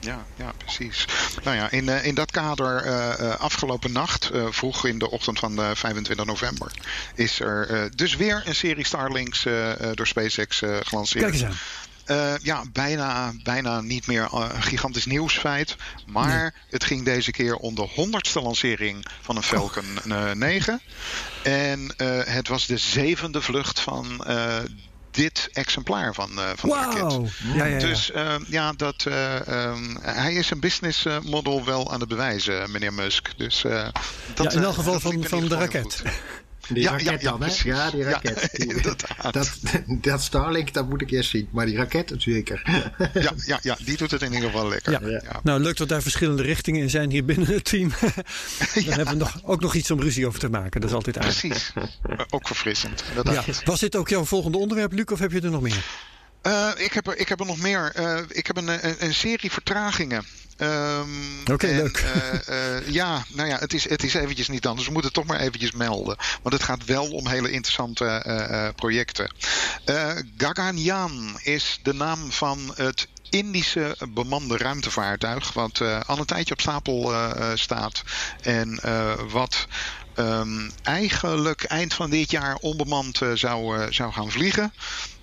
Ja, 0.00 0.24
ja, 0.36 0.52
precies. 0.56 1.04
Nou 1.44 1.56
ja, 1.56 1.70
in, 1.70 1.84
uh, 1.84 2.04
in 2.04 2.14
dat 2.14 2.30
kader, 2.30 2.86
uh, 2.86 3.34
afgelopen 3.34 3.92
nacht, 3.92 4.30
vroeg 4.50 4.86
in 4.86 4.98
de 4.98 5.10
ochtend 5.10 5.38
van 5.38 5.76
25 5.76 6.26
november, 6.26 6.72
is 7.14 7.40
er 7.40 7.90
dus 7.94 8.16
weer 8.16 8.42
een 8.44 8.54
serie 8.54 8.86
Starlinks 8.86 9.46
door 9.94 10.06
SpaceX 10.06 10.62
gelanceerd. 10.82 11.24
Kijk 11.24 11.34
eens 11.34 11.44
aan. 11.44 11.56
Ja, 12.42 12.64
bijna, 12.72 13.32
bijna 13.42 13.80
niet 13.80 14.06
meer 14.06 14.28
een 14.32 14.62
gigantisch 14.62 15.06
nieuwsfeit. 15.06 15.76
Maar 16.06 16.54
het 16.70 16.84
ging 16.84 17.04
deze 17.04 17.30
keer 17.30 17.56
om 17.56 17.74
de 17.74 17.88
honderdste 17.94 18.40
lancering 18.40 19.06
van 19.20 19.36
een 19.36 19.42
Falcon 19.42 19.98
9. 20.34 20.80
En 21.42 21.94
het 22.24 22.48
was 22.48 22.66
de 22.66 22.76
zevende 22.76 23.42
vlucht 23.42 23.80
van 23.80 24.24
dit 25.12 25.48
exemplaar 25.52 26.14
van, 26.14 26.30
uh, 26.38 26.50
van 26.56 26.68
wow. 26.68 26.92
de 26.92 26.98
raket. 26.98 27.32
Ja, 27.54 27.54
ja, 27.54 27.64
ja. 27.64 27.78
Dus 27.78 28.10
uh, 28.10 28.34
ja, 28.46 28.72
dat, 28.72 29.04
uh, 29.08 29.34
um, 29.34 29.98
hij 30.02 30.34
is 30.34 30.50
een 30.50 30.60
business 30.60 31.06
model 31.22 31.64
wel 31.64 31.92
aan 31.92 32.00
het 32.00 32.08
bewijzen, 32.08 32.70
meneer 32.70 32.92
Musk. 32.92 33.32
Dus, 33.36 33.64
dat, 34.34 34.54
in 34.54 34.62
elk 34.62 34.74
geval 34.74 35.00
van, 35.00 35.24
van 35.24 35.48
de 35.48 35.56
raket. 35.56 36.02
Die 36.74 36.82
ja, 36.82 36.90
raket 36.90 37.22
ja, 37.22 37.30
dan, 37.30 37.42
hè? 37.42 37.52
Ja, 37.64 37.90
die 37.90 38.02
raket. 38.02 38.50
Ja, 39.22 39.30
dat, 39.30 39.58
dat 39.86 40.22
Starlink, 40.22 40.72
dat 40.72 40.88
moet 40.88 41.00
ik 41.00 41.10
eerst 41.10 41.30
zien. 41.30 41.48
Maar 41.50 41.66
die 41.66 41.76
raket, 41.76 42.14
zeker. 42.18 42.62
ja, 43.14 43.32
ja, 43.46 43.58
ja, 43.62 43.76
die 43.84 43.96
doet 43.96 44.10
het 44.10 44.22
in 44.22 44.32
ieder 44.32 44.50
geval 44.50 44.68
lekker. 44.68 45.10
Ja. 45.10 45.40
Nou, 45.42 45.60
leuk 45.60 45.76
dat 45.76 45.88
daar 45.88 46.02
verschillende 46.02 46.42
richtingen 46.42 46.80
in 46.80 46.90
zijn 46.90 47.10
hier 47.10 47.24
binnen 47.24 47.48
het 47.48 47.64
team. 47.64 47.92
Dan 48.74 48.84
hebben 48.84 49.08
we 49.08 49.14
nog, 49.14 49.40
ook 49.44 49.60
nog 49.60 49.74
iets 49.74 49.90
om 49.90 50.00
ruzie 50.00 50.26
over 50.26 50.38
te 50.38 50.48
maken. 50.48 50.80
Dat 50.80 50.90
is 50.90 50.96
altijd 50.96 51.18
aardig. 51.18 51.40
Precies. 51.40 51.72
ook 52.30 52.46
verfrissend. 52.46 53.04
Ja. 53.24 53.44
Was 53.64 53.80
dit 53.80 53.96
ook 53.96 54.08
jouw 54.08 54.24
volgende 54.24 54.58
onderwerp, 54.58 54.92
Luc, 54.92 55.04
of 55.04 55.18
heb 55.18 55.32
je 55.32 55.40
er 55.40 55.50
nog 55.50 55.62
meer? 55.62 55.84
Uh, 56.42 56.70
ik, 56.76 56.92
heb 56.92 57.06
er, 57.06 57.16
ik 57.16 57.28
heb 57.28 57.40
er 57.40 57.46
nog 57.46 57.58
meer. 57.58 57.92
Uh, 57.98 58.18
ik 58.28 58.46
heb 58.46 58.56
een, 58.56 58.68
een, 58.68 58.94
een 58.98 59.14
serie 59.14 59.50
vertragingen. 59.50 60.24
Um, 60.62 61.40
Oké, 61.40 61.52
okay, 61.52 61.74
leuk. 61.74 62.04
Uh, 62.16 62.56
uh, 62.56 62.88
ja, 62.88 63.24
nou 63.28 63.48
ja, 63.48 63.58
het 63.58 63.72
is, 63.74 63.88
het 63.88 64.02
is 64.02 64.14
eventjes 64.14 64.48
niet 64.48 64.66
anders. 64.66 64.86
We 64.86 64.92
moeten 64.92 65.10
het 65.10 65.20
toch 65.20 65.28
maar 65.30 65.40
eventjes 65.40 65.72
melden. 65.72 66.16
Want 66.42 66.54
het 66.54 66.62
gaat 66.62 66.84
wel 66.84 67.10
om 67.10 67.26
hele 67.26 67.50
interessante 67.50 68.24
uh, 68.26 68.68
projecten. 68.76 69.34
Gaganyaan 70.36 71.38
is 71.42 71.80
de 71.82 71.94
naam 71.94 72.32
van 72.32 72.72
het 72.74 73.08
Indische 73.30 73.96
bemande 74.08 74.56
ruimtevaartuig. 74.56 75.52
Wat 75.52 75.80
al 76.06 76.18
een 76.18 76.24
tijdje 76.24 76.54
op 76.54 76.60
stapel 76.60 77.12
staat. 77.54 78.02
En 78.42 78.80
wat 79.30 79.66
um, 80.16 80.70
eigenlijk 80.82 81.62
eind 81.62 81.94
van 81.94 82.10
dit 82.10 82.30
jaar 82.30 82.54
onbemand 82.54 83.20
zou, 83.34 83.92
zou 83.92 84.12
gaan 84.12 84.30
vliegen. 84.30 84.72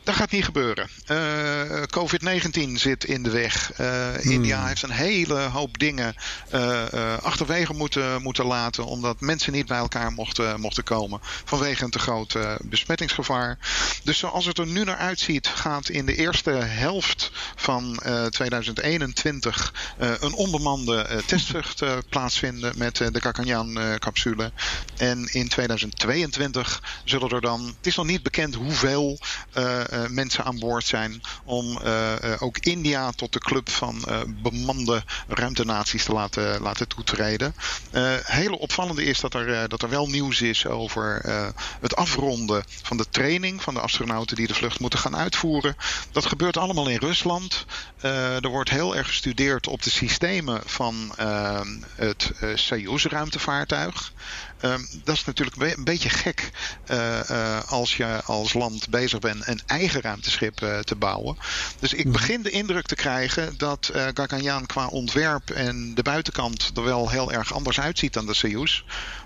Dat 0.10 0.18
gaat 0.18 0.32
niet 0.32 0.46
gebeuren. 0.46 0.90
Uh, 1.12 1.84
COVID-19 1.84 2.72
zit 2.74 3.04
in 3.04 3.24
de 3.24 3.30
weg. 3.30 3.72
Uh, 3.80 4.10
hmm. 4.10 4.32
India 4.32 4.66
heeft 4.66 4.82
een 4.82 4.92
hele 4.92 5.40
hoop 5.40 5.80
dingen 5.80 6.16
uh, 6.54 7.18
achterwege 7.22 7.74
moeten, 7.74 8.22
moeten 8.22 8.46
laten. 8.46 8.86
Omdat 8.86 9.22
mensen 9.22 9.54
niet 9.54 9.68
bij 9.68 9.78
elkaar 9.78 10.12
mochten, 10.12 10.60
mochten 10.60 10.84
komen. 10.84 11.20
Vanwege 11.46 11.84
een 11.84 11.90
te 11.90 12.00
groot 12.00 12.38
besmettingsgevaar. 12.62 13.58
Dus 14.04 14.18
zoals 14.18 14.46
het 14.46 14.58
er 14.58 14.68
nu 14.68 14.84
naar 14.84 14.98
uitziet, 14.98 15.48
gaat 15.48 15.90
in 15.90 16.06
de 16.06 16.16
eerste 16.16 16.52
helft 16.52 17.32
van 17.56 18.00
2021 18.30 19.74
een 19.98 20.34
onbemande 20.34 21.22
testvlucht 21.26 21.84
plaatsvinden 22.10 22.74
met 22.78 22.96
de 22.98 23.22
Gaganyaan-capsule. 23.22 24.52
en 24.98 25.28
in 25.32 25.48
2022 25.48 27.02
zullen 27.04 27.30
er 27.30 27.42
dan, 27.42 27.66
het 27.78 27.88
is 27.88 27.96
nog 27.96 28.06
niet 28.06 28.24
bekend 28.24 28.56
hoeveel 28.56 29.20
uh, 29.58 29.99
mensen 30.10 30.44
aan 30.44 30.60
boord 30.60 30.86
zijn. 30.86 31.22
Om 31.44 31.80
uh, 31.86 32.14
ook 32.40 32.58
India 32.58 33.12
tot 33.12 33.34
de 33.34 33.40
club 33.40 33.70
van 33.70 34.04
bemande 34.28 35.04
ruimtenaties 35.28 36.04
te 36.04 36.14
laten, 36.14 36.62
laten 36.62 36.88
toetreden. 36.88 37.56
hele 38.24 38.60
opvallende 38.60 39.04
is 39.04 39.20
dat 39.20 39.34
er, 39.34 39.70
dat 39.70 39.82
er 39.82 39.90
wel 39.90 40.08
nieuws 40.08 40.42
is 40.42 40.66
over 40.66 41.22
het 41.82 41.96
afronden 41.96 42.64
van 42.84 42.98
de 42.98 43.10
training 43.10 43.64
van 43.64 43.74
de 43.74 43.80
astronauten 43.80 44.36
die 44.36 44.48
de 44.48 44.54
vlucht 44.54 44.80
moeten 44.80 45.00
gaan 45.00 45.16
uitvoeren. 45.16 45.76
Dat 46.12 46.26
gebeurt 46.26 46.58
allemaal 46.58 46.88
in 46.90 47.00
Rusland. 47.00 47.66
er 48.02 48.50
wordt 48.50 48.70
heel 48.70 48.96
erg 48.96 49.08
gestudeerd 49.08 49.68
op 49.68 49.82
de 49.82 49.90
systemen 49.90 50.62
van 50.66 51.14
het 51.96 52.32
Soyuz 52.56 53.06
ruimtevaartuig. 53.06 54.12
Um, 54.62 54.88
dat 55.04 55.16
is 55.16 55.26
natuurlijk 55.26 55.78
een 55.78 55.84
beetje 55.84 56.10
gek 56.10 56.52
uh, 56.92 57.20
uh, 57.32 57.62
als 57.68 57.98
je 57.98 58.22
als 58.26 58.54
land 58.54 58.90
bezig 58.90 59.20
bent 59.20 59.48
een 59.48 59.62
eigen 59.66 60.02
ruimteschip 60.02 60.62
uh, 60.62 60.80
te 60.80 60.96
bouwen. 60.96 61.38
Dus 61.80 61.94
ik 61.94 62.04
mhm. 62.04 62.14
begin 62.14 62.42
de 62.42 62.50
indruk 62.50 62.86
te 62.86 62.96
krijgen 62.96 63.58
dat 63.58 63.92
uh, 63.96 64.08
Gaganyaan 64.14 64.66
qua 64.66 64.88
ontwerp 64.88 65.50
en 65.50 65.96
de 65.96 66.02
buitenkant 66.02 66.72
er 66.76 66.84
wel 66.84 67.10
heel 67.10 67.32
erg 67.32 67.54
anders 67.54 67.80
uitziet 67.80 68.14
dan 68.14 68.26
de 68.26 68.34
Soyuz. 68.34 68.84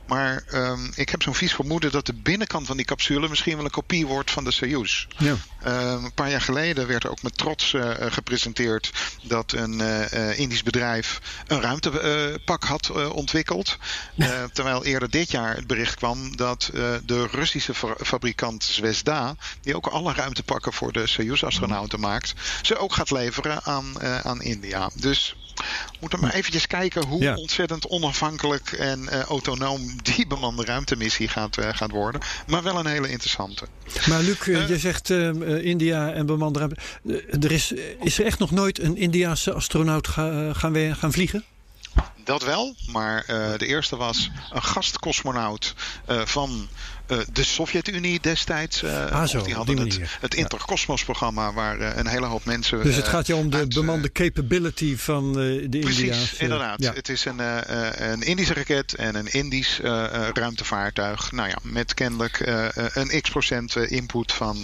Maar 0.07 0.43
um, 0.53 0.91
ik 0.95 1.09
heb 1.09 1.21
zo'n 1.21 1.35
vies 1.35 1.53
vermoeden 1.53 1.91
dat 1.91 2.05
de 2.05 2.13
binnenkant 2.13 2.67
van 2.67 2.77
die 2.77 2.85
capsule 2.85 3.29
misschien 3.29 3.55
wel 3.55 3.65
een 3.65 3.71
kopie 3.71 4.07
wordt 4.07 4.31
van 4.31 4.43
de 4.43 4.51
Soyuz. 4.51 5.05
Ja. 5.17 5.35
Um, 5.65 6.03
een 6.03 6.13
paar 6.13 6.29
jaar 6.29 6.41
geleden 6.41 6.87
werd 6.87 7.03
er 7.03 7.09
ook 7.09 7.21
met 7.21 7.37
trots 7.37 7.73
uh, 7.73 7.91
gepresenteerd 7.99 8.91
dat 9.23 9.51
een 9.51 9.79
uh, 9.79 10.39
Indisch 10.39 10.63
bedrijf 10.63 11.21
een 11.47 11.61
ruimtepak 11.61 12.63
had 12.63 12.89
ontwikkeld. 13.11 13.77
Ja. 14.13 14.47
terwijl 14.53 14.85
eerder 14.85 15.09
dit 15.09 15.31
jaar 15.31 15.55
het 15.55 15.67
bericht 15.67 15.95
kwam 15.95 16.35
dat 16.37 16.69
de 17.05 17.27
Russische 17.31 17.73
fabrikant 17.97 18.63
Zvezda, 18.63 19.35
die 19.61 19.75
ook 19.75 19.87
alle 19.87 20.13
ruimtepakken 20.13 20.73
voor 20.73 20.91
de 20.91 21.07
Soyuz-astronauten 21.07 21.99
maakt, 21.99 22.33
ze 22.61 22.77
ook 22.77 22.93
gaat 22.93 23.11
leveren 23.11 23.63
aan, 23.63 24.01
aan 24.23 24.41
India. 24.41 24.89
Dus 24.95 25.35
we 25.55 25.97
moeten 25.99 26.19
maar 26.19 26.33
eventjes 26.33 26.67
kijken 26.67 27.05
hoe 27.05 27.35
ontzettend 27.37 27.87
onafhankelijk 27.87 28.71
en 28.71 29.01
uh, 29.01 29.19
autonoom 29.19 29.95
die 30.01 30.27
bemande 30.27 30.65
ruimtemissie 30.65 31.27
gaat, 31.27 31.57
uh, 31.57 31.69
gaat 31.71 31.91
worden. 31.91 32.21
Maar 32.47 32.63
wel 32.63 32.79
een 32.79 32.85
hele 32.85 33.09
interessante. 33.09 33.65
Maar 34.05 34.21
Luc, 34.21 34.45
uh, 34.45 34.67
je 34.67 34.77
zegt 34.77 35.09
India 35.61 36.11
en 36.11 36.25
bemande 36.25 36.59
ruimte. 36.59 36.77
er 37.41 37.51
is, 37.51 37.73
is 37.99 38.19
er 38.19 38.25
echt 38.25 38.39
nog 38.39 38.51
nooit 38.51 38.79
een 38.79 38.97
Indiaanse 38.97 39.53
astronaut 39.53 40.07
ga, 40.07 40.53
gaan, 40.53 40.73
we, 40.73 40.91
gaan 40.95 41.11
vliegen? 41.11 41.43
Dat 42.23 42.43
wel, 42.43 42.75
maar 42.91 43.23
de 43.57 43.65
eerste 43.65 43.95
was 43.95 44.29
een 44.51 44.63
gastkosmonaut 44.63 45.73
van 46.07 46.67
de 47.33 47.43
Sovjet-Unie 47.43 48.19
destijds. 48.21 48.83
Uh, 48.83 49.11
ah, 49.11 49.27
zo, 49.27 49.43
die 49.43 49.53
hadden 49.53 49.77
het, 49.77 49.99
het 50.21 50.35
Interkosmos-programma 50.35 51.53
waar 51.53 51.79
uh, 51.79 51.89
een 51.95 52.07
hele 52.07 52.25
hoop 52.25 52.45
mensen. 52.45 52.83
Dus 52.83 52.95
het 52.95 53.07
gaat 53.07 53.27
je 53.27 53.35
om 53.35 53.49
de 53.49 53.57
uit, 53.57 53.73
bemande 53.73 54.11
capability 54.11 54.97
van 54.97 55.33
de 55.33 55.77
Precies, 55.81 55.99
India's. 55.99 56.33
inderdaad. 56.33 56.81
Ja. 56.81 56.93
Het 56.93 57.09
is 57.09 57.25
een, 57.25 57.39
een 58.09 58.21
Indische 58.21 58.53
raket 58.53 58.93
en 58.93 59.15
een 59.15 59.31
Indisch 59.31 59.79
ruimtevaartuig. 60.33 61.31
Nou 61.31 61.49
ja, 61.49 61.57
met 61.61 61.93
kennelijk 61.93 62.39
een 62.93 63.21
x 63.21 63.29
procent 63.29 63.75
input 63.75 64.31
van, 64.31 64.57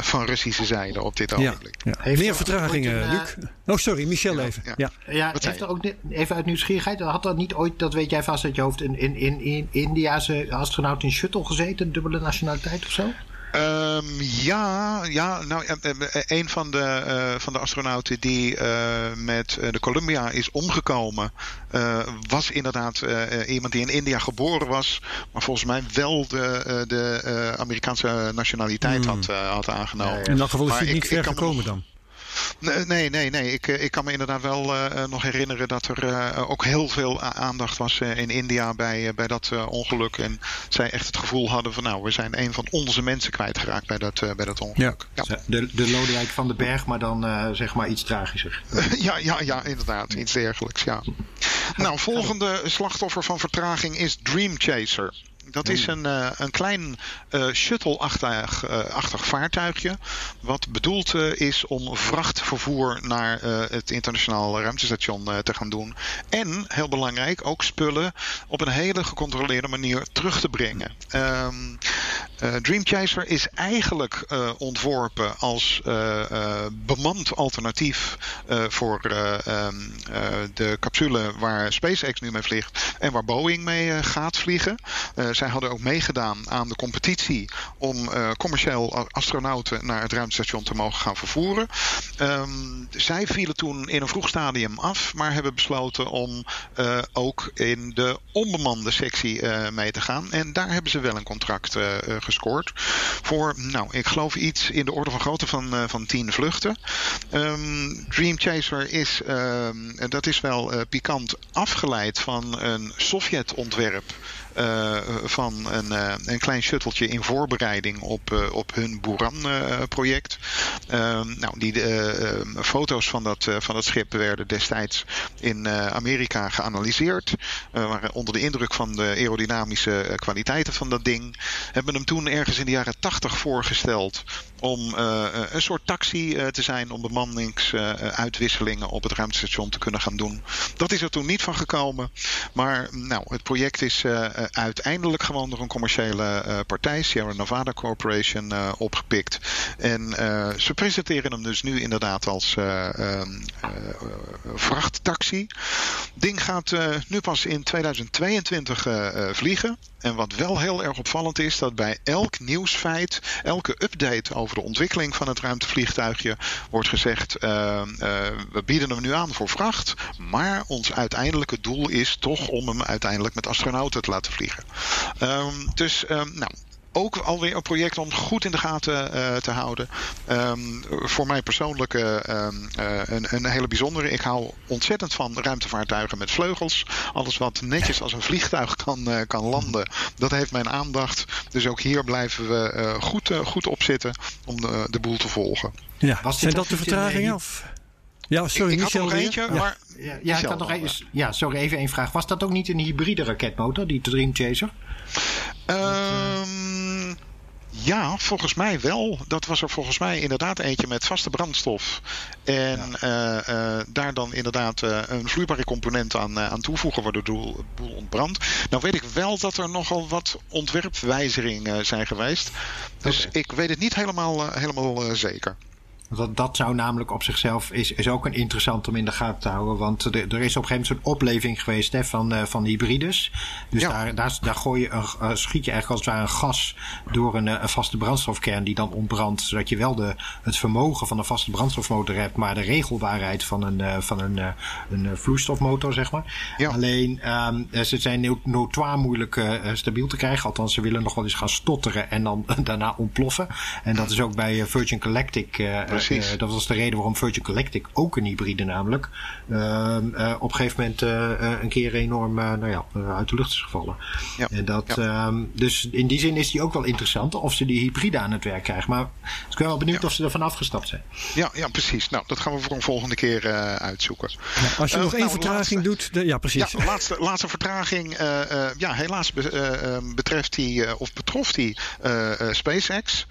van 0.00 0.24
Russische 0.24 0.64
zijde 0.64 1.02
op 1.02 1.16
dit 1.16 1.34
ogenblik. 1.34 1.74
Ja. 1.84 1.92
Ja. 2.04 2.16
Meer 2.16 2.36
vertragingen, 2.36 3.10
Luc. 3.10 3.34
Oh, 3.66 3.76
sorry, 3.76 4.06
Michel 4.06 4.38
even. 4.38 4.62
Ja, 4.64 4.74
ja. 4.76 4.90
ja 5.06 5.32
heeft 5.40 5.60
er 5.60 5.68
ook 5.68 5.84
even 6.10 6.36
uit 6.36 6.46
nieuwsgierigheid. 6.46 7.00
Had 7.00 7.26
er 7.26 7.34
niet 7.34 7.54
ooit, 7.54 7.78
dat 7.78 7.94
weet 7.94 8.10
jij 8.10 8.22
vast 8.22 8.44
uit 8.44 8.54
je 8.54 8.60
hoofd, 8.60 8.80
een 8.80 8.98
in, 8.98 9.16
in, 9.16 9.40
in 9.40 9.68
Indiase 9.70 10.46
astronaut 10.50 11.02
in 11.02 11.12
shuttle 11.12 11.44
gezeten? 11.44 11.67
Gezeten, 11.68 11.92
dubbele 11.92 12.20
nationaliteit 12.20 12.86
of 12.86 12.92
zo? 12.92 13.12
Um, 13.52 14.04
ja, 14.20 15.04
ja, 15.04 15.42
nou, 15.42 15.64
een 16.26 16.48
van 16.48 16.70
de, 16.70 17.02
uh, 17.06 17.40
van 17.40 17.52
de 17.52 17.58
astronauten 17.58 18.20
die 18.20 18.56
uh, 18.56 18.62
met 19.16 19.58
de 19.70 19.80
Columbia 19.80 20.30
is 20.30 20.50
omgekomen, 20.50 21.32
uh, 21.74 21.98
was 22.28 22.50
inderdaad 22.50 23.02
iemand 23.46 23.72
die 23.72 23.82
in 23.82 23.88
India 23.88 24.18
geboren 24.18 24.68
was, 24.68 25.00
maar 25.32 25.42
volgens 25.42 25.66
mij 25.66 25.82
wel 25.92 26.26
de, 26.28 26.84
de 26.88 27.54
Amerikaanse 27.58 28.32
nationaliteit 28.34 29.04
hmm. 29.04 29.14
had, 29.14 29.26
had 29.26 29.68
aangenomen. 29.68 30.24
In 30.24 30.36
dat 30.36 30.50
geval 30.50 30.68
is 30.68 30.74
hij 30.74 30.92
niet 30.92 31.06
ver 31.06 31.24
gekomen 31.24 31.64
dan? 31.64 31.82
Nee, 32.58 33.10
nee, 33.10 33.30
nee. 33.30 33.52
Ik, 33.52 33.68
eh, 33.68 33.82
ik 33.82 33.90
kan 33.90 34.04
me 34.04 34.12
inderdaad 34.12 34.40
wel 34.40 34.74
uh, 34.74 35.04
nog 35.04 35.22
herinneren 35.22 35.68
dat 35.68 35.88
er 35.88 36.04
uh, 36.04 36.50
ook 36.50 36.64
heel 36.64 36.88
veel 36.88 37.20
aandacht 37.20 37.76
was 37.76 38.00
uh, 38.00 38.16
in 38.16 38.30
India 38.30 38.74
bij, 38.74 39.14
bij 39.14 39.26
dat 39.26 39.52
ongeluk. 39.68 40.18
En 40.18 40.40
zij 40.68 40.90
echt 40.90 41.06
het 41.06 41.16
gevoel 41.16 41.50
hadden 41.50 41.72
van 41.72 41.82
nou, 41.82 42.02
we 42.02 42.10
zijn 42.10 42.40
een 42.40 42.52
van 42.52 42.66
onze 42.70 43.02
mensen 43.02 43.30
kwijtgeraakt 43.30 43.86
bij 43.86 43.98
dat, 43.98 44.36
bij 44.36 44.44
dat 44.44 44.60
ongeluk. 44.60 45.06
Ja. 45.14 45.24
ja. 45.24 45.38
De, 45.46 45.68
de 45.72 45.90
Lodewijk 45.90 46.28
van 46.28 46.46
den 46.46 46.56
Berg, 46.56 46.86
maar 46.86 46.98
dan 46.98 47.26
zeg 47.56 47.74
maar 47.74 47.88
iets 47.88 48.02
tragischer. 48.02 48.62
ja, 48.98 49.18
ja, 49.18 49.40
ja, 49.40 49.64
inderdaad. 49.64 50.12
Iets 50.12 50.32
dergelijks, 50.32 50.82
ja. 50.82 51.02
Nou, 51.76 51.98
volgende 51.98 52.60
slachtoffer 52.64 53.22
van 53.22 53.38
vertraging 53.38 53.98
is 53.98 54.18
Dream 54.22 54.54
Chaser. 54.58 55.14
Dat 55.50 55.68
is 55.68 55.86
een, 55.86 56.04
uh, 56.04 56.30
een 56.36 56.50
klein 56.50 56.98
uh, 57.30 57.52
shuttle-achtig 57.52 58.70
uh, 58.70 59.02
vaartuigje. 59.02 59.98
Wat 60.40 60.68
bedoeld 60.68 61.14
is 61.14 61.66
om 61.66 61.96
vrachtvervoer 61.96 62.98
naar 63.02 63.42
het 63.42 63.90
internationaal 63.90 64.60
ruimtestation 64.60 65.24
te 65.42 65.54
gaan 65.54 65.68
doen. 65.68 65.94
En, 66.28 66.64
heel 66.68 66.88
belangrijk, 66.88 67.46
ook 67.46 67.62
spullen 67.62 68.12
op 68.46 68.60
een 68.60 68.68
hele 68.68 69.04
gecontroleerde 69.04 69.68
manier 69.68 70.06
terug 70.12 70.40
te 70.40 70.48
brengen. 70.48 70.92
Um, 71.14 71.78
Dream 72.62 72.86
Chaser 72.86 73.28
is 73.28 73.48
eigenlijk 73.48 74.26
ontworpen 74.58 75.38
als 75.38 75.80
bemand 76.72 77.36
alternatief 77.36 78.16
voor 78.68 79.00
um, 79.48 79.94
de 80.54 80.76
capsule 80.80 81.32
waar 81.38 81.72
SpaceX 81.72 82.20
nu 82.20 82.30
mee 82.30 82.42
vliegt 82.42 82.94
en 82.98 83.12
waar 83.12 83.24
Boeing 83.24 83.64
mee 83.64 84.02
gaat 84.02 84.38
vliegen. 84.38 84.76
Zij 85.38 85.48
hadden 85.48 85.70
ook 85.70 85.80
meegedaan 85.80 86.50
aan 86.50 86.68
de 86.68 86.76
competitie 86.76 87.50
om 87.78 88.10
commercieel 88.36 89.08
astronauten 89.10 89.86
naar 89.86 90.02
het 90.02 90.12
ruimtestation 90.12 90.62
te 90.62 90.74
mogen 90.74 91.00
gaan 91.00 91.16
vervoeren. 91.16 91.68
Um, 92.20 92.88
zij 92.90 93.26
vielen 93.26 93.56
toen 93.56 93.88
in 93.88 94.02
een 94.02 94.08
vroeg 94.08 94.28
stadium 94.28 94.78
af, 94.78 95.14
maar 95.14 95.32
hebben 95.32 95.54
besloten 95.54 96.10
om 96.10 96.44
ook 97.12 97.50
in 97.54 97.90
de 97.94 98.18
onbemande 98.32 98.90
sectie 98.90 99.42
mee 99.72 99.90
te 99.90 100.00
gaan. 100.00 100.32
En 100.32 100.52
daar 100.52 100.72
hebben 100.72 100.90
ze 100.90 101.00
wel 101.00 101.16
een 101.16 101.22
contract 101.22 101.76
gescoord. 102.18 102.72
Voor, 103.22 103.54
nou, 103.56 103.88
ik 103.90 104.06
geloof 104.06 104.36
iets 104.36 104.70
in 104.70 104.84
de 104.84 104.92
orde 104.92 105.10
van 105.10 105.20
grootte 105.20 105.46
van, 105.46 105.88
van 105.88 106.06
10 106.06 106.32
vluchten. 106.32 106.76
Um, 107.32 108.06
Dream 108.08 108.38
Chaser 108.38 108.92
is, 108.92 109.20
uh, 109.26 109.68
dat 110.08 110.26
is 110.26 110.40
wel 110.40 110.86
pikant, 110.88 111.34
afgeleid 111.52 112.20
van 112.20 112.60
een 112.60 112.92
Sovjet-ontwerp. 112.96 114.12
Uh, 114.56 114.96
van 115.24 115.72
een, 115.72 115.92
uh, 115.92 116.14
een 116.24 116.38
klein 116.38 116.62
shutteltje 116.62 117.06
in 117.06 117.22
voorbereiding 117.22 118.00
op, 118.00 118.30
uh, 118.32 118.52
op 118.52 118.74
hun 118.74 119.00
Buran-project. 119.00 120.38
nou, 121.38 121.58
die 121.58 121.82
foto's 122.62 123.08
van 123.08 123.22
dat, 123.22 123.46
van 123.58 123.74
dat 123.74 123.84
schip 123.84 124.12
werden 124.12 124.48
destijds 124.48 125.04
in 125.40 125.68
Amerika 125.68 126.48
geanalyseerd. 126.48 127.34
waren 127.70 128.12
onder 128.12 128.34
de 128.34 128.40
indruk 128.40 128.74
van 128.74 128.92
de 128.92 129.02
aerodynamische 129.02 130.12
kwaliteiten 130.14 130.72
van 130.72 130.90
dat 130.90 131.04
ding. 131.04 131.36
Hebben 131.72 131.94
hem 131.94 132.04
toen 132.04 132.28
ergens 132.28 132.58
in 132.58 132.64
de 132.64 132.70
jaren 132.70 132.94
80 133.00 133.38
voorgesteld 133.38 134.24
om 134.60 134.94
uh, 134.94 135.26
een 135.50 135.62
soort 135.62 135.82
taxi 135.84 136.36
uh, 136.36 136.46
te 136.46 136.62
zijn 136.62 136.90
om 136.90 137.00
bemanningsuitwisselingen 137.00 138.88
op 138.88 139.02
het 139.02 139.12
ruimtestation 139.12 139.68
te 139.68 139.78
kunnen 139.78 140.00
gaan 140.00 140.16
doen. 140.16 140.42
Dat 140.76 140.92
is 140.92 141.02
er 141.02 141.10
toen 141.10 141.26
niet 141.26 141.42
van 141.42 141.54
gekomen. 141.54 142.10
Maar 142.52 142.88
nou, 142.90 143.22
het 143.28 143.42
project 143.42 143.82
is 143.82 144.04
uiteindelijk 144.50 145.22
gewoon 145.22 145.50
door 145.50 145.60
een 145.60 145.68
commerciële 145.68 146.64
partij, 146.66 147.02
Sierra 147.02 147.32
Nevada 147.32 147.72
Corporation, 147.72 148.52
opgepikt. 148.78 149.38
En 149.78 150.12
ze 150.56 150.74
presenteren 150.74 151.32
hem 151.32 151.42
dus 151.42 151.62
nu 151.62 151.80
inderdaad 151.80 152.26
als 152.26 152.54
ehm, 152.56 153.40
vrachttaxi. 154.54 155.46
Ding 156.14 156.44
gaat 156.44 156.72
nu 157.08 157.20
pas 157.20 157.46
in 157.46 157.62
2022 157.62 158.86
vliegen. 159.32 159.78
En 159.98 160.14
wat 160.14 160.34
wel 160.34 160.58
heel 160.58 160.84
erg 160.84 160.98
opvallend 160.98 161.38
is, 161.38 161.58
dat 161.58 161.74
bij 161.74 161.98
elk 162.04 162.40
nieuwsfeit, 162.40 163.20
elke 163.42 163.74
update 163.78 164.34
over 164.34 164.47
de 164.54 164.62
ontwikkeling 164.62 165.16
van 165.16 165.28
het 165.28 165.40
ruimtevliegtuigje, 165.40 166.36
wordt 166.70 166.88
gezegd: 166.88 167.44
uh, 167.44 167.50
uh, 167.50 167.84
we 168.52 168.62
bieden 168.64 168.90
hem 168.90 169.00
nu 169.00 169.12
aan 169.12 169.32
voor 169.32 169.48
vracht, 169.48 169.94
maar 170.18 170.62
ons 170.66 170.92
uiteindelijke 170.92 171.60
doel 171.60 171.88
is 171.88 172.16
toch 172.16 172.48
om 172.48 172.68
hem 172.68 172.82
uiteindelijk 172.82 173.34
met 173.34 173.46
astronauten 173.46 174.02
te 174.02 174.10
laten 174.10 174.32
vliegen. 174.32 174.64
Um, 175.22 175.70
dus, 175.74 176.04
um, 176.10 176.32
nou, 176.34 176.50
ook 176.92 177.16
alweer 177.16 177.56
een 177.56 177.62
project 177.62 177.98
om 177.98 178.12
goed 178.12 178.44
in 178.44 178.50
de 178.50 178.58
gaten 178.58 179.14
uh, 179.14 179.36
te 179.36 179.50
houden. 179.50 179.88
Um, 180.30 180.84
voor 180.88 181.26
mij 181.26 181.42
persoonlijk 181.42 181.94
uh, 181.94 182.02
uh, 182.02 182.46
een, 183.04 183.26
een, 183.30 183.46
hele 183.46 183.68
bijzondere. 183.68 184.10
Ik 184.10 184.20
hou 184.20 184.50
ontzettend 184.66 185.14
van 185.14 185.38
ruimtevaartuigen 185.42 186.18
met 186.18 186.30
vleugels. 186.30 186.86
Alles 187.12 187.38
wat 187.38 187.60
netjes 187.60 188.02
als 188.02 188.12
een 188.12 188.22
vliegtuig 188.22 188.76
kan, 188.76 189.08
kan 189.26 189.44
landen, 189.44 189.90
dat 190.16 190.30
heeft 190.30 190.52
mijn 190.52 190.68
aandacht. 190.68 191.24
Dus 191.50 191.66
ook 191.66 191.80
hier 191.80 192.04
blijven 192.04 192.48
we 192.48 192.96
goed, 193.00 193.30
goed 193.44 193.66
op 193.66 193.82
zitten 193.82 194.12
om 194.44 194.60
de, 194.60 194.86
de 194.90 195.00
boel 195.00 195.16
te 195.16 195.28
volgen. 195.28 195.72
Ja, 195.98 196.20
Was 196.22 196.38
zijn 196.38 196.54
dat 196.54 196.68
de 196.68 196.76
vertragingen? 196.76 197.34
Of? 197.34 197.64
Ja, 198.28 198.48
sorry, 198.48 198.72
ik, 198.72 198.78
ik 198.78 198.84
had 198.84 198.92
er 198.92 199.00
nog 199.00 199.12
eentje, 199.12 199.40
ja. 199.40 199.52
maar... 199.52 199.76
Ja, 199.98 200.18
ja, 200.22 200.38
ik 200.38 200.44
had 200.44 200.58
nog 200.58 200.70
een, 200.70 200.88
ja, 201.10 201.32
sorry, 201.32 201.56
even 201.56 201.78
één 201.78 201.88
vraag. 201.88 202.12
Was 202.12 202.26
dat 202.26 202.42
ook 202.42 202.50
niet 202.50 202.68
een 202.68 202.78
hybride 202.78 203.24
raketmotor, 203.24 203.86
die 203.86 204.00
Dream 204.00 204.34
Chaser? 204.34 204.70
Um, 205.66 206.57
ja, 207.82 208.16
volgens 208.16 208.54
mij 208.54 208.80
wel. 208.80 209.18
Dat 209.26 209.46
was 209.46 209.62
er 209.62 209.70
volgens 209.70 209.98
mij 209.98 210.20
inderdaad 210.20 210.58
eentje 210.58 210.86
met 210.86 211.04
vaste 211.04 211.30
brandstof. 211.30 212.00
En 212.44 212.96
ja. 213.00 213.46
uh, 213.48 213.76
uh, 213.78 213.84
daar 213.88 214.14
dan 214.14 214.34
inderdaad 214.34 214.82
uh, 214.82 215.00
een 215.06 215.28
vloeibare 215.28 215.64
component 215.64 216.16
aan, 216.16 216.38
aan 216.38 216.60
toevoegen, 216.60 217.02
waardoor 217.02 217.24
de 217.24 217.54
boel 217.74 217.94
ontbrandt. 217.96 218.46
Nou 218.70 218.82
weet 218.82 218.94
ik 218.94 219.02
wel 219.02 219.38
dat 219.38 219.56
er 219.56 219.70
nogal 219.70 220.08
wat 220.08 220.38
ontwerpwijzigingen 220.48 221.86
zijn 221.86 222.06
geweest. 222.06 222.50
Dus 222.98 223.26
okay. 223.26 223.40
ik 223.40 223.52
weet 223.52 223.68
het 223.68 223.78
niet 223.78 223.94
helemaal, 223.94 224.52
helemaal 224.52 225.14
zeker. 225.14 225.56
Dat, 226.10 226.36
dat 226.36 226.56
zou 226.56 226.74
namelijk 226.74 227.10
op 227.12 227.22
zichzelf 227.22 227.70
is, 227.70 227.92
is 227.92 228.08
ook 228.08 228.26
een 228.26 228.32
interessant 228.32 228.88
om 228.88 228.96
in 228.96 229.04
de 229.04 229.12
gaten 229.12 229.40
te 229.40 229.48
houden. 229.48 229.76
Want 229.76 230.04
er, 230.04 230.14
er 230.14 230.20
is 230.20 230.28
op 230.28 230.62
een 230.62 230.68
gegeven 230.68 230.68
moment 230.68 230.86
zo'n 230.86 231.00
opleving 231.02 231.62
geweest 231.62 231.92
hè, 231.92 232.04
van, 232.04 232.32
uh, 232.32 232.42
van 232.42 232.64
hybrides. 232.64 233.32
Dus 233.70 233.82
ja. 233.82 233.88
daar, 233.88 234.14
daar, 234.14 234.38
daar 234.40 234.54
gooi 234.54 234.80
je 234.80 234.90
een, 234.90 235.04
uh, 235.22 235.34
schiet 235.34 235.64
je 235.64 235.70
eigenlijk 235.70 235.90
als 235.90 236.00
het 236.00 236.08
ware 236.08 236.20
een 236.20 236.28
gas 236.28 236.76
door 237.12 237.34
een, 237.34 237.46
een 237.46 237.68
vaste 237.68 237.96
brandstofkern 237.96 238.64
die 238.64 238.74
dan 238.74 238.92
ontbrandt. 238.92 239.40
Zodat 239.40 239.68
je 239.68 239.76
wel 239.76 239.94
de, 239.94 240.14
het 240.42 240.56
vermogen 240.56 241.06
van 241.06 241.18
een 241.18 241.24
vaste 241.24 241.50
brandstofmotor 241.50 242.14
hebt, 242.14 242.36
maar 242.36 242.54
de 242.54 242.60
regelbaarheid 242.60 243.44
van 243.44 243.62
een, 243.62 243.78
uh, 243.78 243.96
van 243.98 244.20
een, 244.20 244.54
een 244.90 245.16
vloeistofmotor, 245.16 245.92
zeg 245.92 246.12
maar. 246.12 246.54
Ja. 246.56 246.70
Alleen 246.70 247.32
um, 247.32 247.84
ze 247.84 247.98
zijn 247.98 248.40
notoir 248.44 248.98
moeilijk 248.98 249.60
stabiel 249.72 250.06
te 250.06 250.16
krijgen. 250.16 250.44
Althans, 250.44 250.74
ze 250.74 250.80
willen 250.80 251.02
nog 251.02 251.14
wel 251.14 251.24
eens 251.24 251.34
gaan 251.34 251.48
stotteren 251.48 252.10
en 252.10 252.22
dan 252.22 252.46
daarna 252.62 252.94
ontploffen. 252.96 253.46
En 253.84 253.94
dat 253.94 254.10
is 254.10 254.20
ook 254.20 254.34
bij 254.34 254.66
Virgin 254.66 255.02
Galactic. 255.02 255.56
Uh, 256.10 256.38
dat 256.38 256.50
was 256.50 256.66
de 256.66 256.74
reden 256.74 256.94
waarom 256.94 257.16
Virgin 257.16 257.46
Galactic 257.46 257.86
ook 257.92 258.16
een 258.16 258.24
hybride 258.24 258.64
namelijk 258.64 259.08
uh, 259.46 259.58
uh, 260.14 260.34
op 260.38 260.50
een 260.50 260.56
gegeven 260.56 260.80
moment 261.00 261.00
een 261.62 261.68
keer 261.68 261.94
enorm 261.94 262.34
nou 262.34 262.68
ja, 262.68 262.84
uit 263.14 263.28
de 263.28 263.34
lucht 263.34 263.50
is 263.50 263.62
gevallen. 263.62 263.96
Ja. 264.36 264.48
En 264.50 264.64
dat, 264.64 264.92
ja. 264.96 265.26
um, 265.26 265.50
dus 265.54 265.88
in 265.92 266.06
die 266.06 266.20
zin 266.20 266.36
is 266.36 266.50
die 266.50 266.62
ook 266.62 266.72
wel 266.72 266.84
interessant 266.84 267.34
of 267.34 267.54
ze 267.54 267.64
die 267.64 267.80
hybride 267.80 268.18
aan 268.18 268.30
het 268.30 268.44
werk 268.44 268.62
krijgen. 268.62 268.90
Maar 268.90 269.06
ik 269.50 269.56
ben 269.56 269.66
wel 269.66 269.76
benieuwd 269.76 270.00
ja. 270.00 270.06
of 270.06 270.12
ze 270.14 270.24
ervan 270.24 270.42
afgestapt 270.42 270.88
zijn. 270.88 271.02
Ja, 271.34 271.50
ja, 271.52 271.68
precies. 271.68 272.08
Nou, 272.08 272.24
dat 272.26 272.40
gaan 272.40 272.54
we 272.54 272.60
voor 272.60 272.76
een 272.76 272.82
volgende 272.82 273.14
keer 273.14 273.50
uitzoeken. 273.78 274.30
als 274.78 274.90
je 274.90 274.96
nog 274.96 275.12
één 275.12 275.20
nou, 275.20 275.30
vertraging 275.30 275.84
laatste, 275.84 276.08
doet, 276.08 276.14
de, 276.14 276.24
ja 276.24 276.38
precies. 276.38 276.72
Ja, 276.72 276.84
laatste, 276.84 277.16
laatste 277.18 277.48
vertraging, 277.48 278.16
ja 278.76 278.92
helaas 278.92 279.32
be, 279.32 280.00
betreft 280.14 280.54
die, 280.54 280.98
of 280.98 281.12
betrof 281.12 281.52
die 281.52 281.78
SpaceX. 282.50 283.26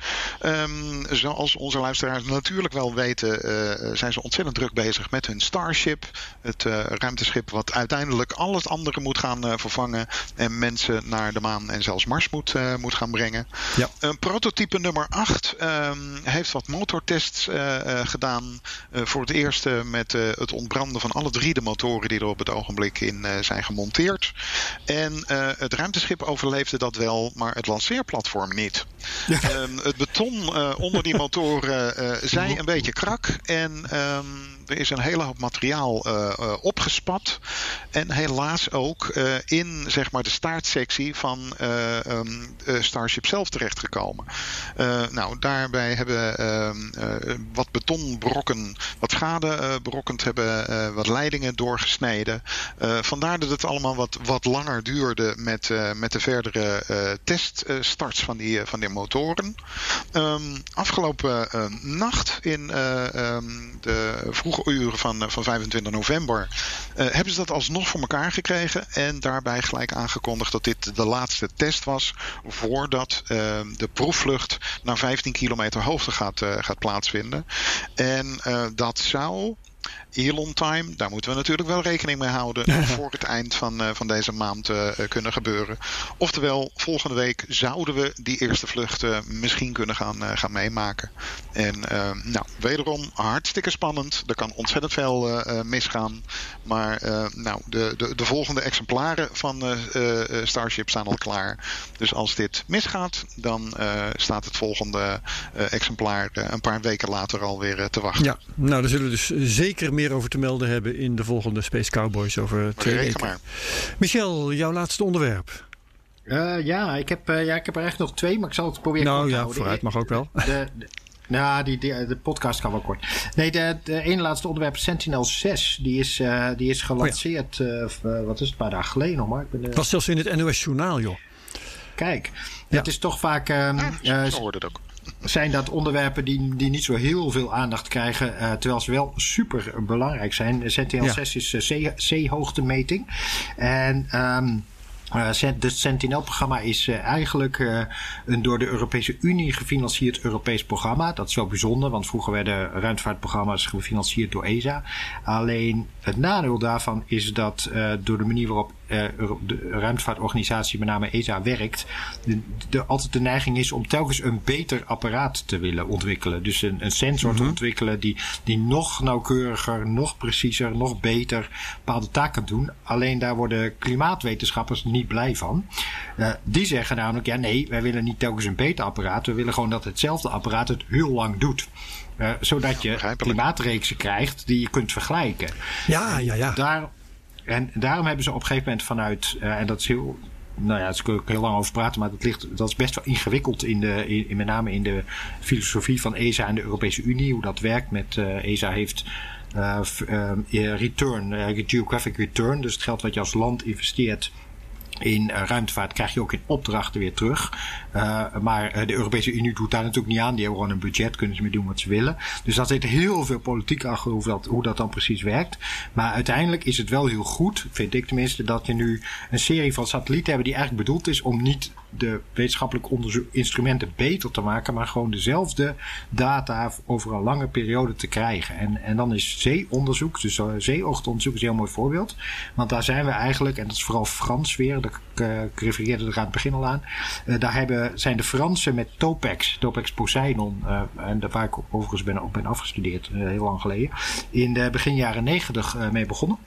Um, 0.45 1.05
zoals 1.09 1.55
onze 1.55 1.79
luisteraars 1.79 2.23
natuurlijk 2.23 2.56
natuurlijk 2.57 2.95
wel 2.95 3.05
weten, 3.05 3.49
uh, 3.49 3.95
zijn 3.95 4.13
ze 4.13 4.21
ontzettend 4.23 4.55
druk 4.55 4.73
bezig 4.73 5.11
met 5.11 5.25
hun 5.25 5.39
Starship. 5.39 6.05
Het 6.41 6.63
uh, 6.63 6.83
ruimteschip 6.83 7.49
wat 7.49 7.73
uiteindelijk 7.73 8.31
al 8.31 8.55
het 8.55 8.69
andere 8.69 8.99
moet 8.99 9.17
gaan 9.17 9.59
vervangen. 9.59 10.07
En 10.35 10.59
mensen 10.59 11.01
naar 11.05 11.33
de 11.33 11.39
maan 11.39 11.69
en 11.69 11.83
zelfs 11.83 12.05
Mars 12.05 12.29
moet, 12.29 12.53
moet 12.79 12.93
gaan 12.93 13.11
brengen. 13.11 13.47
Ja. 13.75 14.13
prototype 14.19 14.79
nummer 14.79 15.05
8 15.09 15.55
ehm, 15.57 15.97
heeft 16.23 16.51
wat 16.51 16.67
motortests 16.67 17.49
gedaan. 18.03 18.61
voor 18.91 19.21
het 19.21 19.29
eerst 19.29 19.65
met 19.83 20.11
het 20.11 20.51
ontbranden 20.51 21.01
van 21.01 21.11
alle 21.11 21.29
drie 21.29 21.53
de 21.53 21.61
motoren 21.61 22.09
die 22.09 22.19
er 22.19 22.25
op 22.25 22.39
het 22.39 22.49
ogenblik 22.49 22.99
in 22.99 23.25
zijn 23.41 23.63
gemonteerd. 23.63 24.33
En 24.85 25.23
het 25.57 25.73
ruimteschip 25.73 26.23
overleefde 26.23 26.77
dat 26.77 26.95
wel, 26.95 27.31
maar 27.35 27.55
het 27.55 27.67
lanceerplatform 27.67 28.55
niet. 28.55 28.85
Ja. 29.27 29.51
Um, 29.51 29.77
het 29.77 29.95
beton 29.95 30.55
onder 30.75 31.03
die 31.03 31.15
motoren 31.25 32.19
zijn 32.29 32.46
een 32.55 32.65
beetje 32.65 32.93
krak. 32.93 33.27
En 33.45 33.71
um, 33.93 34.57
er 34.67 34.77
is 34.77 34.89
een 34.89 34.99
hele 34.99 35.23
hoop 35.23 35.39
materiaal 35.39 36.07
uh, 36.07 36.33
uh, 36.39 36.53
opgespat. 36.61 37.39
En 37.91 38.11
helaas 38.11 38.71
ook 38.71 39.11
uh, 39.13 39.35
in 39.45 39.85
zeg 39.87 40.11
maar, 40.11 40.23
de 40.23 40.29
staartsectie 40.29 41.15
van 41.15 41.53
um, 42.07 42.55
Starship 42.79 43.25
zelf 43.25 43.49
terechtgekomen. 43.49 44.25
nou, 45.11 45.39
daarbij 45.39 45.93
hebben 45.93 46.37
ehm, 46.37 47.37
wat 47.53 47.71
betonbrokken 47.71 48.75
wat 48.99 49.11
schade 49.11 49.79
berokkend 49.83 50.23
hebben, 50.23 50.93
wat 50.93 51.07
leidingen 51.07 51.55
doorgesneden. 51.55 52.43
vandaar 53.01 53.39
dat 53.39 53.49
het 53.49 53.65
allemaal 53.65 53.95
wat, 53.95 54.17
wat 54.23 54.45
langer 54.45 54.83
duurde 54.83 55.33
met, 55.37 55.69
met 55.95 56.11
de 56.11 56.19
verdere 56.19 56.83
teststarts 57.23 58.23
van 58.23 58.37
die, 58.37 58.65
van 58.65 58.79
die 58.79 58.89
motoren. 58.89 59.55
Afgelopen 60.73 61.47
nacht 61.81 62.36
in 62.41 62.77
um, 62.77 63.77
de 63.81 64.27
vroege 64.29 64.71
uren 64.71 64.97
van, 64.97 65.31
van 65.31 65.43
25 65.43 65.91
november 65.91 66.47
uh, 66.97 67.05
hebben 67.09 67.33
ze 67.33 67.39
dat 67.39 67.51
alsnog 67.51 67.87
voor 67.87 67.99
elkaar 67.99 68.31
gekregen. 68.31 68.85
En 68.91 69.19
daarbij 69.19 69.61
gelijk 69.61 69.93
aangekondigd 69.93 70.51
dat 70.51 70.63
dit 70.63 70.95
de 70.95 71.05
laatste 71.05 71.49
test 71.55 71.83
was 71.83 72.13
voordat 72.47 73.23
uh, 73.23 73.37
de 73.77 73.89
proefvlucht 73.93 74.57
naar 74.83 74.97
15 74.97 75.31
kilometer 75.31 75.83
hoogte 75.83 76.11
gaat, 76.11 76.41
gaat 76.59 76.79
plaatsvinden. 76.79 77.45
En 77.95 78.39
dat 78.75 78.99
zou 78.99 79.55
Elon 80.13 80.53
Time, 80.53 80.95
daar 80.95 81.09
moeten 81.09 81.29
we 81.29 81.35
natuurlijk 81.35 81.67
wel 81.67 81.81
rekening 81.81 82.19
mee 82.19 82.29
houden. 82.29 82.83
voor 82.95 83.11
het 83.11 83.23
eind 83.23 83.55
van, 83.55 83.81
van 83.93 84.07
deze 84.07 84.31
maand 84.31 84.71
kunnen 85.07 85.33
gebeuren. 85.33 85.77
Oftewel, 86.17 86.71
volgende 86.75 87.15
week 87.15 87.45
zouden 87.47 87.95
we 87.95 88.13
die 88.21 88.37
eerste 88.37 88.67
vluchten 88.67 89.23
misschien 89.27 89.73
kunnen 89.73 89.95
gaan, 89.95 90.37
gaan 90.37 90.51
meemaken. 90.51 91.09
En 91.51 91.79
nou, 92.23 92.45
wederom 92.59 93.09
hartstikke 93.13 93.69
spannend. 93.69 94.23
Er 94.25 94.35
kan 94.35 94.53
ontzettend 94.55 94.93
veel 94.93 95.43
misgaan. 95.63 96.23
Maar 96.63 97.01
nou, 97.35 97.61
de, 97.65 97.93
de, 97.97 98.15
de 98.15 98.25
volgende 98.25 98.61
exemplaren 98.61 99.29
van 99.31 99.63
Starship 100.43 100.89
staan 100.89 101.07
al 101.07 101.17
klaar. 101.17 101.65
Dus 101.97 102.13
als 102.13 102.35
dit 102.35 102.63
misgaat, 102.67 103.25
dan 103.35 103.73
staat 104.15 104.45
het 104.45 104.57
volgende 104.57 105.21
exemplaar 105.53 106.29
een 106.33 106.61
paar 106.61 106.81
weken 106.81 107.09
later 107.09 107.43
alweer 107.43 107.89
te 107.89 107.99
wachten. 107.99 108.23
Ja, 108.23 108.37
nou, 108.55 108.81
daar 108.81 108.89
zullen 108.89 109.05
we 109.05 109.11
dus 109.11 109.55
zeker 109.55 109.76
meer 109.81 110.13
over 110.13 110.29
te 110.29 110.37
melden 110.37 110.69
hebben 110.69 110.95
in 110.95 111.15
de 111.15 111.23
volgende 111.23 111.61
Space 111.61 111.91
Cowboys 111.91 112.37
over 112.37 112.75
twee 112.75 112.95
weken. 112.95 113.21
Maar. 113.21 113.37
Michel, 113.97 114.53
jouw 114.53 114.73
laatste 114.73 115.03
onderwerp. 115.03 115.65
Uh, 116.23 116.65
ja, 116.65 116.95
ik 116.95 117.09
heb, 117.09 117.29
uh, 117.29 117.45
ja, 117.45 117.55
ik 117.55 117.65
heb 117.65 117.75
er 117.75 117.83
echt 117.83 117.97
nog 117.97 118.13
twee, 118.13 118.39
maar 118.39 118.49
ik 118.49 118.55
zal 118.55 118.65
het 118.65 118.81
proberen 118.81 119.07
nou, 119.07 119.19
kort 119.19 119.29
ja, 119.29 119.35
houden. 119.35 119.57
vooruit 119.57 119.81
mag 119.81 119.95
ook 119.95 120.09
wel. 120.09 120.29
De, 120.33 120.67
de, 120.77 120.87
nou, 121.27 121.63
die, 121.63 121.77
die, 121.77 122.05
de 122.05 122.17
podcast 122.17 122.61
kan 122.61 122.71
wel 122.71 122.81
kort. 122.81 123.05
Nee, 123.35 123.51
de, 123.51 123.77
de 123.83 124.01
ene 124.01 124.21
laatste 124.21 124.47
onderwerp, 124.47 124.77
Sentinel 124.77 125.25
6, 125.25 125.79
die 125.81 125.99
is, 125.99 126.19
uh, 126.19 126.49
die 126.57 126.69
is 126.69 126.81
gelanceerd, 126.81 127.59
oh 127.59 127.67
ja. 128.03 128.23
wat 128.23 128.39
is 128.39 128.39
het, 128.39 128.49
een 128.49 128.55
paar 128.55 128.69
dagen 128.69 128.91
geleden 128.91 129.17
nog 129.17 129.27
maar. 129.27 129.41
Ik 129.41 129.51
ben, 129.51 129.63
het 129.63 129.75
was 129.75 129.89
zelfs 129.89 130.07
in 130.07 130.17
het 130.17 130.35
NOS 130.35 130.63
Journaal, 130.63 130.99
joh. 130.99 131.17
Kijk, 131.95 132.31
ja. 132.67 132.77
het 132.77 132.87
is 132.87 132.97
toch 132.97 133.19
vaak... 133.19 133.47
ja, 134.01 134.29
zo 134.29 134.39
wordt 134.39 134.55
het 134.55 134.65
ook 134.65 134.79
zijn 135.23 135.51
dat 135.51 135.69
onderwerpen 135.69 136.25
die, 136.25 136.55
die 136.55 136.69
niet 136.69 136.83
zo 136.83 136.95
heel 136.95 137.31
veel 137.31 137.53
aandacht 137.53 137.87
krijgen, 137.87 138.33
uh, 138.33 138.51
terwijl 138.51 138.81
ze 138.81 138.91
wel 138.91 139.13
super 139.15 139.83
belangrijk 139.83 140.33
zijn. 140.33 140.61
ZTL6 140.61 141.01
ja. 141.01 141.21
is 141.21 141.53
uh, 141.53 141.91
zeehoogtemeting. 141.95 143.07
En 143.55 144.07
um, 144.15 144.65
uh, 145.15 145.29
de 145.59 145.69
Sentinel-programma 145.69 146.59
is 146.59 146.87
uh, 146.87 146.99
eigenlijk 146.99 147.57
uh, 147.57 147.81
een 148.25 148.41
door 148.41 148.59
de 148.59 148.67
Europese 148.67 149.17
Unie 149.21 149.53
gefinancierd 149.53 150.21
Europees 150.21 150.63
programma. 150.63 151.13
Dat 151.13 151.29
is 151.29 151.35
wel 151.35 151.47
bijzonder, 151.47 151.89
want 151.89 152.07
vroeger 152.07 152.33
werden 152.33 152.71
ruimtevaartprogramma's 152.71 153.65
gefinancierd 153.65 154.31
door 154.31 154.43
ESA. 154.43 154.83
Alleen 155.23 155.87
het 156.01 156.17
nadeel 156.17 156.59
daarvan 156.59 157.03
is 157.05 157.33
dat 157.33 157.69
door 157.99 158.17
de 158.17 158.25
manier 158.25 158.47
waarop 158.47 158.71
de 158.87 159.69
ruimtevaartorganisatie, 159.71 160.79
met 160.79 160.87
name 160.87 161.09
ESA, 161.09 161.41
werkt, 161.41 161.85
de, 162.25 162.39
de, 162.69 162.85
altijd 162.85 163.13
de 163.13 163.19
neiging 163.19 163.57
is 163.57 163.71
om 163.71 163.87
telkens 163.87 164.23
een 164.23 164.41
beter 164.43 164.83
apparaat 164.85 165.47
te 165.47 165.59
willen 165.59 165.87
ontwikkelen. 165.87 166.43
Dus 166.43 166.61
een, 166.61 166.77
een 166.79 166.91
sensor 166.91 167.31
mm 167.31 167.35
-hmm. 167.35 167.45
te 167.45 167.49
ontwikkelen 167.49 167.99
die, 167.99 168.17
die 168.43 168.57
nog 168.57 169.01
nauwkeuriger, 169.01 169.87
nog 169.87 170.17
preciezer, 170.17 170.75
nog 170.75 170.99
beter 170.99 171.49
bepaalde 171.83 172.09
taken 172.09 172.37
kan 172.37 172.45
doen. 172.45 172.69
Alleen 172.83 173.19
daar 173.19 173.35
worden 173.35 173.77
klimaatwetenschappers 173.77 174.83
niet 174.83 174.96
blij 175.05 175.35
van. 175.35 175.65
Uh, 176.17 176.29
die 176.43 176.65
zeggen 176.65 176.95
namelijk, 176.95 177.25
ja 177.25 177.35
nee, 177.35 177.67
wij 177.69 177.81
willen 177.81 178.03
niet 178.03 178.19
telkens 178.19 178.45
een 178.45 178.55
beter 178.55 178.85
apparaat. 178.85 179.25
We 179.25 179.33
willen 179.33 179.53
gewoon 179.53 179.69
dat 179.69 179.83
hetzelfde 179.83 180.29
apparaat 180.29 180.67
het 180.67 180.83
heel 180.87 181.09
lang 181.09 181.37
doet. 181.37 181.67
Uh, 182.17 182.31
zodat 182.39 182.81
je 182.81 183.13
klimaatreeksen 183.17 183.97
krijgt 183.97 184.47
die 184.47 184.59
je 184.59 184.69
kunt 184.69 184.91
vergelijken. 184.91 185.49
Ja, 185.87 186.17
ja, 186.17 186.33
ja. 186.33 186.51
Daar, 186.51 186.89
en 187.43 187.71
daarom 187.73 188.05
hebben 188.05 188.23
ze 188.23 188.29
op 188.31 188.39
een 188.39 188.45
gegeven 188.45 188.69
moment 188.69 188.85
vanuit, 188.85 189.37
uh, 189.41 189.59
en 189.59 189.67
dat 189.67 189.79
is 189.79 189.87
heel, 189.87 190.19
nou 190.55 190.79
ja, 190.79 190.85
daar 190.85 191.01
kun 191.03 191.15
ik 191.15 191.21
heel 191.25 191.41
lang 191.41 191.57
over 191.57 191.71
praten, 191.71 191.99
maar 191.99 192.09
dat, 192.09 192.23
ligt, 192.23 192.57
dat 192.57 192.67
is 192.67 192.75
best 192.75 192.95
wel 192.95 193.05
ingewikkeld 193.05 193.63
in 193.63 193.79
de, 193.79 194.07
in, 194.07 194.29
in 194.29 194.37
met 194.37 194.45
name 194.45 194.71
in 194.71 194.83
de 194.83 195.03
filosofie 195.39 196.01
van 196.01 196.15
ESA 196.15 196.47
en 196.47 196.55
de 196.55 196.61
Europese 196.61 197.03
Unie, 197.03 197.33
hoe 197.33 197.41
dat 197.41 197.59
werkt. 197.59 197.91
Met 197.91 198.15
uh, 198.15 198.43
ESA 198.43 198.71
heeft 198.71 199.05
uh, 199.55 199.79
uh, 200.49 200.75
return, 200.75 201.31
uh, 201.31 201.63
geographic 201.67 202.17
return, 202.17 202.61
dus 202.61 202.73
het 202.73 202.83
geld 202.83 203.01
wat 203.01 203.13
je 203.13 203.19
als 203.19 203.33
land 203.33 203.65
investeert 203.65 204.31
in 204.99 205.29
uh, 205.29 205.43
ruimtevaart 205.45 205.93
krijg 205.93 206.13
je 206.13 206.21
ook 206.21 206.33
in 206.33 206.41
opdrachten 206.45 206.99
weer 206.99 207.13
terug. 207.13 207.53
Uh, 207.95 208.35
maar 208.35 208.77
uh, 208.77 208.87
de 208.87 208.93
Europese 208.93 209.31
Unie 209.31 209.53
doet 209.53 209.71
daar 209.71 209.83
natuurlijk 209.83 210.13
niet 210.13 210.19
aan. 210.23 210.35
Die 210.35 210.43
hebben 210.43 210.61
gewoon 210.61 210.75
een 210.75 210.81
budget, 210.81 211.15
kunnen 211.15 211.35
ze 211.35 211.41
mee 211.41 211.51
doen 211.51 211.65
wat 211.65 211.79
ze 211.79 211.89
willen. 211.89 212.17
Dus 212.43 212.55
daar 212.55 212.65
zit 212.65 212.83
heel 212.83 213.25
veel 213.25 213.39
politiek 213.39 213.85
achter 213.85 214.11
hoe 214.11 214.23
dat, 214.23 214.45
hoe 214.45 214.63
dat 214.63 214.77
dan 214.77 214.89
precies 214.89 215.21
werkt. 215.21 215.57
Maar 215.93 216.13
uiteindelijk 216.13 216.63
is 216.63 216.77
het 216.77 216.89
wel 216.89 217.05
heel 217.05 217.23
goed, 217.23 217.65
vind 217.71 217.93
ik 217.93 218.05
tenminste, 218.05 218.43
dat 218.43 218.65
je 218.65 218.73
nu 218.73 219.01
een 219.31 219.39
serie 219.39 219.73
van 219.73 219.87
satellieten 219.87 220.33
hebben 220.33 220.45
die 220.45 220.55
eigenlijk 220.55 220.85
bedoeld 220.85 221.07
is 221.07 221.21
om 221.21 221.41
niet 221.41 221.71
de 221.89 222.21
wetenschappelijke 222.33 223.25
instrumenten 223.31 223.93
beter 223.95 224.31
te 224.31 224.41
maken, 224.41 224.73
maar 224.73 224.87
gewoon 224.87 225.11
dezelfde 225.11 225.75
data 226.09 226.71
over 226.85 227.13
een 227.13 227.21
lange 227.21 227.47
periode 227.47 227.95
te 227.95 228.07
krijgen. 228.07 228.57
En, 228.57 228.83
en 228.83 228.97
dan 228.97 229.13
is 229.13 229.39
zeeonderzoek, 229.39 230.21
dus 230.21 230.41
zeeoogtonderzoek 230.57 231.33
is 231.33 231.41
een 231.41 231.47
heel 231.47 231.57
mooi 231.57 231.71
voorbeeld. 231.71 232.15
Want 232.53 232.69
daar 232.69 232.83
zijn 232.83 233.05
we 233.05 233.11
eigenlijk, 233.11 233.57
en 233.57 233.67
dat 233.67 233.75
is 233.75 233.83
vooral 233.83 234.05
Frans 234.05 234.55
weer, 234.55 234.77
ik, 234.77 234.99
uh, 235.21 235.43
ik 235.43 235.59
refereerde 235.59 236.05
er 236.05 236.17
aan 236.17 236.23
het 236.23 236.31
begin 236.31 236.53
al 236.53 236.65
aan. 236.65 236.81
Uh, 237.25 237.39
daar 237.39 237.53
hebben, 237.53 237.99
zijn 237.99 238.17
de 238.17 238.23
Fransen 238.23 238.75
met 238.75 238.89
Topex, 238.97 239.57
Topex 239.59 239.91
Poseidon, 239.91 240.63
en 240.95 241.19
daar 241.19 241.29
waar 241.29 241.43
ik 241.43 241.57
overigens 241.69 242.03
ben, 242.03 242.21
ook 242.21 242.31
ben 242.31 242.45
afgestudeerd, 242.45 243.09
heel 243.13 243.43
lang 243.43 243.61
geleden, 243.61 243.89
in 244.29 244.53
de 244.53 244.69
begin 244.71 244.95
jaren 244.95 245.23
negentig 245.23 245.91
mee 245.91 246.05
begonnen. 246.05 246.37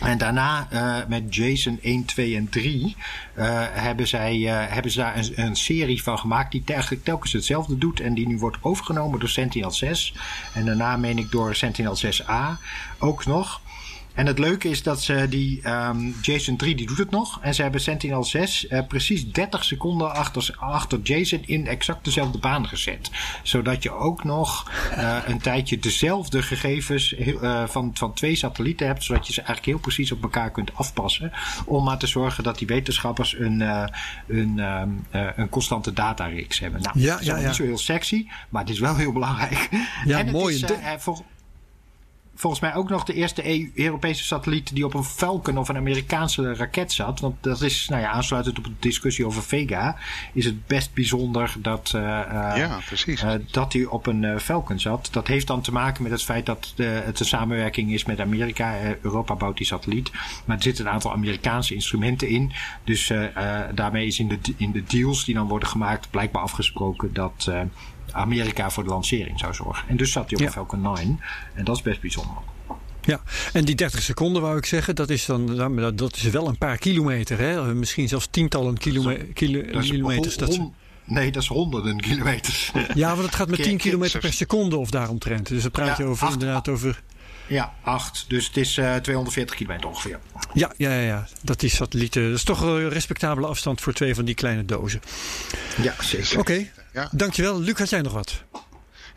En 0.00 0.18
daarna 0.18 0.68
uh, 0.72 0.96
met 1.08 1.34
Jason 1.34 1.78
1, 1.82 2.04
2 2.04 2.36
en 2.36 2.48
3 2.48 2.96
uh, 3.36 3.64
hebben, 3.70 4.08
zij, 4.08 4.36
uh, 4.36 4.52
hebben 4.68 4.90
ze 4.90 4.98
daar 4.98 5.28
een, 5.34 5.56
serie 5.56 6.02
van 6.02 6.18
gemaakt 6.18 6.52
die 6.52 6.62
eigenlijk 6.66 7.04
telkens 7.04 7.32
hetzelfde 7.32 7.78
doet. 7.78 8.00
En 8.00 8.14
die 8.14 8.28
nu 8.28 8.38
wordt 8.38 8.56
overgenomen 8.60 9.20
door 9.20 9.28
Sentinel 9.28 9.70
6. 9.70 10.14
En 10.54 10.64
daarna 10.64 10.96
meen 10.96 11.18
ik 11.18 11.30
door 11.30 11.54
Sentinel 11.54 11.96
6A 11.96 12.60
ook 12.98 13.26
nog. 13.26 13.60
En 14.14 14.26
het 14.26 14.38
leuke 14.38 14.68
is 14.68 14.82
dat 14.82 15.02
ze 15.02 15.26
die 15.28 15.68
um, 15.68 16.14
Jason 16.22 16.56
3 16.56 16.74
die 16.74 16.86
doet 16.86 16.98
het 16.98 17.10
nog. 17.10 17.38
En 17.42 17.54
ze 17.54 17.62
hebben 17.62 17.80
Sentinel 17.80 18.24
6 18.24 18.66
uh, 18.68 18.80
precies 18.88 19.32
30 19.32 19.64
seconden 19.64 20.14
achter, 20.14 20.54
achter 20.58 21.00
Jason 21.02 21.42
in 21.46 21.66
exact 21.66 22.04
dezelfde 22.04 22.38
baan 22.38 22.68
gezet. 22.68 23.10
Zodat 23.42 23.82
je 23.82 23.90
ook 23.90 24.24
nog 24.24 24.70
uh, 24.96 25.18
een 25.26 25.40
tijdje 25.40 25.78
dezelfde 25.78 26.42
gegevens 26.42 27.12
uh, 27.12 27.66
van, 27.66 27.90
van 27.94 28.12
twee 28.12 28.34
satellieten 28.34 28.86
hebt. 28.86 29.04
Zodat 29.04 29.26
je 29.26 29.32
ze 29.32 29.38
eigenlijk 29.38 29.68
heel 29.68 29.78
precies 29.78 30.12
op 30.12 30.22
elkaar 30.22 30.50
kunt 30.50 30.74
afpassen. 30.74 31.32
Om 31.66 31.84
maar 31.84 31.98
te 31.98 32.06
zorgen 32.06 32.44
dat 32.44 32.58
die 32.58 32.66
wetenschappers 32.66 33.38
een, 33.38 33.60
een, 34.26 34.58
um, 34.58 35.06
een 35.10 35.48
constante 35.48 35.92
datareeks 35.92 36.58
hebben. 36.58 36.82
Nou, 36.82 37.00
ja, 37.00 37.12
dat 37.12 37.20
is 37.20 37.26
ja, 37.26 37.36
ja. 37.36 37.46
niet 37.46 37.56
zo 37.56 37.64
heel 37.64 37.78
sexy, 37.78 38.26
maar 38.48 38.62
het 38.62 38.70
is 38.70 38.78
wel 38.78 38.96
heel 38.96 39.12
belangrijk. 39.12 39.68
Ja, 40.04 40.18
en 40.18 40.26
het 40.26 40.32
mooi. 40.32 40.54
Is, 40.54 40.64
voor, 40.98 41.22
volgens 42.40 42.62
mij 42.62 42.74
ook 42.74 42.88
nog 42.88 43.04
de 43.04 43.14
eerste 43.14 43.46
EU 43.46 43.70
Europese 43.74 44.24
satelliet 44.24 44.74
die 44.74 44.84
op 44.84 44.94
een 44.94 45.04
Falcon 45.04 45.58
of 45.58 45.68
een 45.68 45.76
Amerikaanse 45.76 46.54
raket 46.54 46.92
zat. 46.92 47.20
Want 47.20 47.34
dat 47.40 47.62
is, 47.62 47.88
nou 47.88 48.02
ja, 48.02 48.10
aansluitend 48.10 48.58
op 48.58 48.64
de 48.64 48.70
discussie 48.78 49.26
over 49.26 49.42
Vega, 49.42 49.96
is 50.32 50.44
het 50.44 50.66
best 50.66 50.94
bijzonder 50.94 51.54
dat, 51.58 51.92
uh, 51.96 52.00
ja, 52.00 52.78
precies. 52.86 53.22
Uh, 53.22 53.32
dat 53.50 53.72
hij 53.72 53.84
op 53.84 54.06
een 54.06 54.40
Falcon 54.40 54.78
zat. 54.78 55.08
Dat 55.12 55.26
heeft 55.26 55.46
dan 55.46 55.60
te 55.60 55.72
maken 55.72 56.02
met 56.02 56.12
het 56.12 56.22
feit 56.22 56.46
dat 56.46 56.72
de, 56.76 56.84
het 56.84 57.20
een 57.20 57.26
samenwerking 57.26 57.92
is 57.92 58.04
met 58.04 58.20
Amerika. 58.20 58.76
Europa 59.02 59.34
bouwt 59.34 59.56
die 59.56 59.66
satelliet. 59.66 60.10
Maar 60.44 60.56
er 60.56 60.62
zitten 60.62 60.86
een 60.86 60.92
aantal 60.92 61.12
Amerikaanse 61.12 61.74
instrumenten 61.74 62.28
in. 62.28 62.52
Dus 62.84 63.12
daarmee 63.74 64.06
is 64.06 64.18
in 64.18 64.28
de, 64.28 64.38
in 64.56 64.72
de 64.72 64.84
deals 64.84 65.24
die 65.24 65.34
dan 65.34 65.48
worden 65.48 65.68
gemaakt 65.68 66.10
blijkbaar 66.10 66.42
afgesproken 66.42 67.12
dat 67.12 67.50
Amerika 68.12 68.70
voor 68.70 68.82
de 68.84 68.88
lancering 68.90 69.38
zou 69.38 69.54
zorgen. 69.54 69.88
En 69.88 69.96
dus 69.96 70.12
zat 70.12 70.30
hij 70.30 70.38
op 70.38 70.44
Ja. 70.44 70.50
Falcon 70.50 70.80
9. 70.80 71.20
En 71.54 71.64
dat 71.64 71.76
is 71.76 71.82
best 71.82 72.00
bijzonder. 72.00 72.36
Ja, 73.02 73.20
en 73.52 73.64
die 73.64 73.74
30 73.74 74.02
seconden 74.02 74.42
wou 74.42 74.56
ik 74.56 74.66
zeggen, 74.66 74.94
dat 74.94 75.10
is 75.10 75.24
dan 75.26 75.56
dat- 75.76 75.98
dat 75.98 76.16
is 76.16 76.22
wel 76.22 76.48
een 76.48 76.58
paar 76.58 76.78
kilometer, 76.78 77.38
hè? 77.38 77.74
Misschien 77.74 78.08
zelfs 78.08 78.28
tientallen 78.30 78.78
kilome- 78.78 79.16
kilo- 79.34 79.72
Dat 79.72 79.82
is 79.82 79.90
kilometers. 79.90 80.36
Dat, 80.36 80.60
nee, 81.04 81.30
dat 81.30 81.42
is 81.42 81.48
honderden 81.48 82.00
kilometers. 82.00 82.72
ja, 82.94 83.08
want 83.14 83.26
het 83.26 83.34
gaat 83.34 83.46
met 83.48 83.56
Keer- 83.56 83.64
10 83.64 83.76
keer- 83.76 83.86
kilometer 83.90 84.20
per 84.20 84.32
seconde 84.32 84.76
of 84.76 84.90
daaromtrent. 84.90 85.48
Dus 85.48 85.62
dan 85.62 85.70
praat 85.70 85.96
Ja, 85.98 86.04
je 86.04 86.10
over 86.10 86.24
acht- 86.26 86.32
inderdaad 86.32 86.68
over. 86.68 87.02
ja, 87.46 87.72
acht. 87.82 88.24
Dus 88.28 88.46
het 88.46 88.56
is 88.56 88.76
eh 88.78 88.94
240 88.96 89.56
kilometer 89.56 89.88
ongeveer. 89.88 90.18
Ja, 90.54 90.72
ja, 90.76 90.92
ja, 90.92 91.00
ja, 91.00 91.26
dat 91.42 91.60
die 91.60 91.70
satellieten. 91.70 92.22
Dat 92.28 92.36
is 92.38 92.44
toch 92.44 92.60
een 92.60 92.88
respectabele 92.88 93.46
afstand 93.46 93.80
voor 93.80 93.92
twee 93.92 94.14
van 94.14 94.24
die 94.24 94.34
kleine 94.34 94.64
dozen. 94.64 95.00
Ja, 95.82 95.94
zeker. 96.00 96.38
Oké, 96.38 96.66
Ja. 97.00 97.08
dankjewel. 97.12 97.60
Luc, 97.60 97.78
had 97.78 97.90
jij 97.90 98.02
nog 98.02 98.12
wat? 98.12 98.42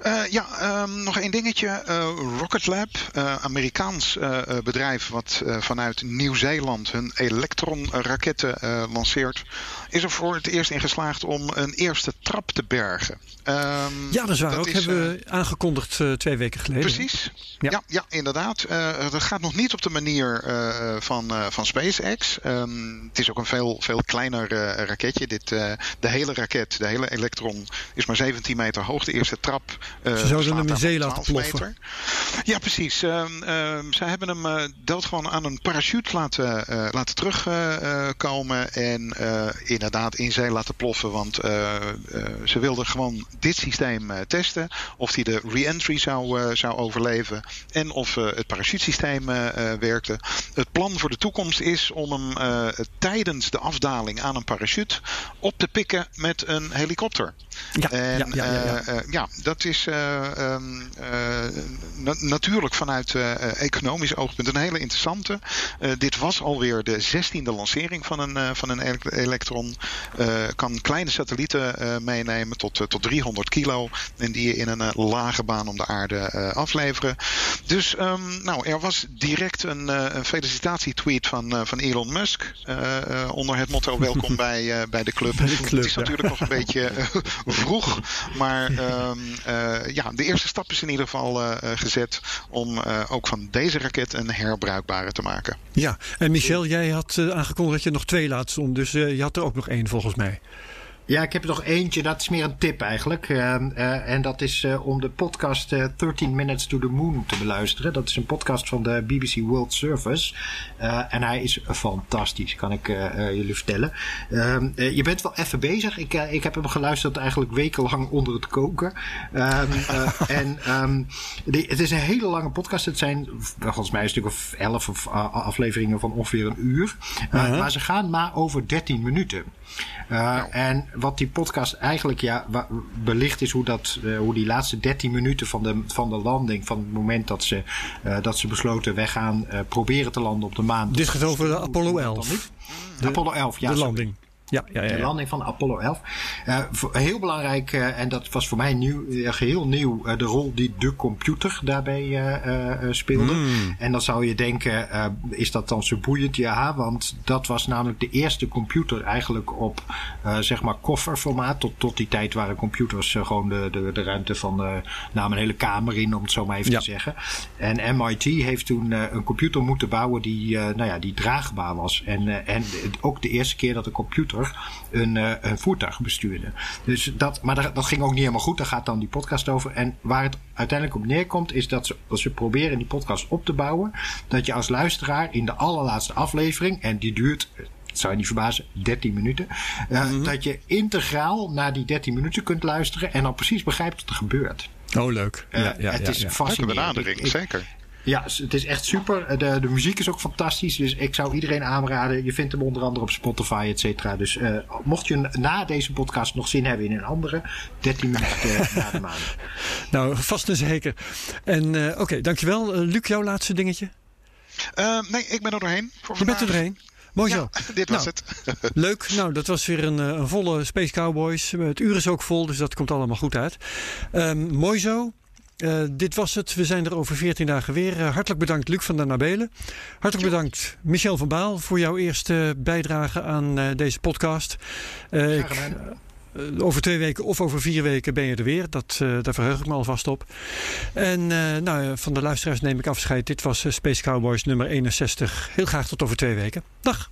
Uh, 0.06 0.28
ja, 0.30 0.46
um, 0.82 1.04
nog 1.04 1.20
één 1.20 1.32
dingetje. 1.32 1.84
Uh, 1.88 2.08
Rocket 2.40 2.68
Lab, 2.68 2.90
uh, 3.18 3.36
Amerikaans 3.36 4.18
bedrijf 4.64 5.10
wat 5.10 5.42
vanuit 5.46 6.02
Nieuw-Zeeland 6.02 6.92
hun 6.92 7.12
elektronraketten 7.16 8.56
lanceert, 8.94 9.44
is 9.94 10.04
er 10.04 10.12
voor 10.12 10.36
het 10.36 10.48
eerst 10.48 10.72
in 10.72 10.80
geslaagd 10.80 11.24
om 11.24 11.50
een 11.54 11.74
eerste 11.74 12.14
trap 12.20 12.52
te 12.52 12.64
bergen. 12.68 13.18
Um, 13.44 14.12
Ja, 14.12 14.26
dat 14.26 14.30
is 14.30 14.40
waar. 14.40 14.50
dat 14.50 14.60
ook 14.60 14.68
is, 14.68 14.74
hebben 14.74 15.10
we 15.10 15.22
aangekondigd 15.30 16.00
eh, 16.00 16.12
twee 16.12 16.38
weken 16.38 16.60
geleden. 16.60 16.94
Precies. 16.94 17.32
Ja. 17.60 17.72
Ja, 17.72 17.82
ja, 17.88 18.06
inderdaad. 18.10 18.66
Uh, 18.70 19.10
dat 19.12 19.24
gaat 19.24 19.42
nog 19.42 19.56
niet 19.56 19.74
op 19.74 19.82
de 19.82 19.90
manier 19.90 20.44
uh, 20.48 20.96
van, 21.00 21.32
van 21.50 21.66
SpaceX. 21.66 22.38
Um, 22.46 23.06
het 23.10 23.20
is 23.20 23.30
ook 23.30 23.38
een 23.38 23.46
veel, 23.46 23.78
veel 23.80 24.04
kleiner 24.06 24.54
raketje. 24.86 25.28
Dit, 25.28 25.48
de 25.48 25.78
hele 26.00 26.34
raket, 26.34 26.78
de 26.78 26.88
hele 26.88 27.12
elektron, 27.12 27.68
is 27.96 28.06
maar 28.06 28.16
17 28.16 28.58
meter 28.58 28.84
hoog. 28.84 29.04
De 29.04 29.14
eerste 29.14 29.38
trap 29.40 29.78
Ze 30.04 30.28
zouden 30.28 30.56
hem 30.56 30.68
in 30.68 30.78
zee 30.78 31.00
laten 31.00 31.24
ploffen. 31.24 31.60
Meter. 31.60 31.74
Ja, 32.44 32.60
precies. 32.60 33.04
Uh, 33.04 33.26
zij 33.90 34.08
hebben 34.08 34.28
hem 34.28 34.74
doodgewoon 34.84 35.30
aan 35.30 35.46
een 35.46 35.60
parachute 35.62 36.14
laten, 36.14 36.66
laten 36.92 37.16
terugkomen. 37.16 38.74
en 38.74 39.14
inderdaad 39.84 40.16
in 40.16 40.32
zee 40.32 40.50
laten 40.50 40.76
ploffen. 40.76 41.12
Want 41.12 41.36
ze 42.46 42.60
wilden 42.60 42.86
gewoon 42.86 43.28
dit 43.40 43.56
systeem 43.56 44.12
testen. 44.28 44.68
Of 44.98 45.16
hij 45.16 45.24
de 45.24 45.42
re-entry 45.48 45.98
zou, 45.98 46.56
zou 46.56 46.76
overleven. 46.76 47.44
En 47.72 47.92
of 47.92 48.16
het 48.16 48.48
parachutesysteem 48.48 49.26
werkte. 49.80 50.20
Het 50.54 50.72
plan 50.72 51.00
voor 51.00 51.10
de 51.10 51.18
toekomst 51.18 51.60
is 51.60 51.92
om 51.92 52.12
hem 52.12 52.34
tijdens 53.00 53.50
de 53.50 53.60
afdaling 53.60 54.22
aan 54.22 54.36
een 54.36 54.44
parachute 54.44 55.00
op 55.40 55.54
te 55.58 55.68
pikken 55.68 56.08
met 56.16 56.48
een 56.48 56.72
helikopter. 56.72 57.34
Ja, 57.74 57.90
en, 57.90 58.32
ja, 58.34 58.46
ja, 58.46 59.04
ja, 59.10 59.28
dat 59.44 59.66
is 59.66 59.88
ehm, 59.88 60.82
natuurlijk 62.20 62.74
vanuit 62.74 63.16
economisch 63.56 64.16
oogpunt 64.16 64.48
een 64.48 64.62
hele 64.62 64.80
interessante. 64.80 65.40
Dit 65.98 66.18
was 66.18 66.42
alweer 66.42 66.84
de 66.84 67.00
zestiende 67.00 67.52
lancering 67.52 68.06
van 68.06 68.20
een, 68.20 68.56
van 68.56 68.70
een 68.70 69.00
elektron. 69.10 69.73
Kan 70.56 70.82
kleine 70.82 71.10
satellieten 71.10 72.04
meenemen 72.04 72.58
tot, 72.58 72.74
tot 72.74 73.02
300 73.02 73.50
kilo. 73.50 73.90
En 74.18 74.32
die 74.32 74.48
je 74.48 74.56
in 74.56 74.68
een 74.68 74.92
lage 74.96 75.44
baan 75.44 75.68
om 75.68 75.78
de 75.78 75.86
aarde 75.86 76.32
afleveren. 76.54 77.16
Dus 77.66 77.96
um, 78.00 78.44
nou, 78.44 78.68
er 78.68 78.80
was 78.80 79.06
direct 79.10 79.64
een, 79.64 79.88
een 80.18 80.26
felicitatietweet 80.26 81.28
van, 81.28 81.68
van 81.68 81.80
Elon 81.80 82.12
Musk. 82.12 82.54
onder 83.32 83.58
het 83.58 83.70
motto 83.70 84.00
welkom 84.00 84.36
bij, 84.36 84.88
bij 84.90 85.04
de 85.04 85.12
club. 85.12 85.34
Bij 85.44 85.48
de 85.48 85.56
club 85.56 85.72
het 85.72 85.86
is 85.86 85.96
natuurlijk 85.96 86.30
nog 86.30 86.40
een 86.40 86.48
beetje 86.48 86.92
vroeg. 87.46 88.00
Maar 88.38 88.72
um, 88.72 89.36
ja, 89.94 90.12
de 90.16 90.24
eerste 90.24 90.48
stap 90.48 90.72
is 90.72 90.82
in 90.82 90.90
ieder 90.90 91.06
geval 91.06 91.58
gezet 91.76 92.22
om 92.50 92.80
ook 93.10 93.28
van 93.28 93.48
deze 93.52 93.80
raket 93.80 94.14
een 94.14 94.32
herbruikbare 94.32 95.12
te 95.12 95.22
maken. 95.22 95.58
Ja, 95.72 95.98
en 96.18 96.32
Michel, 96.32 96.66
jij 96.66 96.90
had 96.90 97.18
aangekondigd 97.18 97.76
dat 97.76 97.84
je 97.84 97.92
nog 97.92 98.06
twee 98.06 98.28
laat 98.28 98.56
doen, 98.56 98.74
dus 98.74 98.92
je 98.92 99.22
had 99.22 99.38
er 99.38 99.44
ook 99.44 99.56
nog 99.56 99.63
één 99.68 99.88
volgens 99.88 100.16
mij. 100.16 100.40
Ja, 101.06 101.22
ik 101.22 101.34
heb 101.34 101.42
er 101.42 101.48
nog 101.48 101.64
eentje. 101.64 102.04
Dat 102.04 102.22
is 102.22 102.30
meer 102.30 102.44
een 102.44 102.58
tip 102.58 102.82
eigenlijk. 102.82 103.30
Uh, 103.30 103.38
uh, 103.38 104.10
en 104.10 104.22
dat 104.22 104.42
is 104.42 104.64
uh, 104.64 104.88
om 104.88 105.02
de 105.02 105.10
podcast 105.10 105.70
13 105.98 106.36
Minutes 106.36 106.68
to 106.68 106.80
the 106.80 106.88
Moon 106.88 107.26
te 107.28 107.38
beluisteren. 107.38 107.94
Dat 107.94 108.10
is 108.10 108.16
een 108.16 108.26
podcast 108.26 108.70
van 108.70 108.84
de 108.84 109.04
BBC 109.08 109.36
World 109.36 109.74
Service. 109.74 110.34
en 111.10 111.24
hij 111.24 111.44
is 111.44 111.60
fantastisch, 111.70 112.56
kan 112.56 112.72
ik 112.72 112.88
jullie 113.18 113.56
vertellen. 113.56 113.92
Ehm, 114.32 114.70
je 114.76 115.04
bent 115.04 115.22
wel 115.22 115.36
even 115.36 115.60
bezig. 115.60 115.98
Ik, 115.98 116.14
ik 116.14 116.44
heb 116.44 116.56
hem 116.56 116.68
geluisterd 116.68 117.18
eigenlijk 117.18 117.52
wekenlang 117.52 118.10
onder 118.10 118.34
het 118.34 118.48
koken. 118.48 118.94
Um, 119.34 119.72
en 120.28 120.60
um, 120.82 121.08
die, 121.46 121.66
het 121.68 121.80
is 121.80 121.92
een 121.92 121.98
hele 121.98 122.28
lange 122.28 122.50
podcast. 122.50 122.86
Het 122.86 122.98
zijn 122.98 123.28
volgens 123.60 123.92
mij 123.92 124.04
een 124.04 124.10
stuk 124.10 124.26
of 124.26 124.54
11 124.58 125.08
afleveringen 125.08 126.00
van 126.00 126.12
ongeveer 126.12 126.46
een 126.46 126.66
uur. 126.66 126.96
-huh. 127.30 127.60
Maar 127.60 127.72
ze 127.72 127.80
gaan 127.80 128.10
maar 128.10 128.36
over 128.36 128.68
13 128.68 129.02
minuten. 129.02 129.44
Nou. 130.10 130.50
En 130.50 130.90
wat 130.94 131.18
die 131.18 131.28
podcast 131.28 131.74
eigenlijk 131.74 132.22
ja, 132.22 132.46
belicht 133.04 133.42
is 133.42 133.52
hoe, 133.52 133.66
dat, 133.66 134.00
uh, 134.04 134.18
hoe 134.18 134.34
die 134.34 134.46
laatste 134.46 134.80
13 134.80 135.12
minuten 135.12 135.48
van 135.48 135.64
de, 135.64 135.82
van 135.88 136.10
de 136.10 136.16
landing, 136.16 136.66
van 136.66 136.78
het 136.78 136.94
moment 136.94 137.28
dat 137.28 137.44
ze, 137.44 137.64
uh, 138.06 138.22
dat 138.22 138.38
ze 138.38 138.48
besloten 138.48 138.96
weggaan, 138.96 139.46
uh, 139.52 139.60
proberen 139.68 140.12
te 140.12 140.20
landen 140.20 140.50
op 140.50 140.56
de 140.56 140.62
maan. 140.62 140.92
Dit 140.92 141.10
gaat 141.10 141.24
over 141.24 141.48
de 141.48 141.60
Apollo 141.60 141.98
11. 141.98 142.52
De, 143.00 143.08
Apollo 143.08 143.32
11, 143.32 143.60
ja. 143.60 143.72
De 143.72 143.78
landing. 143.78 144.14
Ja, 144.54 144.64
ja, 144.72 144.84
ja, 144.84 144.96
De 144.96 145.02
landing 145.02 145.30
van 145.30 145.44
Apollo 145.44 145.78
11. 145.78 146.00
Uh, 146.48 146.60
heel 146.92 147.20
belangrijk, 147.20 147.72
uh, 147.72 148.00
en 148.00 148.10
dat 148.10 148.30
was 148.30 148.48
voor 148.48 148.58
mij 148.58 148.74
nieuw, 148.74 149.04
uh, 149.10 149.32
geheel 149.32 149.68
nieuw, 149.68 150.16
de 150.18 150.26
rol 150.26 150.52
die 150.56 150.74
de 150.80 150.96
computer 150.96 151.60
daarbij 151.64 152.02
speelde. 152.92 153.34
Mm. 153.34 153.76
En 153.80 153.92
dan 153.92 154.02
zou 154.02 154.26
je 154.26 154.36
denken, 154.36 154.88
is 155.30 155.52
dat 155.52 155.70
dan 155.70 155.84
zo 155.84 155.98
boeiend? 155.98 156.36
Ja, 156.36 156.76
want 156.76 157.16
dat 157.24 157.48
was 157.48 157.68
namelijk 157.68 158.00
de 158.00 158.10
eerste 158.10 158.48
computer 158.48 159.04
eigenlijk 159.04 159.60
op, 159.60 159.84
zeg 160.40 160.62
maar, 160.62 160.76
kofferformaat. 160.82 161.60
Tot, 161.60 161.74
tot 161.78 161.98
die 161.98 162.08
tijd 162.08 162.34
waren 162.34 162.56
computers 162.56 163.18
gewoon 163.22 163.50
de, 163.50 163.68
de, 163.72 163.92
de 163.94 164.04
ruimte 164.04 164.36
van, 164.36 164.56
namen 165.12 165.32
een 165.32 165.44
hele 165.44 165.54
kamer 165.54 165.98
in, 165.98 166.16
om 166.16 166.22
het 166.22 166.32
zo 166.32 166.46
maar 166.46 166.58
even 166.58 166.72
ja. 166.72 166.78
te 166.78 166.84
zeggen. 166.84 167.16
En 167.58 167.98
MIT 167.98 168.24
heeft 168.24 168.66
toen 168.66 168.92
een 168.92 169.24
computer 169.24 169.62
moeten 169.62 169.90
bouwen 169.90 170.22
die, 170.22 170.58
nou 170.58 170.86
ja, 170.86 171.00
die 171.00 171.14
draagbaar 171.14 171.76
was. 171.76 172.04
En, 172.06 172.46
en 172.48 172.64
ook 173.02 173.22
de 173.22 173.30
eerste 173.30 173.56
keer 173.56 173.74
dat 173.74 173.86
een 173.86 173.92
computer 173.92 174.43
een, 174.92 175.16
uh, 175.16 175.32
een 175.42 175.58
voertuig 175.58 176.00
bestuurde. 176.00 176.52
Dus 176.84 177.14
dat, 177.18 177.42
maar 177.42 177.56
dat, 177.56 177.76
dat, 177.76 177.86
ging 177.86 178.02
ook 178.02 178.10
niet 178.10 178.20
helemaal 178.20 178.40
goed. 178.40 178.58
Daar 178.58 178.68
gaat 178.68 178.86
dan 178.86 179.00
die 179.00 179.08
podcast 179.08 179.50
over. 179.50 179.72
En 179.72 179.98
waar 180.02 180.24
het 180.24 180.38
uiteindelijk 180.54 181.00
op 181.00 181.06
neerkomt, 181.06 181.54
is 181.54 181.68
dat 181.68 181.88
ze, 181.88 181.96
dat 182.08 182.20
ze 182.20 182.30
proberen 182.30 182.78
die 182.78 182.88
podcast 182.88 183.28
op 183.28 183.46
te 183.46 183.54
bouwen. 183.54 183.92
Dat 184.28 184.46
je 184.46 184.54
als 184.54 184.70
luisteraar 184.70 185.28
in 185.32 185.46
de 185.46 185.54
allerlaatste 185.54 186.14
aflevering, 186.14 186.82
en 186.82 186.98
die 186.98 187.14
duurt 187.14 187.50
het 187.94 188.02
zou 188.02 188.14
je 188.14 188.20
niet 188.20 188.28
verbazen, 188.28 188.66
13 188.72 189.14
minuten. 189.14 189.48
Uh, 189.50 190.04
mm 190.04 190.10
-hmm. 190.10 190.24
Dat 190.24 190.44
je 190.44 190.60
integraal 190.66 191.52
naar 191.52 191.74
die 191.74 191.86
13 191.86 192.14
minuten 192.14 192.44
kunt 192.44 192.64
luisteren 192.64 193.14
en 193.14 193.24
dan 193.24 193.36
precies 193.36 193.64
begrijpt 193.64 194.02
wat 194.02 194.10
er 194.10 194.16
gebeurt. 194.16 194.70
Oh, 194.98 195.12
leuk. 195.12 195.48
Uh, 195.52 195.64
ja, 195.64 195.76
ja, 195.80 195.92
het 195.92 196.08
is 196.08 196.22
ja, 196.22 196.30
fascinerend. 196.30 196.80
benadering, 196.80 197.20
ik, 197.20 197.28
zeker. 197.28 197.66
Ja, 198.04 198.24
het 198.24 198.54
is 198.54 198.66
echt 198.66 198.86
super. 198.86 199.38
De, 199.38 199.60
de 199.60 199.70
muziek 199.70 200.00
is 200.00 200.10
ook 200.10 200.20
fantastisch. 200.20 200.76
Dus 200.76 200.96
ik 200.96 201.16
zou 201.16 201.34
iedereen 201.34 201.64
aanraden. 201.64 202.24
Je 202.24 202.34
vindt 202.34 202.52
hem 202.52 202.62
onder 202.62 202.84
andere 202.84 203.06
op 203.06 203.12
Spotify, 203.12 203.68
et 203.70 203.80
cetera. 203.80 204.16
Dus 204.16 204.36
uh, 204.36 204.58
mocht 204.84 205.08
je 205.08 205.30
na 205.32 205.66
deze 205.66 205.94
podcast 205.94 206.36
nog 206.36 206.48
zin 206.48 206.66
hebben 206.66 206.86
in 206.86 206.92
een 206.92 207.04
andere, 207.04 207.42
13 207.80 208.10
minuten 208.10 208.50
na 208.76 208.92
de 208.92 209.00
maand. 209.00 209.36
Nou, 209.92 210.16
vast 210.18 210.50
en 210.50 210.56
zeker. 210.56 210.94
En 211.44 211.74
uh, 211.74 211.88
oké, 211.88 212.02
okay, 212.02 212.22
dankjewel. 212.22 212.76
Uh, 212.76 212.92
Luc, 212.92 213.08
jouw 213.08 213.24
laatste 213.24 213.54
dingetje? 213.54 213.90
nee, 215.10 215.26
ik 215.28 215.42
ben 215.42 215.52
er 215.52 215.60
doorheen. 215.60 215.92
Voor 216.02 216.16
je 216.18 216.26
bent 216.26 216.42
er 216.42 216.48
doorheen. 216.48 216.78
Mooi 217.14 217.32
zo. 217.32 217.50
Ja, 217.52 217.74
dit 217.74 217.90
was 217.90 218.06
nou, 218.06 218.16
het. 218.46 218.72
leuk. 218.86 219.10
Nou, 219.16 219.34
dat 219.34 219.48
was 219.48 219.66
weer 219.66 219.84
een, 219.84 219.98
een, 219.98 220.28
volle 220.28 220.64
Space 220.64 220.92
Cowboys. 220.92 221.52
Het 221.52 221.80
uur 221.80 221.96
is 221.96 222.08
ook 222.08 222.22
vol, 222.22 222.46
dus 222.46 222.58
dat 222.58 222.74
komt 222.74 222.92
allemaal 222.92 223.16
goed 223.16 223.36
uit. 223.36 223.58
Um, 224.14 224.52
mooi 224.52 224.80
zo. 224.80 225.14
Uh, 225.64 225.84
dit 225.92 226.16
was 226.16 226.36
het. 226.36 226.56
We 226.56 226.66
zijn 226.66 226.86
er 226.86 226.96
over 226.96 227.16
14 227.16 227.46
dagen 227.46 227.74
weer. 227.74 227.98
Uh, 227.98 228.14
hartelijk 228.14 228.40
bedankt, 228.40 228.68
Luc 228.68 228.84
van 228.84 228.98
der 228.98 229.08
Nabelen. 229.08 229.52
Hartelijk 230.00 230.30
bedankt, 230.30 230.78
Michel 230.82 231.18
van 231.18 231.28
Baal, 231.28 231.58
voor 231.58 231.80
jouw 231.80 231.98
eerste 231.98 232.56
bijdrage 232.58 233.22
aan 233.22 233.60
uh, 233.60 233.66
deze 233.76 234.00
podcast. 234.00 234.56
ik, 235.10 235.72
over 236.58 236.82
twee 236.82 236.98
weken 236.98 237.24
of 237.24 237.42
over 237.42 237.62
vier 237.62 237.84
weken 237.84 238.14
ben 238.14 238.24
je 238.24 238.36
er 238.36 238.44
weer. 238.44 238.70
Dat, 238.70 238.96
daar 239.22 239.34
verheug 239.34 239.60
ik 239.60 239.66
me 239.66 239.74
alvast 239.74 240.08
op. 240.08 240.26
En 240.94 241.28
nou, 241.64 241.98
van 241.98 242.14
de 242.14 242.22
luisteraars 242.22 242.62
neem 242.62 242.80
ik 242.80 242.88
afscheid. 242.88 243.26
Dit 243.26 243.42
was 243.42 243.66
Space 243.70 244.02
Cowboys 244.02 244.44
nummer 244.44 244.68
61. 244.68 245.50
Heel 245.56 245.66
graag 245.66 245.88
tot 245.88 246.04
over 246.04 246.16
twee 246.16 246.36
weken. 246.36 246.64
Dag. 246.82 247.12